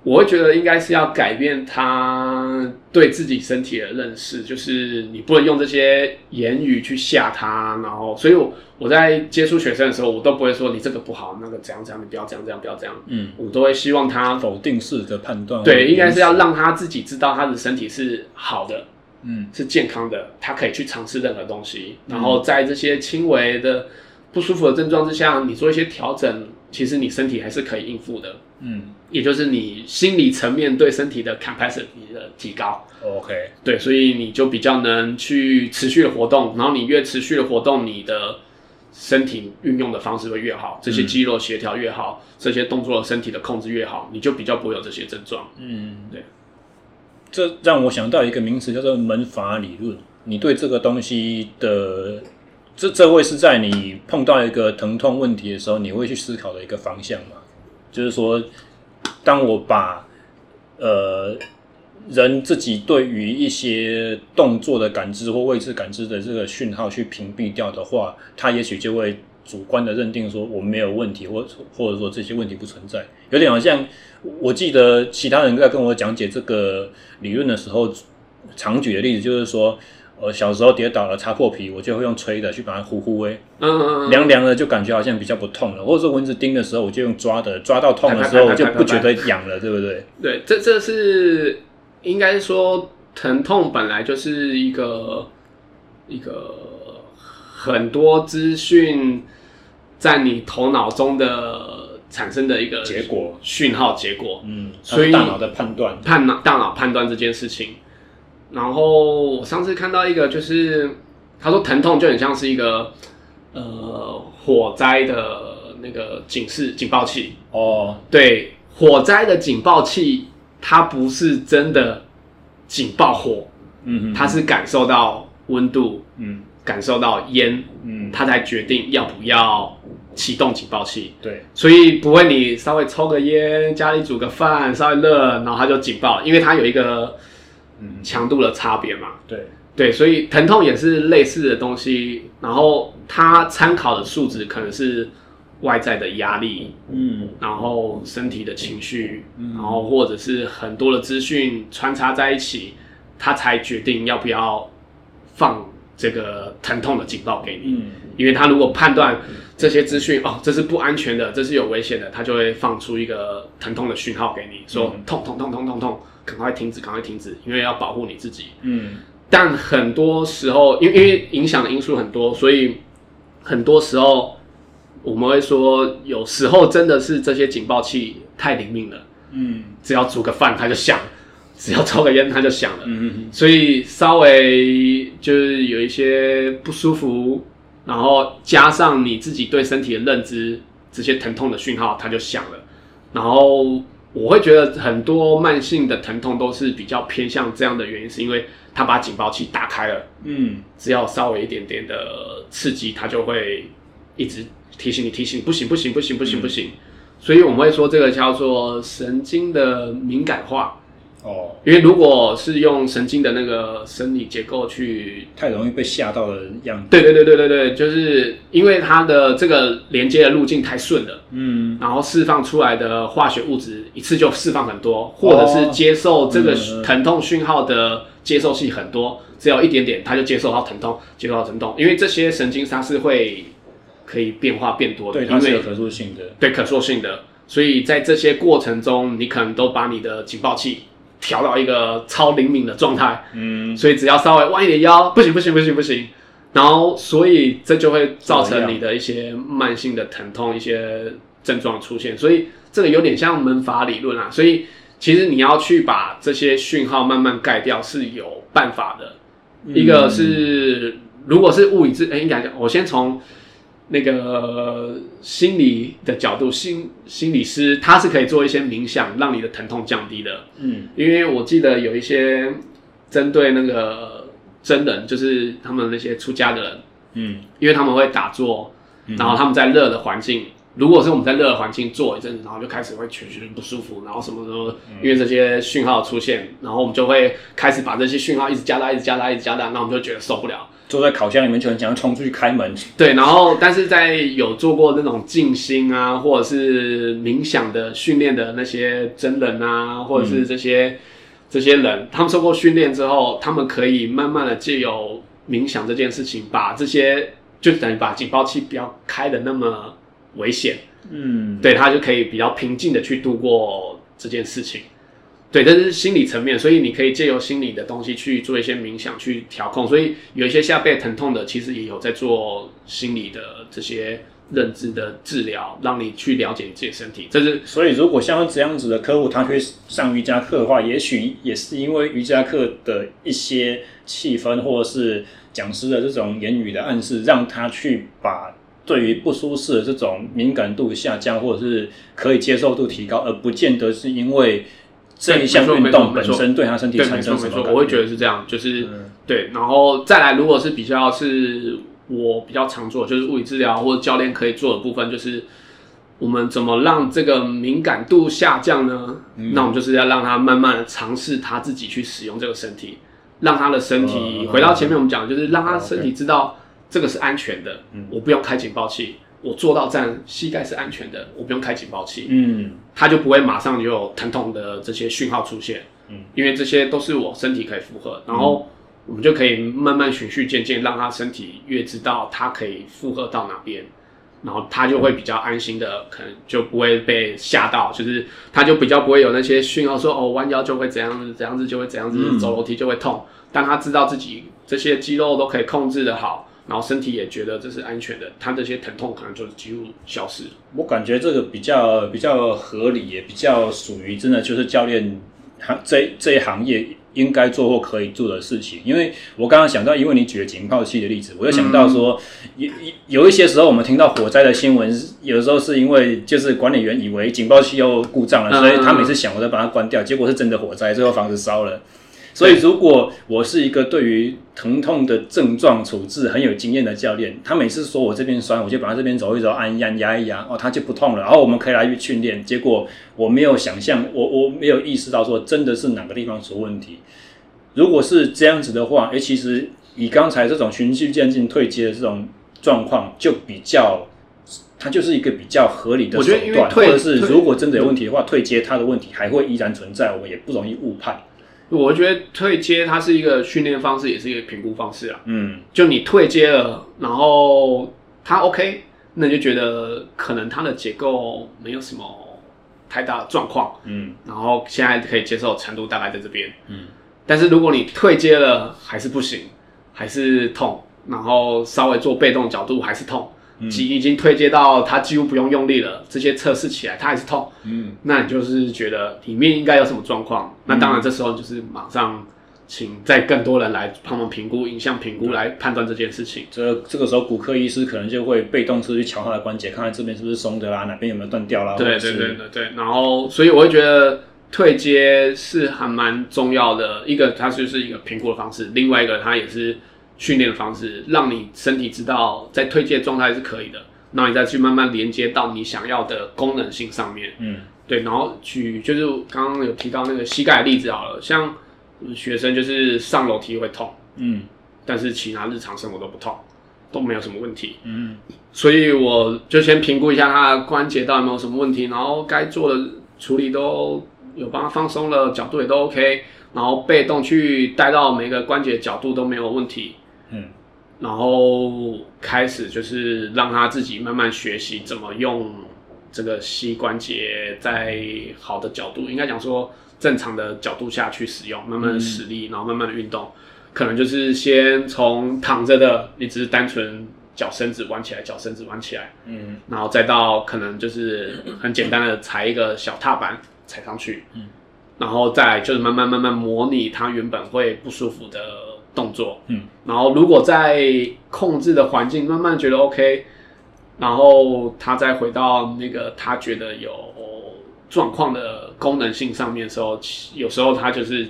[0.07, 18.85] 我会觉得应该是要改变他对自己身体的认识，就是你不能用这些言语去吓他，然后，所以我我在接触学生的时候，我都不会说你这个不好，那个怎样怎样，你不要这样这样，不要这样，嗯，我都会希望他否定式的判断，对，应该是要让他自己知道他的身体是好的，
[19.24, 23.89] 嗯，是健康的，他可以去尝试任何东西，然后在这些轻微的。
[24.33, 28.36] 不舒服的症状之下，你做一些调整，其实你身体还是可以应付的。
[28.60, 32.86] 嗯，也就是你心理层面对身体的 capacity 的提高。
[33.05, 38.38] OK，对，所以你就比较能去持续的活动，然后你越持续的活动，你的
[38.93, 45.48] 身体运用的方式会越好，这些肌肉协调越好，嗯、这些动作的身体的控制越好，你就比较不会有这些症状。
[45.59, 46.24] 嗯，对。
[47.30, 49.98] 这让我想到一个名词叫做门阀理论。
[50.24, 52.22] 你对这个东西的，
[52.77, 57.36] 这这会是在你碰到一个疼痛问题的时候，你会去思考的一个方向吗？
[57.90, 58.43] 就是说，
[59.24, 60.07] 当我把
[60.77, 61.35] 呃
[62.11, 73.07] 人自己对于一些动作的感知或位置感知的这个讯号去屏蔽掉的话，他也许就会主观的认定说我没有问题，或或者说这些问题不存在。
[73.31, 73.86] 有点好像
[74.40, 76.90] 我记得其他人在跟我讲解这个
[77.20, 77.90] 理论的时候，
[78.55, 79.78] 常举的例子就是说。
[80.18, 85.84] 我小时候跌倒了，擦破皮，我就会用吹的去把它呼呼哎，嗯嗯嗯，凉凉的就感觉好像比较不痛了。
[85.84, 90.05] 或者说蚊子叮的时候，我就用抓的，抓到痛的时候我就不觉得痒了，对不对？
[90.22, 91.60] 对，这这是
[92.02, 95.28] 应该说疼痛本来就是一个
[96.09, 96.55] 一个
[97.55, 99.22] 很多资讯
[99.98, 107.74] 在你头脑中的产生的一个结果讯号结果，嗯，所以大脑的判断，判大脑判断这件事情。
[108.57, 110.91] 然后我上次看到一个，就是
[111.39, 112.91] 他说疼痛就很像是一个
[113.53, 117.35] 呃火灾的那个警示警报器。
[117.51, 120.28] 哦，对，火灾的警报器
[120.59, 122.03] 它不是真的
[122.66, 123.47] 警报火，
[123.85, 129.77] 嗯，它是感受到温度，嗯，感受到烟，嗯，它才决定要不要
[130.15, 131.12] 启动警报器。
[131.20, 137.15] 对，所以不会你稍微抽个烟，家里煮个饭稍微热，然后它就警报，因为它有一个。
[137.81, 139.48] 嗯，强度的差别嘛，对。
[139.77, 145.11] 对，所以疼痛也是类似的东西，然后它参考的数值可能是
[145.61, 152.73] 外在的压力，嗯，然后身体的情绪，嗯，然后或者是很多的资讯穿插在一起，
[153.19, 154.70] 它才决定要不要
[155.35, 157.82] 放这个疼痛的警报给你，嗯，
[158.16, 159.20] 因为他如果判断
[159.59, 166.01] 这些资讯哦，这是不安全的，这是有危险的，他就会放出一个疼痛的讯号给你，说痛痛痛痛痛痛。
[166.27, 168.47] 赶快停止，赶快停止，因为要保护你自己。
[168.62, 168.97] 嗯，
[169.31, 172.78] 但很多时候，因为因为影响的因素很多，所以
[173.44, 174.36] 很多时候
[175.05, 179.07] 我们会说，有时候真的是这些警报器太灵敏了。
[179.31, 180.98] 嗯，只要煮个饭它就响，
[181.57, 182.82] 只要抽个烟它就响了。
[182.86, 187.47] 嗯嗯，所以稍微就是有一些不舒服，
[187.85, 192.65] 然后加上你自己对身体的认知，这些疼痛的讯号它就响了，
[193.12, 193.81] 然后。
[194.16, 203.68] 我会觉得很多慢性的疼痛都是比较偏向这样的原因，是因为他把警报器打开了，嗯，只要稍微一点点的刺激，他就会
[204.16, 204.47] 一直
[204.78, 206.70] 提醒你，提醒不行，不行，不行，不行，不行。
[207.20, 210.80] 所以我们会说这个叫做神经的敏感化。
[211.27, 216.86] 哦，因为如果是用神经的那个生理结构去，太容易被吓到的样子。
[216.89, 226.55] 对对对对对对，就是因为它的这个连接的路径太顺了，嗯，然后释放出来的化学物质一次就释放很多，或者是接受这个
[226.85, 233.47] 疼痛讯号的接受器很多，只要一点点它就接受到疼痛，接受到疼痛，因为这些神经它是会
[234.05, 240.82] 可以变化变多的，对，它是有可塑性的，对，可塑性的，所以在这些过程中，你可能都把你的警报器。
[241.20, 246.06] 调到一个超灵敏的状态，嗯，所以只要稍微弯一点腰，不行不行不行不行，
[246.52, 251.12] 然后所以这就会造成你的一些慢性的疼痛，一些
[251.43, 254.66] 症状出现，所以这个有点像门阀理论啊，所以
[254.98, 259.14] 其实你要去把这些讯号慢慢盖掉是有办法的，
[259.66, 263.20] 嗯、一个是如果是物理治，哎，应该讲，我先从。
[263.88, 270.40] 那个心理的角度，心心理师他是可以做一些冥想，让你的疼痛降低的。
[270.58, 272.52] 嗯，因为我记得有一些
[273.08, 274.28] 针对那个
[274.62, 276.78] 真人，就是他们那些出家的人，
[277.14, 278.74] 嗯，因为他们会打坐，
[279.06, 290.68] 然后他们在热的环境，嗯、如果是我们在热的环境坐一阵子，然后就开始会全身不舒服，然后什么什么，因为这些讯号出现，然后我们就会开始把这些讯号一直加大，一直加大，一直加大，那我们就觉得受不了。
[290.88, 292.74] 坐在烤箱里面就很想要冲出去开门。
[292.96, 300.98] 对，然后但是在有做过那种静心啊，或者是冥想的训练的那些真人啊，或者是这些、嗯、
[301.50, 309.94] 这些人，他们受过训练之后，他们可以慢慢的借由冥想这件事情，把这些就等于把警报器不要开的那么
[310.36, 310.76] 危险。
[311.10, 314.82] 嗯，对，他就可以比较平静的去度过这件事情。
[315.52, 319.86] 对，这是心理层面，所以你可以借由心理的东西去做一些冥想去调控。
[319.86, 323.40] 所以有一些下背疼痛的，其实也有在做心理的
[323.70, 324.20] 这些
[324.52, 327.28] 认知的治疗，让你去了解你自己身体。
[327.31, 329.59] 这是所以，如果像这样子的客户，他去
[329.89, 338.55] 上瑜伽课的话，也许也是因为瑜伽课的一些气氛，或者是讲师的这种言语的暗示，让他去把
[338.85, 344.66] 对于不舒适的这种敏感度下降，或者是可以接受度提高，而不见得是因为。
[345.18, 347.70] 这一项运动本身对他身体产生什么？
[347.70, 351.78] 我会觉得是这样，就是、嗯、对，然后再来，如果是比较是
[352.09, 355.44] 我比较常做，就是物理治疗或者教练可以做的部分，就是
[356.18, 359.16] 我们怎么让这个敏感度下降呢？
[359.36, 362.98] 嗯、那我们就是要让他慢慢的尝试他自己去使用这个身体，
[363.40, 366.59] 让他的身体、嗯、回到前面我们讲的，就是让他身体知道
[366.90, 369.16] 这个是安全的，嗯、我不用开警报器。
[369.47, 378.68] 我做到站，膝盖是安全的，我不用开警报器，嗯，他就不会马上就有疼痛的这些讯号出现，嗯，因为这些都是我身体可以负荷，然后
[379.06, 383.85] 我们就可以慢慢循序渐进，让他身体越知道他可以负荷到哪边，
[384.43, 396.48] 然后他就会比较安心的，可能就不会被吓到，就是他就比较不会有那些讯号说哦，弯腰就会怎样子，怎样子就会怎样子，走楼梯就会痛，当他知道自己这些肌肉都可以控制的好。
[396.68, 400.51] 然后身体也觉得这是安全的，他这些疼痛可能就几乎消失了。
[400.74, 405.20] 我感觉这个比较比较合理，也比较属于真的就是教练
[405.60, 406.84] 行这这一行业
[407.14, 408.80] 应该做或可以做的事情。
[408.84, 412.20] 因为我刚刚想到，因为你举了警报器的例子，我又想到说，
[412.56, 421.80] 有、嗯、有一些时候我们听到火灾的新闻，有的时候是因为就是管理员以为警报器又故障了，所以他每次想我都把它关掉，结果是真的火灾，最后房子烧了。
[422.36, 431.22] 所以，如果我是一个对于疼痛的症状处置很有经验的教练，他每次说我这边酸，我就把他这边揉一揉，按一按，压一压，哦，他就不痛了。
[431.22, 432.44] 然后我们可以来去训练。
[432.44, 432.86] 结果
[433.16, 436.98] 我没有想象，我我没有意识到说真的是哪个地方出问题。
[437.72, 442.28] 如果是这样子的话，诶，其实以刚才这种循序渐进退阶的这种
[442.60, 444.06] 状况，就比较，
[444.78, 446.70] 它就是一个比较合理的手段。
[446.70, 451.22] 或者是如果真的有问题的话，退阶它的问题还会依然存在，我们也不容易误判。
[451.68, 455.20] 我觉得退阶它是一个训练方式，也是一个评估方式啊。
[455.24, 457.93] 嗯，就你退阶了，然后
[458.24, 458.84] 它 OK，
[459.14, 462.05] 那你就觉得可能它的结构没有什么
[462.88, 463.74] 太大的状况。
[463.84, 466.52] 嗯，然后现在可以接受程度大概在这边。
[466.68, 466.84] 嗯，
[467.26, 469.48] 但是如果你退阶了还是不行，
[469.93, 473.32] 还是痛，然后稍微做被动角度还是痛。
[473.70, 480.55] 几已经退接到他几乎不用用力了，这些测试起来他还是痛，嗯，那你就是觉得里面应该有什么状况？
[480.55, 482.27] 嗯、那当然这时候就是马上
[482.66, 486.45] 请再更多人来帮忙评估影像评估来判断这件事情。
[486.51, 491.77] 这这个时候骨科医师可能就会被动式去敲他的关节，看看这边是不是松的啦，哪边有没有断掉啦。
[491.78, 492.69] 对对对对对。
[492.77, 499.78] 然后所以我会觉得退阶是还蛮重要的，一个它就是一个评估的方式，另外一个它也是。
[500.18, 503.80] 训练的方式，让你身体知道在推荐状态是可以的，
[504.12, 507.32] 那你再去慢慢连接到你想要的功能性上面。
[507.38, 511.55] 嗯，对，然后举就是刚刚有提到那个膝盖的例子好了，像
[512.14, 514.43] 学生就是上楼梯会痛，嗯，
[514.84, 516.34] 但是其他日常生活都不痛，
[516.90, 517.76] 都没有什么问题。
[517.84, 518.16] 嗯，
[518.52, 522.82] 所以我就先评估一下他的关节到底有没有什么问题，然后该做的
[523.18, 526.24] 处理都有帮他放松了，角度也都 OK，
[526.55, 529.97] 然后被动去带到每个关节角度都没有问题。
[530.98, 535.55] 嗯，然后开始就是让他自己慢慢学习怎么用
[536.10, 538.02] 这个膝关节在
[538.40, 543.31] 好的角度，应该讲说正常的角度下去使用，慢慢的使力，然后慢慢的运动，
[543.74, 554.48] 可能就是先从躺着的，你只是单纯脚伸直弯起来，脚伸直弯起来，嗯，然后再到可能就是很简单的踩一个小踏板踩上去，嗯，
[554.98, 558.40] 然后再就是慢慢慢慢模拟他原本会不舒服的。
[558.97, 560.90] 动作，嗯，然后如果在
[561.31, 563.27] 控制的环境慢慢觉得 OK，
[563.98, 566.90] 然后他再回到那个他觉得有
[567.90, 570.01] 状况的功能性上面的时候，
[570.35, 571.28] 有时候他就是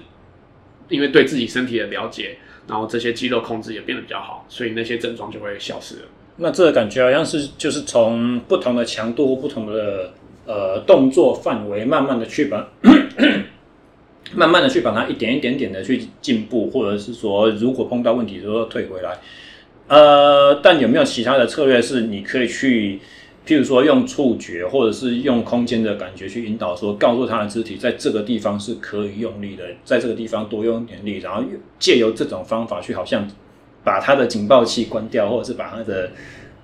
[0.88, 2.38] 因为对自己身体的了解，
[2.68, 6.02] 然后这些肌肉控制也变得比较好，所以那些症状就会消失了。
[6.36, 10.12] 那这个感觉好像是就是从不同的强度、不同的
[10.46, 12.68] 呃动作范围，慢慢的去把。
[14.34, 19.18] 慢慢的去把它一点一点点的去进步，或者是说，如果碰到问题，就说退回来。
[19.88, 22.98] 呃，但有没有其他的策略是你可以去，
[23.46, 31.44] 譬如说用触觉，或者是用空间的感觉去引导，说告诉他的肢体在这个地方是可以用力的，在这个地方多用点力，然后
[31.78, 33.28] 借由这种方法去，好像
[33.84, 36.10] 把他的警报器关掉，或者是把他的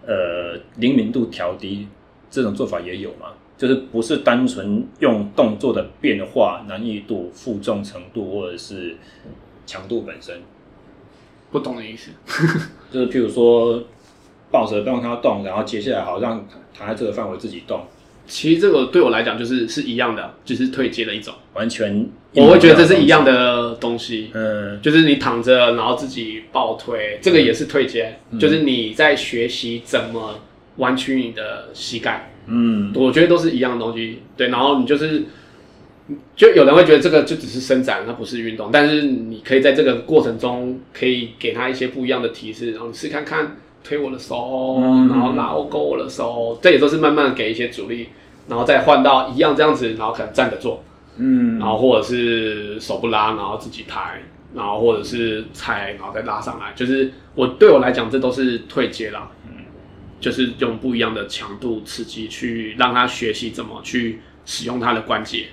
[0.04, 1.86] 呃灵敏度调低，
[2.28, 3.28] 这种做法也有吗？
[3.62, 8.96] 就是不是单纯用动作的变化、难易度、负重程度或者是
[9.64, 10.40] 强度本身。
[11.52, 12.10] 不懂的意思，
[12.90, 13.80] 就是譬如说
[14.50, 16.44] 抱着让它动，然后接下来好让
[16.76, 17.84] 躺在这个范围自己动。
[18.26, 24.32] 其实这个对我来讲就是是一样的，就是退阶的一种，完全我会觉得这是一样的东西。
[24.34, 30.40] 嗯，就是你躺着，然后自己抱推，这个也是退阶，嗯、就是你在学习怎么
[30.78, 32.31] 弯曲你的膝盖。
[32.46, 34.20] 嗯，我觉得都是一样的东西。
[34.36, 35.24] 对，然后你就是，
[36.36, 43.56] 就有人会觉得这个就只是伸展，它不是运动，但是你可以在这个过程中可以给他一些不一样的提示，然后你试看看。
[43.84, 44.78] 推我的手，
[45.10, 48.06] 然后拉勾我的手，这也都是慢慢给一些阻力，
[48.46, 50.84] 然后再换到一样这样子，然后可能站着做，
[51.16, 54.22] 嗯，然后或者是手不拉，然后自己抬，
[54.54, 59.41] 然后或者是踩，然后再拉上来，就是我对我来讲，这都是退阶啦，嗯，
[60.22, 65.48] 就是用不一样的强度刺激去让他学习怎么去使用他的关节，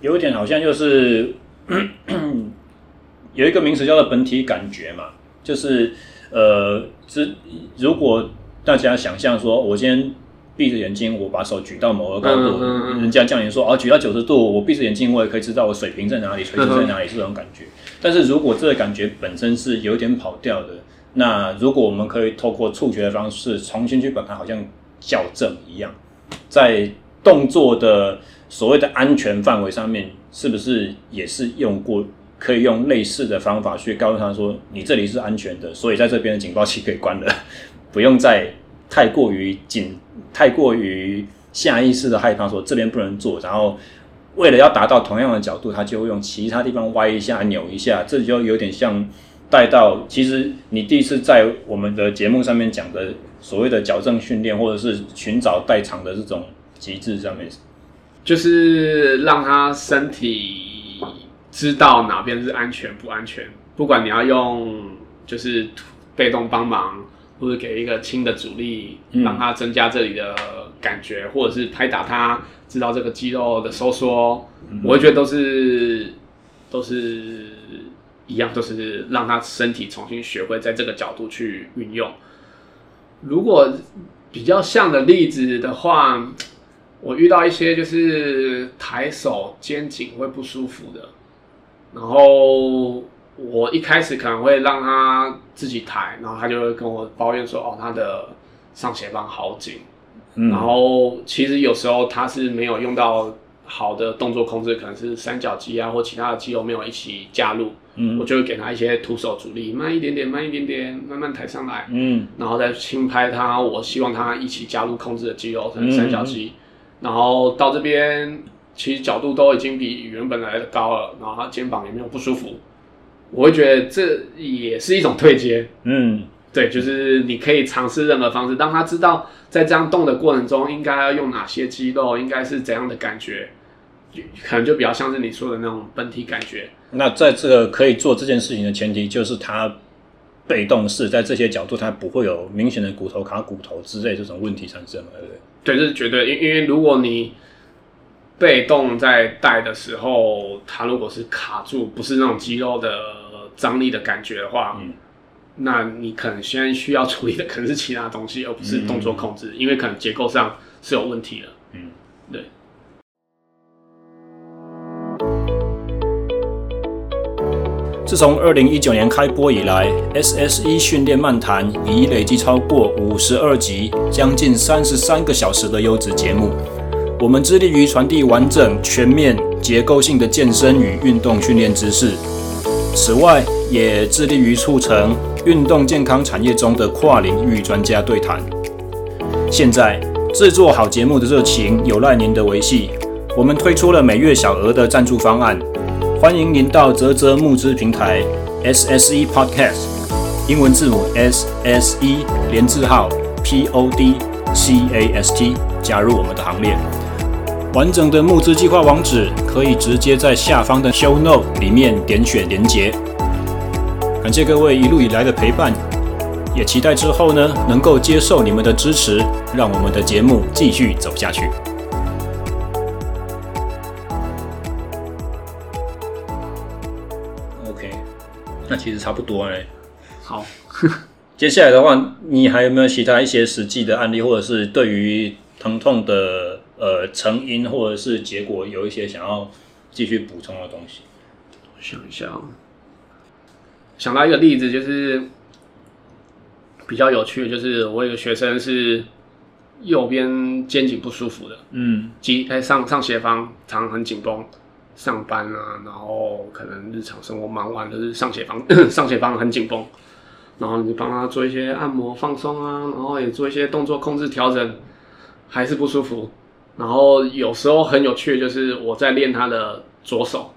[0.00, 1.32] 有一点好像就是
[3.34, 5.10] 有一个名词叫做本体感觉嘛，
[5.44, 5.92] 就是。
[6.28, 7.34] 呃，是
[7.78, 8.28] 如果
[8.64, 10.10] 大家想象说，我今天
[10.56, 12.60] 闭着眼睛，我把手举到某个高度，
[13.00, 17.62] 人家叫你说，哦，举到九十度，我闭着眼睛，我也可以知道我水平在哪里，垂直在哪里， 是这种感觉。
[18.02, 20.82] 但是如果这个感觉本身是有点跑调的，
[21.16, 24.64] 那如果我们可以透过触觉的方式重新去把它好像
[25.00, 25.92] 校正一样，
[26.48, 26.90] 在
[27.22, 28.18] 动作的
[28.48, 32.06] 所谓的安全范围上面，是不是也是用过？
[32.38, 37.34] 可以用类似的方法去告诉他说：“你这里是安全的，所以在这边的警报器可以关了，
[37.90, 38.52] 不用再
[38.90, 39.98] 太过于紧、
[40.34, 43.40] 太过于下意识的害怕说这边不能做。
[43.40, 43.78] 然后
[44.34, 49.08] 为了要达到同样的角度，他就会用其他地方歪一下、扭一下，这就有点像
[49.50, 56.46] 带到其实你第一次在我们的节目上面讲的所谓的矫正训练，或者是寻找代偿的这种
[56.78, 57.48] 机制上面，
[58.24, 60.62] 就是让他身体。”
[61.48, 63.46] 知道哪边是安全不安全，
[63.76, 64.90] 不管你要用
[65.24, 65.66] 就是
[66.14, 67.02] 被动帮忙，
[67.40, 70.34] 或者给一个轻的阻力，让他增加这里的
[70.82, 74.46] 感觉，或者是拍打他，知道这个肌肉的收缩，
[74.84, 76.12] 我会觉得都是
[76.70, 77.46] 都是
[78.26, 82.10] 一样，就是让他身体重新学会在这个角度去运用。
[83.22, 83.72] 如果
[84.32, 86.26] 比较像的例子的话，
[87.00, 91.08] 我遇到一些就是抬手肩颈会不舒服的。
[91.94, 93.02] 然后
[93.36, 98.28] 我一开始可能会让他自己抬，然后他就会跟我抱怨说：“哦，他的
[98.74, 99.80] 上斜方好紧。
[100.34, 103.34] 嗯”然后其实有时候他是没有用到
[103.64, 107.72] 好的动作控制，可能是三角肌啊或其他的肌肉没有一起加入。
[107.96, 111.86] 嗯，我就会给他一些徒手阻力，慢一点点，慢一点点，慢慢抬上来。
[111.90, 116.52] 嗯，然后再轻拍他，我希望他一起加入控制的肌肉，可能三角肌。
[116.54, 116.58] 嗯，
[117.00, 118.42] 然后到这边。
[118.78, 122.60] 其实角度都已经比原本来的高了，然后他肩膀也没有不舒服，
[123.30, 125.66] 我会觉得这也是一种退阶。
[125.84, 133.48] 嗯，对，就是你可以尝试任何方式，让他知道在这样动的过程中应该要用哪些肌肉，应该是怎样的感觉，
[134.44, 136.68] 可能就比较像是你说的那种本体感觉。
[136.90, 139.76] 那在这个可以做这件事情的前提，就是它
[140.46, 145.38] 被动式在这些角度，它不会有明显的骨头卡骨头之类这种问题产生，对不对？
[145.64, 147.32] 对，这是绝对，因因为如果你。
[148.38, 152.90] 被动在带的时候，它如果是卡住，不是那种肌肉的
[153.56, 154.92] 张力的感觉的话，嗯，
[155.56, 161.48] 那你可能现在需要处理的可能是其他东西，而不是动作控制，嗯，因为可能结构上是有问题的。
[168.06, 176.50] 自从二零一九年开播以来，SSE 训练漫谈已累计超过五十二集，将近三十三个小时的优质节目。
[177.18, 182.12] 我们致力于传递完整、全面、结构性的健身与运动训练知识。
[182.94, 188.40] 此外，也致力于促成运动健康产业中的跨领域专家对谈。
[189.50, 189.98] 现在，
[190.32, 192.90] 制作好节目的热情有赖您的维系。
[193.36, 195.58] 我们推出了每月小额的赞助方案，
[196.18, 198.22] 欢迎您到泽泽募资平台
[198.64, 199.86] SSE Podcast，
[200.48, 203.10] 英文字母 S S E 连字号
[203.44, 204.14] P O D
[204.54, 205.52] C A S T
[205.82, 206.74] 加入我们的行列。
[207.74, 212.92] 完整的募资计划网址可以直接在下方的 Show Note 里面点选连结。
[214.22, 215.70] 感谢各位一路以来的陪伴，
[216.54, 219.22] 也期待之后呢能够接受你们的支持，
[219.54, 221.50] 让我们的节目继续走下去。
[228.68, 229.66] 那其实差不多嘞。
[230.22, 230.44] 好，
[231.36, 236.60] 接下来的话，你还有没有其他一些实际的案例，或者是对于疼痛的？
[236.78, 239.50] 呃成因或者是结果有一些想要
[239.90, 241.00] 继续补充的东西？
[241.74, 242.26] 我想一下，
[243.96, 245.22] 想到一个例子，就是
[246.86, 249.02] 比较有趣的，就是我有个学生是
[249.80, 254.44] 右边肩颈不舒服的，嗯，肌哎上上斜方常常很紧绷，
[254.96, 258.60] 上班啊，然后可能日常生活忙完就是上斜方
[258.90, 259.84] 上斜方很紧绷。
[260.58, 264.76] 然后你帮他做一些按摩放松啊，然后也做一些动作控制调整，
[265.48, 266.30] 还是不舒服。
[266.78, 270.54] 然后有时候很有趣，就是我在练他的左手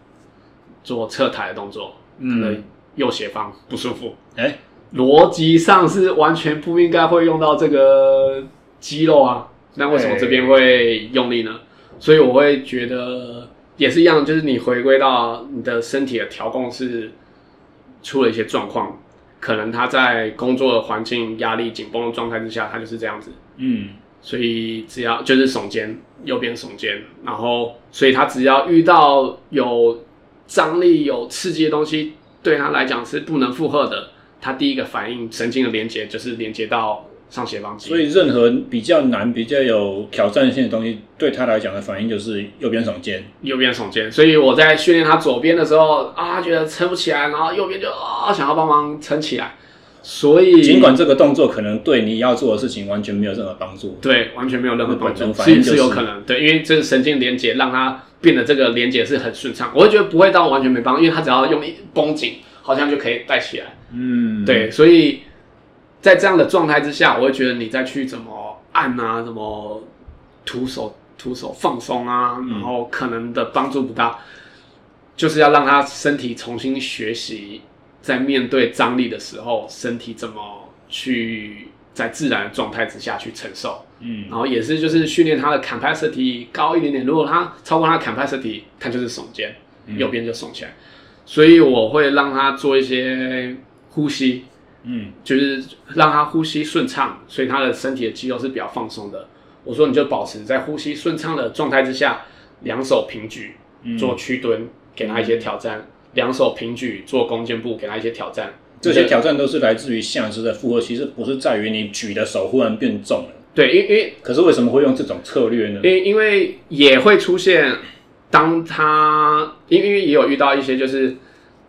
[0.84, 2.64] 做侧抬的动作，嗯，
[2.96, 4.16] 右斜方不舒服。
[4.38, 4.60] 哎，
[4.96, 8.42] 逻辑上是完全不应该会用到这个
[8.80, 11.60] 肌肉啊，那为什么这边会用力呢？
[12.00, 13.50] 所以我会觉得
[13.80, 17.12] 也是一样，就是你回归到你的身体的调控是
[18.04, 19.02] 出了一些状况。
[19.40, 23.32] 可能他在工作的环境压力紧绷的状态之下，他就是这样子。
[23.56, 23.90] 嗯，
[24.22, 30.04] 所以只要就是耸肩，右边耸肩，然后所以他只要遇到有
[30.46, 34.10] 张力、有刺激的东西，对他来讲是不能负荷的，
[34.42, 37.09] 他第一个反应神经的连接就是连接到。
[37.30, 44.12] 上斜方肌，所以任何比较难、比较有挑战性的东西，对他来讲的反应就是右边耸肩，右边耸肩。
[44.12, 49.56] 所以我在训练他左边的时候啊，觉得撑不起来，然后右边就啊想要帮忙撑起来。
[50.02, 59.72] 所以尽管这个动作可能对你要做的事情完全没有任何帮助，对，完全没有任何帮助，反应、就是、是有可能，对，因为这个神经连接让他变得这个连接是很顺畅。
[59.76, 63.66] 我会觉得不会到完全没帮助，因为他只要用力绷紧，好像就可以带起来。
[63.94, 65.20] 嗯，对，所以。
[66.02, 69.84] 在这样的状态之下，我会觉得你再去怎么按啊，怎么
[70.46, 74.18] 徒手徒手放松啊，然后可能的帮助不大，嗯、
[75.18, 77.62] 就是要让他身体重新学习，
[78.02, 83.84] 在面对张力的时候，身体怎么去在自然的状态之下去承受。
[84.00, 89.54] 嗯，然后也是就是训练他的 capacity 高一点点，如果他超过他的 capacity，他就是耸肩，
[89.98, 90.70] 右边就耸起来。
[90.70, 90.80] 嗯、
[91.26, 93.58] 所以我会让他做一些
[93.90, 94.46] 呼吸。
[94.84, 95.62] 嗯，就是
[95.96, 99.28] 让他呼吸顺畅，所以他的身体的肌肉是比较放松的。
[99.66, 102.22] 我说你就保持在呼吸顺畅的状态之下，
[102.62, 103.56] 两手平举
[103.98, 105.80] 做屈蹲，嗯、给他一些挑战；
[106.14, 108.54] 两手平举做弓箭步，给他一些挑战。
[108.80, 113.32] 这些挑战都是来自于下肢的负荷，其实不是在于你举的手忽然变重了。
[113.54, 115.82] 对，因因为可是为什么会用这种策略呢？
[115.84, 117.76] 因因为也会出现，
[118.32, 121.18] 当他因因为也有遇到一些就是。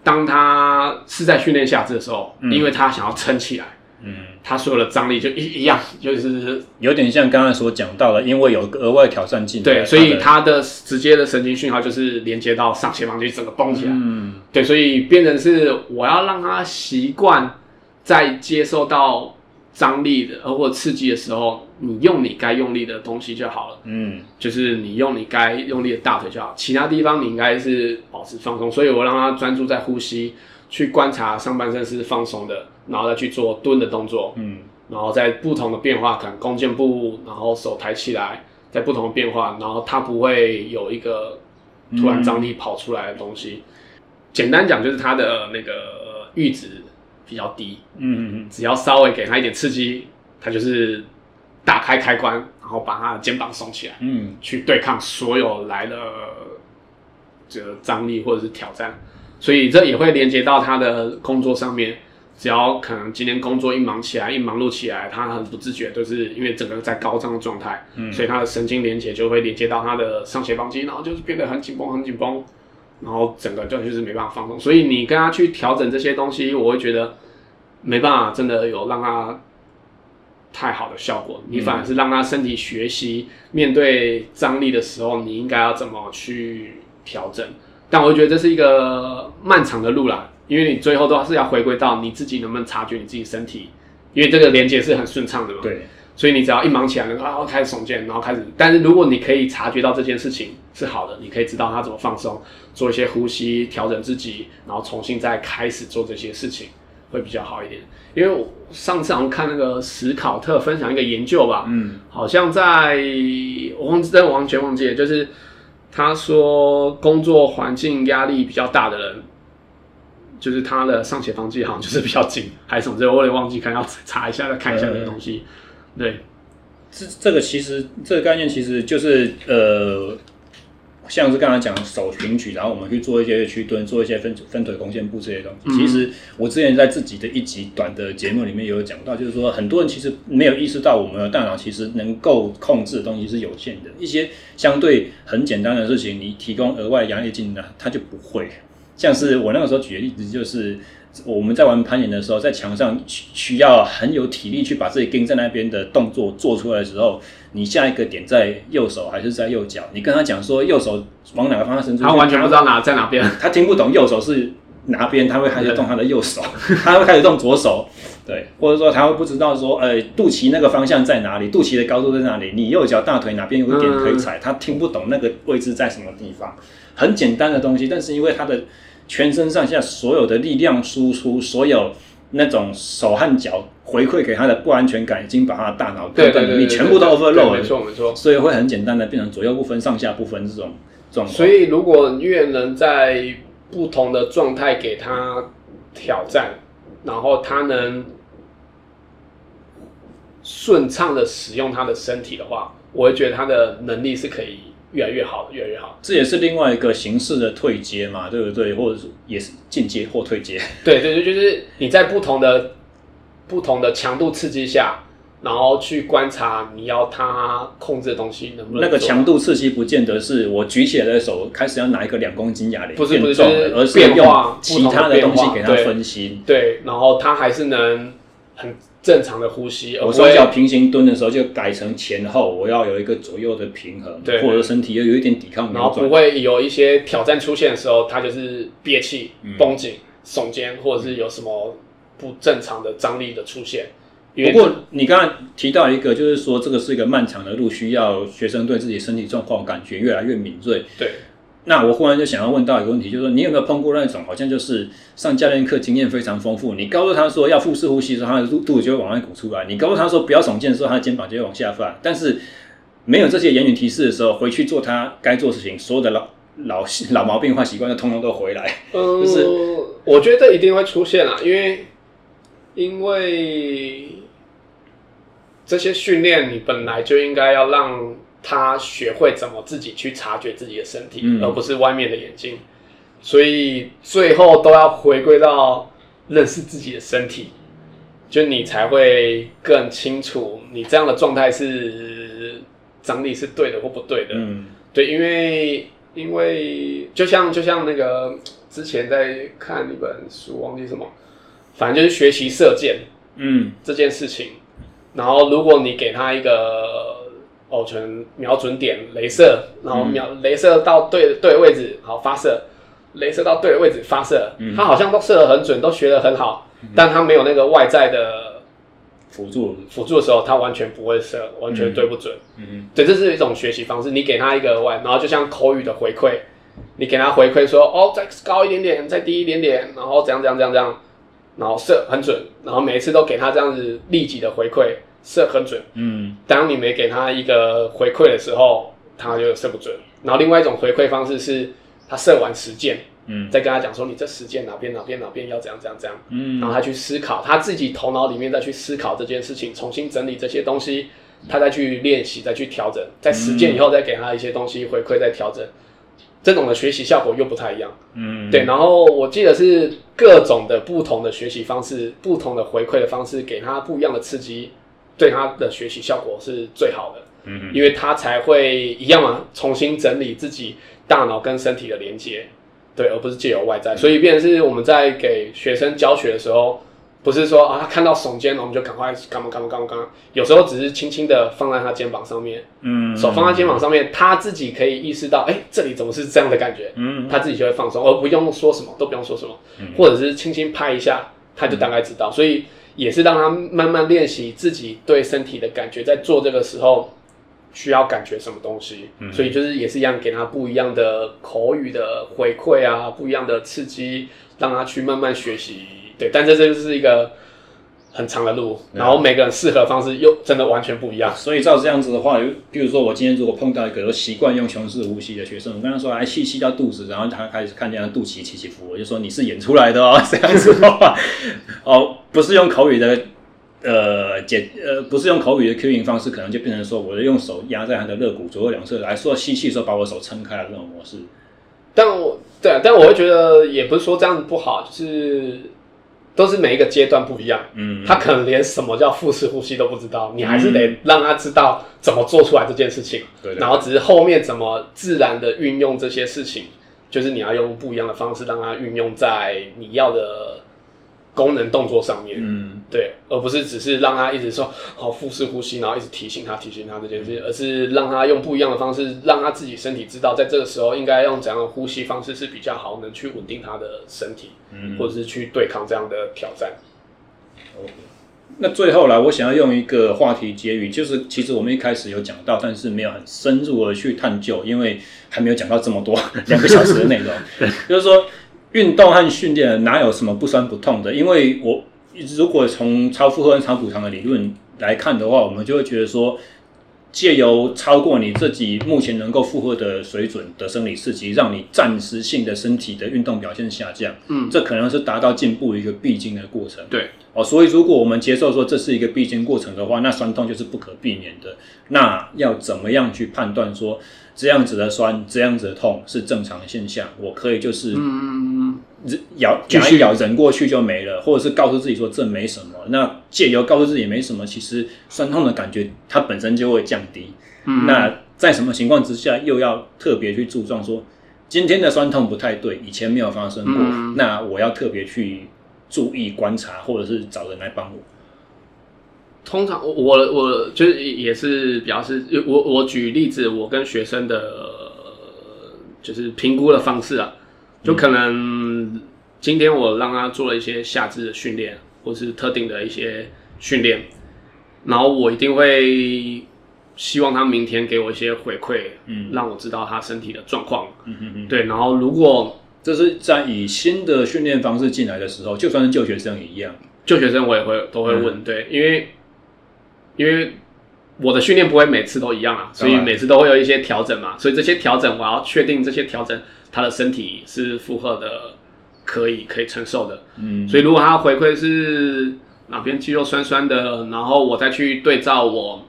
[0.02, 3.64] 当他是在训练下肢的时候，嗯、因为他想要撑起来，
[4.02, 17.59] 嗯，他所有的张力就一一样，就是有点像刚才所讲到的，因为有额外挑战进来，对，所以他的直接的神经讯号就是连接到上斜方肌，整个绷起来，嗯，对，所以变成是我要让他习惯
[18.02, 19.36] 在接受到
[19.74, 23.78] 张力的或刺激的时候，你用你该用力的东西就好了。
[23.85, 28.70] 嗯，就是你用你该用力的大腿就好，其他地方你应该是保持放松。
[28.70, 30.35] 所以我让他专注在呼吸，
[30.69, 34.35] 去观察上半身是放松的，然后再去做蹲的动作。
[34.36, 34.59] 嗯，
[34.89, 41.39] 然后在不同的变化，可能弓箭步，然后手抬起来，在不同的变化，然后他不会有一个
[41.97, 43.62] 突然张力跑出来的东西。
[43.66, 43.73] 嗯、
[44.32, 46.82] 简单讲，就是他的那个阈值。
[47.27, 50.09] 比较低，嗯嗯嗯，只要稍微给他一点刺激，
[50.40, 51.05] 他就是
[51.64, 55.96] 打开开关，然后把他的肩膀耸起来，嗯，去对抗所有来的
[57.48, 58.98] 这个张力或者是挑战，
[59.38, 61.98] 所以这也会连接到他的工作上面。
[62.38, 72.42] 只要可能今天工作一忙起来，一忙碌起来，他很不自觉，都是因为整个在高涨的状态，嗯，所以他的神经连接就会连接到他的上斜方肌，然后就是变得很紧绷，很紧绷。
[73.02, 77.16] 然后整个就就是没办法放松，所以你跟他去调整这些东西，我会觉得
[77.80, 79.40] 没办法，真的有让他
[80.52, 81.43] 太好的效果。
[81.48, 87.47] 你反而是让他身体学习面对张力的时候，你应该要怎么去调整。
[87.89, 93.68] 但我觉得这是一个漫长的路啦，因为你最后都是要回归到你自己能不能察觉你自己身体，
[94.14, 95.60] 因为这个连接是很顺畅的嘛。
[95.62, 95.86] 对。
[96.16, 98.47] 所以你只要一忙起来，然后开始耸肩，然后开始。
[98.55, 102.43] 但是如果你可以察觉到这件事情是好的，你可以知道他怎么放松，
[102.74, 106.68] 做一些呼吸调整自己，然后重新再开始做这些事情，
[107.10, 107.80] 会比较好一点。
[108.14, 112.96] 因为我上次好像看那个史考特分享一个研究吧，嗯，好像在
[113.78, 115.28] 我忘记，我完全忘记了，就是
[115.92, 119.22] 他说工作环境压力比较大的人，
[120.40, 125.44] 就是他的上斜方肌好像就是比较紧，还是什么之类，我有点忘记，可能要查一下再看一下这个东西。
[125.44, 125.50] 嗯
[125.98, 126.20] 对，
[126.92, 130.16] 这这个其实这个概念其实就是呃，
[131.10, 135.68] 像是刚才讲手平举，然后我们去做一些屈蹲，做一些分分腿弓箭步这些东西。
[135.68, 143.90] 嗯、其实我之前在自己的一集短的节目里面也有讲到，就是说很多人其实没有意识到，我们的大脑其实能够控制的东西是有限的。
[143.98, 148.48] 一些相对很简单的事情，你提供额外压力进来，它就不会。
[148.96, 150.78] 像是我那个时候举的例子，就是
[151.24, 157.20] 我们在玩攀岩的时候，在墙上需要很有体力去把自己钉在那边的动作做出来的时候，
[157.52, 159.82] 你下一个点在右手还是在右脚？
[159.93, 161.05] 你跟他讲说右手
[161.35, 164.52] 往哪个方向伸出去，他完全不知道哪在哪边， 他听不懂右手是
[164.86, 166.43] 哪边，他会开始动他的右手，
[166.85, 167.89] 他会开始动左手，
[168.27, 176.56] 对，或者说他会不知道说，呃，肚脐那个方向在哪里，肚脐的高度在哪里，你右脚大腿哪边有一点可以踩，他听不懂那个位置在什么地方，
[176.94, 178.60] 很简单的东西，但是因为他的。
[179.09, 181.90] 全身上下所有的力量输出，所有
[182.32, 187.57] 那种手和脚回馈给他的不安全感，已经把他的大脑判断能力全部都 overload 了。
[187.57, 190.73] 没错没错，所以会很简单的变成左右不分、上下不分这种
[191.11, 191.36] 状况。
[191.36, 193.35] 所以如果越能在
[193.70, 195.44] 不同的状态给他
[195.93, 196.55] 挑战，
[197.05, 198.05] 然后他能
[200.43, 204.69] 顺畅的使用他的身体的话，我会觉得他的能力是可以。
[204.92, 205.98] 越来越好，越来越好。
[206.02, 208.74] 这也是另外一个形式的退阶嘛，对不对？
[208.74, 210.60] 或者是也是进阶或退阶。
[210.84, 212.72] 对对对，就是你在不同的
[213.46, 215.04] 不同的强度刺激下，
[215.42, 218.80] 然后去观察你要它控制的东西能不能。
[218.80, 226.40] 那个强度刺激不见得是我举起来的手开始要拿一个两公斤哑铃，不是不是，就是而是用其他的东西给它分析。
[226.46, 228.12] 对，然后它还是能
[228.60, 228.74] 很。
[229.02, 241.78] 正常的呼吸，我双脚平行蹲的时候就改成前后，我要有一个左右的平衡，对，或者身体要有一点抵抗，然后不会有一些挑战出现的时候，它就是憋气、绷紧、耸肩，或者是有什么
[242.18, 243.86] 不正常的张力的出现。
[244.34, 250.84] 不过你刚刚提到一个，就是说这个是一个漫长的路，需要学生对自己身体状况感觉越来越敏锐。
[250.98, 251.12] 对。
[251.64, 261.94] 那我忽然就想要问到一个问题，就是说你有没有碰过那种好像就是上教练课经验非常丰富，你告诉他说要腹式呼吸的时候，他的肚肚子就会往外鼓出来；你告诉他说不要耸肩的时候，他的肩膀就会往下放。
[262.02, 262.40] 但是
[263.04, 266.28] 没有这些言语提示的时候，回去做他该做的事情，所有的老
[266.64, 268.76] 老老毛病坏习惯就通通都回来。
[268.94, 269.46] 嗯，就是
[270.04, 271.84] 我觉得一定会出现啦，因为
[272.74, 274.08] 因为
[275.66, 278.14] 这些训练你本来就应该要让。
[278.42, 282.58] 他学会怎么自己去察觉自己的身体，嗯、而不是外面的眼睛，
[283.20, 285.92] 所以最后都要回归到
[286.28, 287.50] 认识自己的身体，
[288.30, 292.62] 就你才会更清楚你这样的状态是
[293.02, 294.30] 张力是对的或不对的。
[294.34, 294.64] 嗯，
[294.94, 298.38] 对，因为因为就像就像那个
[298.70, 301.06] 之前在看一本书，忘记什么，
[301.74, 303.00] 反正就是学习射箭，
[303.36, 304.52] 嗯，这件事情，
[305.12, 307.19] 然后如果你给他一个。
[307.70, 312.62] 哦，全瞄准点，镭射，然后瞄镭射到对对的位置，好发射，
[313.16, 318.62] 镭射到对的位置发射，嗯，他好像都射得很准，都学得很好，嗯，但他没有那个外在的
[319.30, 322.34] 辅助辅助的时候，他完全不会射，完全对不准。
[322.59, 324.10] 嗯嗯，对，这是一种学习方式。
[324.10, 326.40] 你给他一个外，然后就像口语的回馈，
[326.97, 331.01] 你给他回馈说，哦，再高一点点，再低一点点，然后怎样怎样怎样怎样，
[331.56, 334.97] 然后射很准，然后每一次都给他这样子立即的回馈。
[335.22, 339.94] 射很准，嗯，当你没给他一个回馈的时候，他就射不准。
[340.22, 341.70] 然后另外一种回馈方式是，
[342.09, 351.09] 他射完十箭，嗯，再跟他讲说，你这十箭哪边哪边哪边要怎样怎样怎样，嗯，然后他去思考，他自己头脑里面再去思考这件事情，重新整理这些东西，
[351.48, 355.64] 他再去练习，再去调整，在实践以后再给他一些东西回馈，再调整，
[356.42, 358.64] 这种的学习效果又不太一样，嗯，对。
[358.64, 364.72] 然后我记得是各种的不同的学习方式，不同的回馈的方式，给他不一样的刺激。
[365.20, 370.76] 对他的学习效果是最好的，嗯，因为他才会一样嘛，重新整理自己
[371.06, 372.47] 大脑跟身体的连接，
[372.97, 373.94] 对，而不是借由外在。
[373.94, 376.82] 所以，变成是我们在给学生教学的时候，
[377.22, 380.06] 不是说啊，他看到耸肩，我们就赶快干嘛干嘛干嘛干嘛。
[380.32, 386.92] 有时候只是轻轻的放在他肩膀上面，嗯，手放在肩膀上面，他自己可以意识到，哎，这里怎么是这样的感觉？
[386.94, 389.55] 嗯，他自己就会放松，而不用说什么，都不用说什么，
[389.98, 392.32] 或者是轻轻拍一下，他就大概知道。
[392.32, 392.64] 所以。
[392.96, 397.16] 也是让他慢慢练习自己对身体的感觉，在做这个时候
[397.72, 405.86] 需要感觉什么东西，嗯，所以就是也是一样，给他不一样的口语的回馈啊，不一样的刺激，让他去慢慢学习。
[406.18, 407.32] 对，但这就是一个。
[408.12, 411.32] 很长的路，然后每个人适合的方式又真的完全不一样。
[411.36, 421.16] 所以照这样子的话，比如说我今天如果碰到一个习惯用胸式呼吸的学生，我跟他说来气吸到肚子，然后他开始看见他肚脐起起伏，我就说你是演出来的哦， 这样子的话，
[421.84, 423.18] 哦，不是用口语的
[423.82, 431.18] 呃解呃不是用口语的 cueing 方式，可能就变成说，我用手压在他的肋骨左右两侧来说吸气的时候把我手撑开了这种模式。
[431.94, 435.60] 但我对，但我会觉得也不是说这样子不好，就是
[436.35, 437.61] 都是每一个阶段不一样。
[437.74, 443.23] 嗯，他可能连什么叫腹式呼吸都不知道，你还是得让他知道怎么做出来这件事情。
[443.43, 446.65] 对，然后只是后面怎么自然的运用这些事情，
[447.11, 450.61] 就是你要用不一样的方式让他运用在你要的。
[451.32, 466.73] 功能动作上面，嗯，对，而不是只是让他一直说好腹式呼吸，然后一直提醒他、提醒他这件事情，而是让他用不一样的方式，让他自己身体知道，在这个时候应该用怎样的呼吸方式是比较好，能去稳定他的身体，嗯，或者是去对抗这样的挑战。
[468.59, 477.32] 那最后来，我想要用一个话题结语，就是其实我们一开始有讲到，但是没有很深入的去探究，因为还没有讲到这么多两个小时的内容，
[477.89, 478.27] 就是说。
[478.72, 481.12] 运动和训练哪有什么不酸不痛的？
[481.12, 481.84] 因为我
[482.36, 486.38] 如果从超负荷和超补偿的理论来看的话，我们就会觉得说，
[487.10, 496.84] 借由超过你自己目前能够负荷的水准的生理刺激，让你暂时性的身体的运动表现下降，嗯，这可能是达到进步一个必经的过程。
[496.88, 501.56] 对，哦，所以如果我们接受说这是一个必经过程的话，那酸痛就是不可避免的。
[501.88, 503.98] 那要怎么样去判断说？
[504.32, 507.94] 这样子的酸，这样子的痛是正常的现象，我可以就是
[509.36, 512.74] 咬咬一咬，忍过去就没了，或者是告诉自己说这没什么。
[512.89, 517.32] 那借由告诉自己没什么，其实酸痛的感觉它本身就会降低。
[517.64, 521.05] 嗯，那在什么情况之下又要特别去注重说
[521.48, 525.48] 今天的酸痛不太对，以前没有发生过，嗯，那我要特别去
[525.89, 527.98] 注意观察，或者是找人来帮我。
[529.44, 534.43] 通常我我我就是也是比较是我我举例子，我跟学生的
[536.01, 537.35] 就是评估的方式啊，
[537.82, 538.80] 就可能
[539.40, 544.02] 今天我让他做了一些下肢的训练，或是特定的一些训练，
[544.84, 546.44] 然后我一定会
[546.94, 559.08] 希望他明天给我一些回馈，嗯，让我知道他身体的状况，嗯嗯嗯，对，然后如果这是在以新的训练方式进来的时候，就算是旧学生也一样，旧学生我也会都会问，嗯、对，因为。
[560.16, 560.52] 因为
[561.22, 564.36] 我的训练不会每次都一样啊，所以每次都会有一些调整嘛。
[564.36, 566.38] 所以这些调整，我要确定这些调整
[566.70, 568.56] 他的身体是负荷的，
[569.10, 570.22] 可以可以承受的。
[570.36, 572.32] 嗯，所以如果他回馈是
[572.68, 575.84] 哪边肌肉酸酸的，然后我再去对照我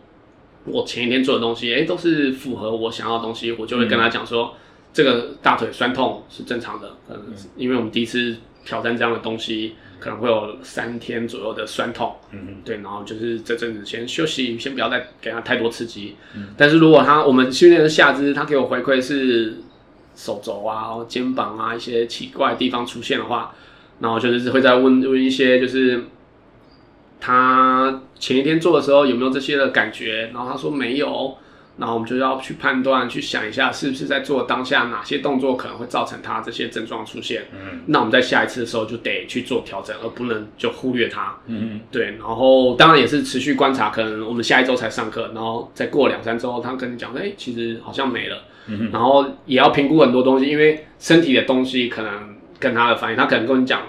[0.66, 4.56] 我前一天做的东西，哎，都是符合我想要的东西，我就会跟他讲说，
[4.92, 8.36] 这个大腿酸痛是正常的，可能是因为我们第一次
[8.66, 9.76] 挑战这样的东西。
[10.02, 16.16] 可能会有三天左右的酸痛，嗯嗯，对，然后就是这阵子先休息，先不要再给他太多刺激。
[16.36, 19.58] 嗯，但是如果他我们训练的下肢，他给我回馈是
[20.22, 23.54] 手肘啊、然后肩膀啊一些奇怪的地方出现的话，
[24.00, 26.04] 然后就是会再问问一些，就是
[27.20, 31.36] 他前一天做的时候有没有这些的感觉，然后他说没有。
[31.78, 37.48] 然后我们就要去判断，去想一下是不是在做当下哪些动作可能会造成他这些症状出现。
[37.54, 41.36] 嗯，那我们在下一次的时候就得去做调整，而不能就忽略它。
[41.48, 42.18] 嗯，对。
[42.20, 48.38] 然后当然也是持续观察，可能我们下一周才上课，然后再过两三周，他跟你讲，哎，其实好像没了。
[48.68, 52.12] 嗯，然后也要评估很多东西，因为身体的东西可能
[52.60, 53.82] 跟他的反应，他可能跟你讲。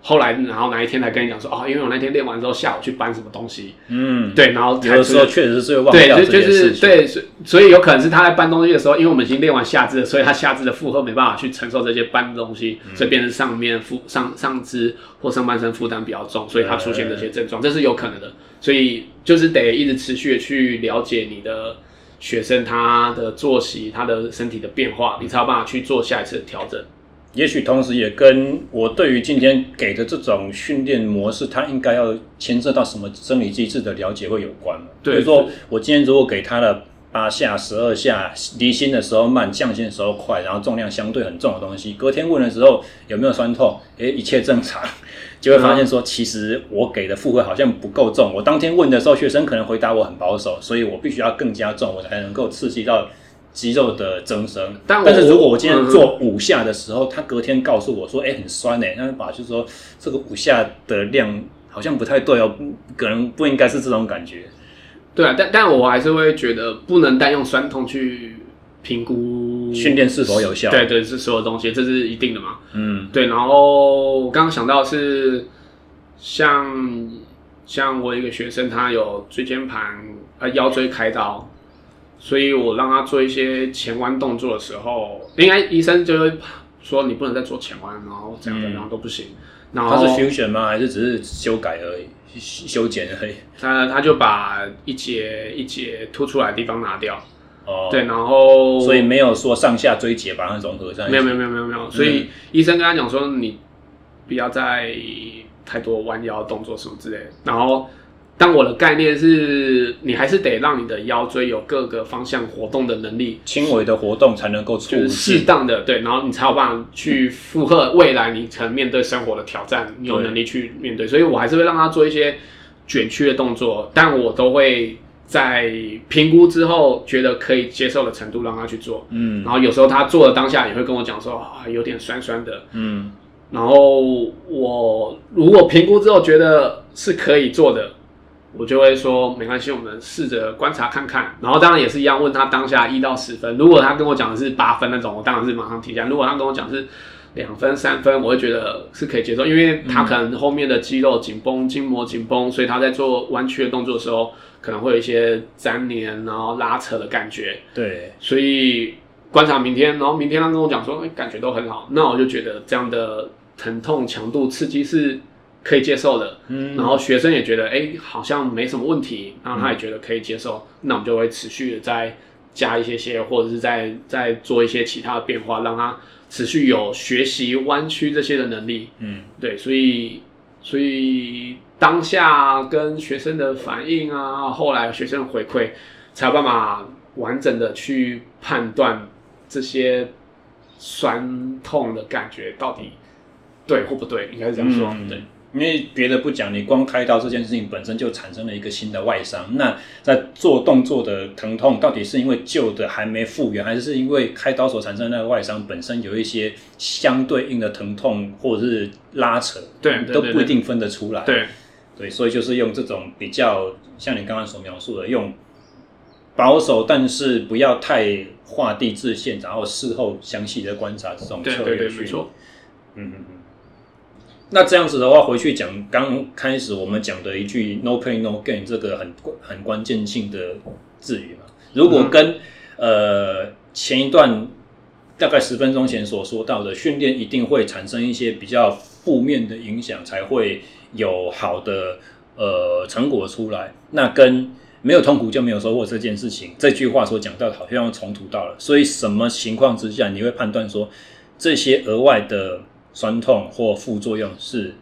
[0.00, 6.80] 后来，然后哪一天才跟你讲说，哦，因为我那天练完之后，下午去搬什么东西，嗯，对，然后有的时候确实是会忘掉这件事情。
[6.80, 18.32] 对，就就是对，所所以有可能是他在搬东西的时候，因为我们已经练完下肢了，所以他下肢的负荷没办法去承受这些搬东西，所以变成上面负上上肢或上半身负担比较重，所以他出现这些症状，这是有可能的。
[18.60, 21.78] 所以就是得一直持续的去了解你的
[22.20, 26.80] 学生他的作息、他的身体的变化，你才有办法去做下一次的调整。
[27.34, 34.80] 也许同时也跟我对于今天给的这种训练模式，它应该要牵涉到什么生理机制的了解会有关。
[35.02, 36.82] 对，比如说我今天如果给他的
[37.12, 43.78] 八下、十二下，离心的时候慢，降心的时候快，然后重量相对很重的东西，隔天问的时候有没有酸痛？
[43.98, 44.82] 诶，一切正常，
[45.40, 48.32] 就会发现说，其实我给的负荷好像不够重。
[48.34, 53.08] 我当天问的时候，学生可能回答我很保守，所以我必须要更加重，我才能够刺激到。
[53.50, 59.66] 肌肉的增生，但但是如果我今天做五下的时候，嗯、他隔天告诉我说：“哎、欸，很酸哎、欸。”那把就是说
[59.98, 62.54] 这个五下的量好像不太对哦，
[62.96, 64.44] 可能不应该是这种感觉。
[65.12, 68.36] 对啊，但但我还是会觉得不能单用酸痛去
[68.82, 69.14] 评估
[69.74, 70.70] 训练是否有效。
[70.70, 72.58] 对对，是所有东西，这是一定的嘛。
[72.72, 73.26] 嗯，对。
[73.26, 75.46] 然后我刚刚想到是
[76.18, 77.10] 像
[77.66, 79.98] 像我一个学生，他有椎间盘
[80.38, 81.48] 啊腰椎开刀。
[82.20, 86.32] 所以我让他做一些前弯动作的时候，应该医生就会
[86.82, 89.26] 说你不能再做前弯，然后这样的，然后都不行。
[89.72, 90.66] 然后他是 fusion 吗？
[90.66, 93.34] 还是只是修改而已，修剪而已？
[93.56, 97.22] 他他就把一节一节凸出来的地方拿掉。
[97.68, 101.12] 哦，对，然后所以没有说上下椎节把它融合在一起。
[101.12, 103.58] 没有没有没有没有没有，所以医生跟他讲说，你
[104.26, 104.90] 不要再
[105.66, 107.24] 太多弯腰动作什么之类的。
[107.44, 107.90] 然后，
[108.38, 121.06] 但我的概念是你还是得让你的腰椎有各个方向活动的能力，轻微的活动才能够就是适当的对，然后你才有办法去负荷未来你可能面对生活的挑战，你有能力去面对。
[121.06, 122.38] 所以我还是会让他做一些
[122.86, 124.96] 卷曲的动作，但我都会。
[125.28, 125.70] 在
[126.08, 129.06] 评估之后，觉得可以接受的程度，让他去做。
[129.10, 132.62] 嗯，然后有时候他做的当下也会跟我讲说，啊，有点酸酸的。
[132.72, 133.12] 嗯，
[133.50, 134.00] 然后
[134.48, 137.90] 我如果评估之后觉得是可以做的，
[138.56, 141.36] 我就会说没关系，我们试着观察看看。
[141.42, 143.58] 然后当然也是一样，问他当下一到十分。
[143.58, 146.06] 如果他跟我讲的是八分那种，我当然是马上提下。
[146.06, 146.88] 如果他跟我讲是
[147.34, 154.32] 两分、三分，我会觉得是可以接受，因为他可能后面的肌肉紧绷、筋膜紧绷，所以他在做弯曲的动作的时候。
[154.60, 157.58] 可能会有一些粘连，然后拉扯的感觉。
[157.74, 158.94] 对，所以
[159.30, 165.18] 观察明天，然后明天他跟我讲说，哎，感觉都很好，那我就觉得这样的疼痛强度刺激是
[165.62, 166.38] 可以接受的。
[166.48, 172.16] 嗯，然后学生也觉得，哎，好像没什么问题，然后他也觉得可以接受，嗯、那我们就会持续的再
[172.54, 175.96] 加一些些，或者是再再做一些其他的变化，让他
[176.30, 178.88] 持续有学习弯曲这些的能力。
[178.98, 180.22] 嗯，对，所以
[180.68, 181.56] 所以。
[181.80, 185.70] 当下跟学生的反应啊，后来学生的回馈，
[186.12, 186.84] 才有办法
[187.14, 189.06] 完整的去判断
[189.48, 190.08] 这些
[190.76, 192.90] 酸痛的感觉到底
[193.64, 194.88] 对或不对，应该是这样说。
[194.92, 195.22] 嗯、对，
[195.54, 199.56] 因为别的不讲，你光开刀这件事情本身就产生了一个新的外伤。
[199.56, 209.58] 那在做动作的疼痛，到底是因为旧的还没复原，还是是因为开刀所产生的那个外伤本身有一些相对应的疼痛或者是拉扯？
[209.80, 211.24] 对，对，对，对，都不一定分得出来。
[211.24, 211.46] 对。
[211.96, 215.34] 对，所以就是用这种比较像你刚刚所描述的，用
[216.36, 222.04] 保守但是不要太画地自限，然后事后详细的观察这种策略去。
[222.14, 222.28] 嗯
[222.94, 223.37] 嗯嗯。
[224.50, 230.38] 那这样子的话，回去讲刚开始我们讲的一句 “no pain no gain” 这个很很关键性的
[231.00, 231.46] 字语嘛。
[231.74, 232.36] 如果跟、
[232.76, 234.48] 嗯、呃前一段
[235.18, 240.62] 大概十分钟前所说到的训练一定会产生一些比较负面的影响，才会。
[240.94, 241.98] 有好的
[242.34, 244.50] 呃成果出来，那跟
[244.80, 248.54] 没有痛苦就没有收获这件事情，这句话所讲到的好像要冲突到了。
[248.58, 250.88] 所以什么情况之下你会判断说
[251.36, 252.62] 这些额外的
[252.98, 254.74] 酸痛或副作用是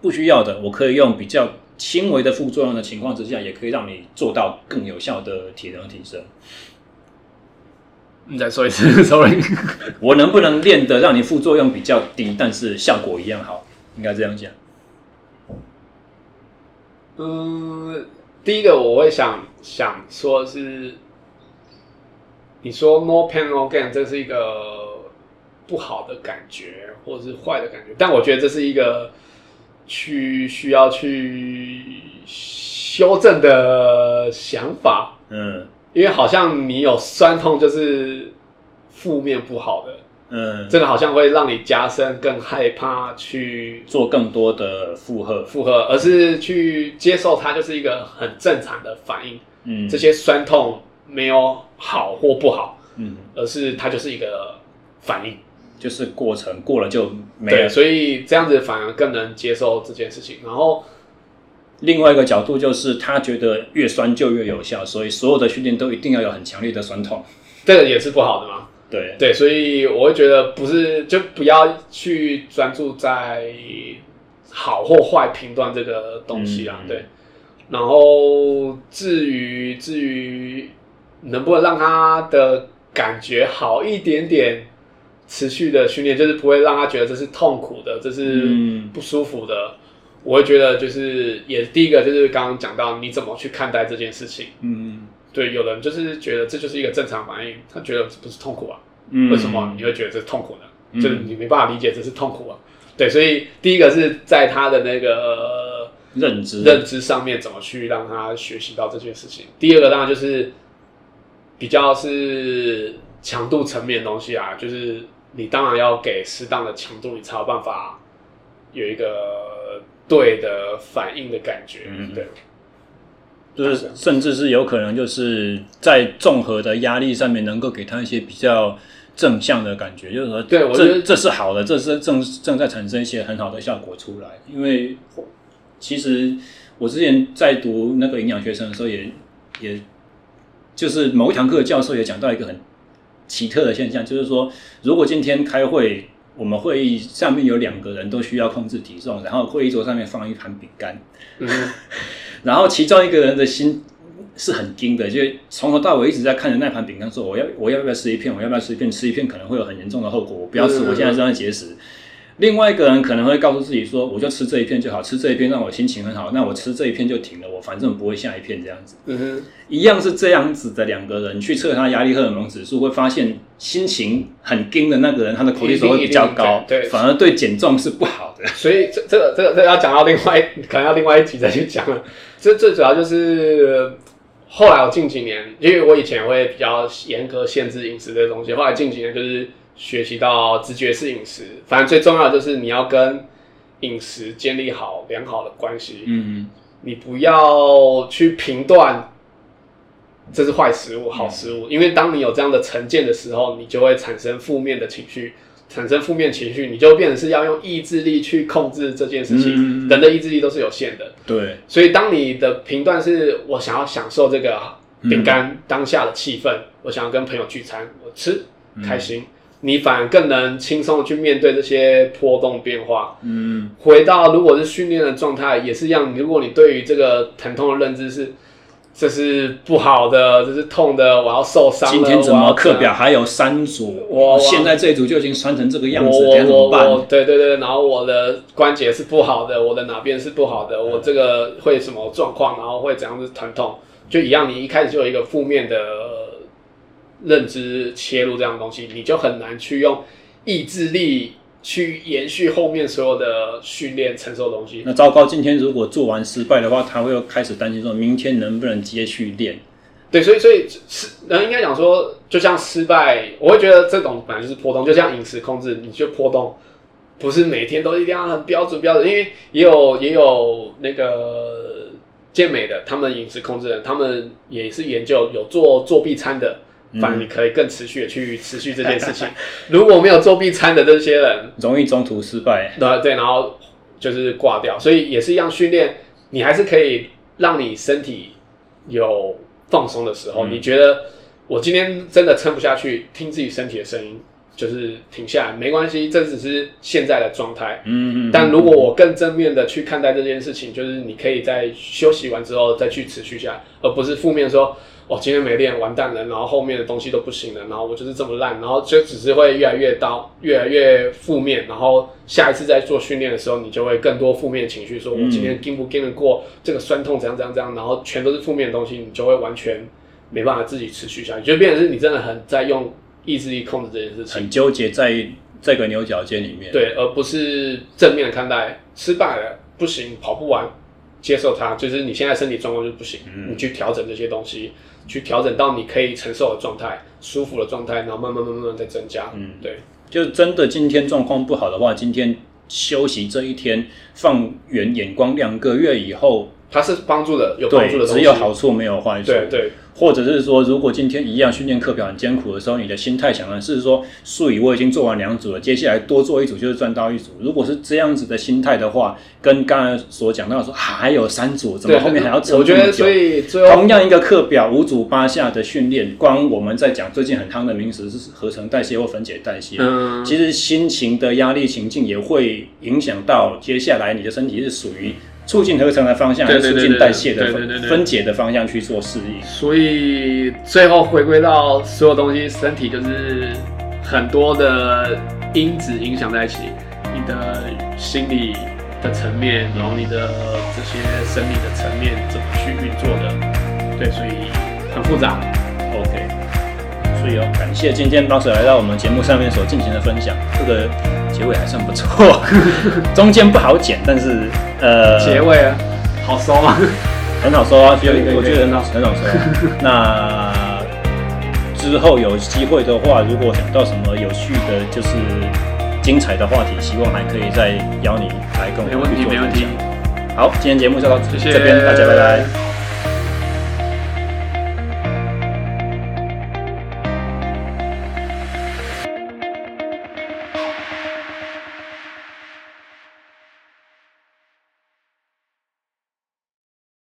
[0.00, 0.58] 不需要的？
[0.62, 1.48] 我可以用比较
[1.78, 6.20] 轻微的副作用的情况之下，也可以让你做到更有效的体能提升。
[8.26, 9.40] 你再说一次， sorry，
[10.00, 13.64] 我能不能练得让你副作用比较低，但是效果一样好？
[13.96, 14.50] 应该这样讲。
[17.18, 18.06] 嗯，
[18.42, 20.94] 第一个我会想想说是，
[22.62, 24.81] 你说 no pain no gain，这是一个
[25.72, 29.10] 不好的感觉，或者是坏的感觉，但我觉得这是一个
[29.86, 31.80] 去需要去
[32.26, 35.16] 修正的想法。
[35.30, 38.30] 嗯，因为好像你有酸痛就是
[38.90, 39.94] 负面不好的。
[40.28, 49.40] 嗯，这个好像会让你加深更害怕去做更多的负荷，负荷，而是去接受它就是一个很正常的反应。
[49.64, 54.54] 嗯，这些酸痛没有好或不好，嗯，而是它就是一个
[55.00, 55.36] 反应，
[55.82, 57.10] 就是过程过了就
[57.40, 57.68] 没了。
[57.68, 60.36] 所以这样子反而更能接受这件事情。
[60.44, 60.84] 然后
[61.80, 67.24] 另外一个角度就是，他觉得越酸就越有效，所以所有的训练都一定要有很强烈的酸痛，
[67.64, 68.68] 这个也是不好的吗？
[68.88, 73.52] 对对，所以我会觉得不是，就不要去专注在
[74.50, 76.78] 好或坏评断这个东西啊。
[76.82, 77.04] 嗯、对，
[77.70, 80.68] 然后至于至于
[81.22, 84.66] 能不能让他的感觉好一点点，
[85.32, 89.54] 持续的训练就是不会让他觉得这是痛苦的，这是不舒服的。
[89.72, 89.78] 嗯、
[90.24, 94.48] 我会觉得就是也第一个就是刚刚讲到你怎么去看待这件事情。
[94.60, 95.06] 嗯。
[95.32, 98.76] 对，有人就是觉得这就是一个正常反应，他觉得这不是痛苦啊？
[99.08, 100.66] 嗯，为什么你会觉得这是痛苦呢？
[100.92, 102.58] 嗯、就是你没办法理解这是痛苦啊？
[102.98, 109.46] 对，所以第一个是在他的那个认知认知上面怎么去让他学习到这件事情。
[109.58, 110.52] 第二个当然就是
[111.58, 115.00] 比较是强度层面的东西啊，就是
[115.32, 118.00] 你当然要给适当的强度，你才有办法
[118.72, 122.26] 有一个对的反应的感觉，嗯、对。
[123.54, 128.78] 就是，甚至是有可能就是在综合的压力上面，能够给他一些比较
[129.14, 134.28] 正向的感觉，就是说，对，我觉得这这是好的，这是正正在产生一些很好的效果出来。
[134.50, 134.96] 因为
[135.78, 136.34] 其实
[136.78, 139.10] 我之前在读那个营养学生的时候也，
[139.60, 139.80] 也也
[140.74, 142.58] 就是某一堂课的教授也讲到一个很
[143.26, 151.00] 奇特的现象，就是说，如果今天开会，我们会议上面有两个人都需要控制体重，然后会议桌上面放一盘饼干，
[151.38, 151.48] 嗯、
[152.44, 153.84] 然后其中一个人的心。
[154.34, 155.20] 是很惊的，就
[155.50, 158.34] 从头到尾一直在看着那盘饼干，说我要我要不要吃一片？
[158.34, 158.90] 我要不要吃一片？
[158.90, 160.80] 吃一片可能会有很严重的后果，我不要吃。
[160.88, 161.76] 我现在正在节食。
[162.42, 168.96] 另外一个人可能会告诉自己说，我就吃这一片就好，吃这一片让我心情很好，那我吃这一片就停了，我反正不会下一片这样子。
[169.06, 178.44] 嗯哼，一样是这样子的两个人去测他压力荷尔蒙指数，会发现心情很惊的那个人，他的口体会比较高，对，反而对减重是不好的。
[178.48, 182.02] 所以 这这个这个这要讲到另外可能要另外一集再去讲了。
[182.40, 183.92] 这最主要就是。
[184.54, 191.62] 后来我近几年，因为我以前会比较严格限制饮食这些东西，后来近几年就是学习到直觉式饮食。
[191.66, 193.26] 反正最重要的就是你要跟
[193.80, 196.04] 饮食建立好良好的关系。
[196.06, 196.48] 嗯，
[196.82, 199.12] 你不要去评断
[200.32, 205.34] 这是坏食物、好食物，因为当你有这样的成见的时候，你就会产生负面的情绪。
[205.68, 209.54] 产生负面情绪，你就变成是要用意志力去控制这件事情。
[209.56, 211.56] 嗯、人的意志力都是有限的，对。
[211.66, 214.60] 所以当你的评断是我想要享受这个
[215.00, 218.42] 饼干当下的气氛，嗯、我想要跟朋友聚餐，我吃
[218.84, 219.26] 开心，嗯、
[219.62, 223.18] 你反而更能轻松的去面对这些波动变化。
[223.24, 228.34] 嗯，回到如果是训练的状态也是一样，如果你对于这个疼痛的认知是。
[228.94, 231.96] 这是不好的，这是痛的，我要受伤了。
[231.96, 234.06] 今天怎么课表还有三组？
[234.10, 236.86] 我现在这一组就已经酸成这个样子，该怎么办？
[237.08, 240.76] 对对对，然后我的关节是不好的，我的哪边是不好的？
[240.76, 242.58] 嗯、我这个会什么状况？
[242.58, 243.76] 然后会怎样子疼痛？
[244.10, 245.76] 就一样，你一开始就有一个负面的
[247.24, 250.02] 认知切入这样东西，你就很难去用
[250.44, 251.32] 意志力。
[251.64, 254.82] 去延续后面所有的训练承受东西。
[254.84, 259.60] 那糟糕，今天如果做完失败的话，他会又开始担心说，明天能不能接续练？
[260.10, 266.52] 对，所以所以是人应该讲说，就像失败，我会觉得这种本来就是波动，就像饮食控制，你就波动，
[267.20, 271.92] 不是每天都一定要很标准标准，因为也有也有那个
[272.32, 276.58] 健美的，他们饮食控制人，他们也是研究有做作弊餐的。
[277.00, 279.26] 反正你可以更持续的去持续这件事情。
[279.70, 282.74] 如果没有作弊餐的这些人，容易中途失败。
[282.78, 283.58] 对对，然后
[283.98, 284.78] 就是挂掉。
[284.78, 285.96] 所以也是一样训练，
[286.30, 287.06] 你还是可以
[287.38, 288.32] 让你身体
[288.88, 289.36] 有
[289.70, 290.46] 放松的时候。
[290.46, 291.04] 嗯、你觉得
[291.46, 294.20] 我今天真的撑不下去，听自己身体的声音，
[294.54, 297.82] 就是停下来，没关系，这只是现在的状态。
[297.86, 298.30] 嗯嗯。
[298.30, 304.76] 但如果我更正面的去看待这件事情，就是你可以在休息完之后再去持续下来，而不是负面说。
[305.08, 319.86] 哦，今天没练，完蛋了，然后后面的东西都不行了，然后我就是这么烂，然后就只是会越来越到越来越负面，然后下一次再做训练的时候，你就会更多负面情绪，说我今天经不经得过这个酸痛，怎样怎样怎样，然后全都是负面的东西，你就会完全
[320.30, 325.26] 没办法自己持续下去，就变成是你真的很在用意志力控制这件事情，很纠结在
[325.60, 330.66] 这个牛角尖里面，对，而不是正面的看待，失败了不行，跑不完，
[331.20, 334.72] 接受它，就是你现在身体状况就不行，嗯、你去调整这些东西。
[335.06, 339.30] 去调整到你可以承受的状态、舒服的状态，然后慢慢慢慢慢再增加。
[339.34, 342.36] 嗯，对，就真的今天状况不好的话，今天
[342.68, 349.32] 休息这一天，放远眼光，两个月以后，它是帮助的，有帮助的只有好处没有坏处。
[349.32, 349.72] 对对。
[349.94, 357.30] 对或者是说，如果今天一样训练课表很艰苦的时候，你的心态想的是说，术语我已经做完两组了，接下来多做一组就是赚到一组。
[357.40, 362.74] 如果是这样子的心态的话，跟刚才所讲到的说还有三组，怎么后面还要撑这么久？
[362.74, 363.42] 我觉得所以
[363.74, 369.76] 同样一个课表五组八下的训练，光我们在讲最近很夯的名词是合成代谢或分解代谢。
[369.78, 375.14] 嗯，其实心情的压力情境也会影响到接下来你的身体是属于。
[375.46, 377.46] 促进合成的方向，还是促进代谢的
[377.88, 379.42] 分解的方向去做适应。
[379.42, 383.48] 所以最后回归到所有东西，身体就是
[384.02, 385.18] 很多的
[385.54, 386.58] 因子影响在一起。
[387.14, 387.64] 你的
[387.98, 388.54] 心理
[389.02, 390.30] 的层面，然后你的
[390.74, 393.98] 这些生理的层面怎么去运作的？
[393.98, 394.50] 对，所以
[394.94, 395.38] 很复杂。
[397.22, 400.36] 所以哦，感谢今天 Box 来到我们节目上面所进行的分享。
[400.58, 400.90] 这个。
[401.32, 402.42] 结尾还算不错，
[403.16, 404.50] 中间不好剪，但是
[404.82, 405.74] 呃，结尾啊，
[406.26, 406.76] 好收吗？
[407.42, 409.20] 很好收啊， 就我觉得很好，很好收。
[409.80, 410.52] 那
[411.74, 415.08] 之后有机会的话，如果想到什么有趣的，就是
[416.02, 417.70] 精彩的话题，希望还可以再
[418.02, 418.28] 邀你
[418.60, 419.68] 来跟我们去做分享。
[420.36, 422.71] 好，今天节目就到这边，大家拜拜。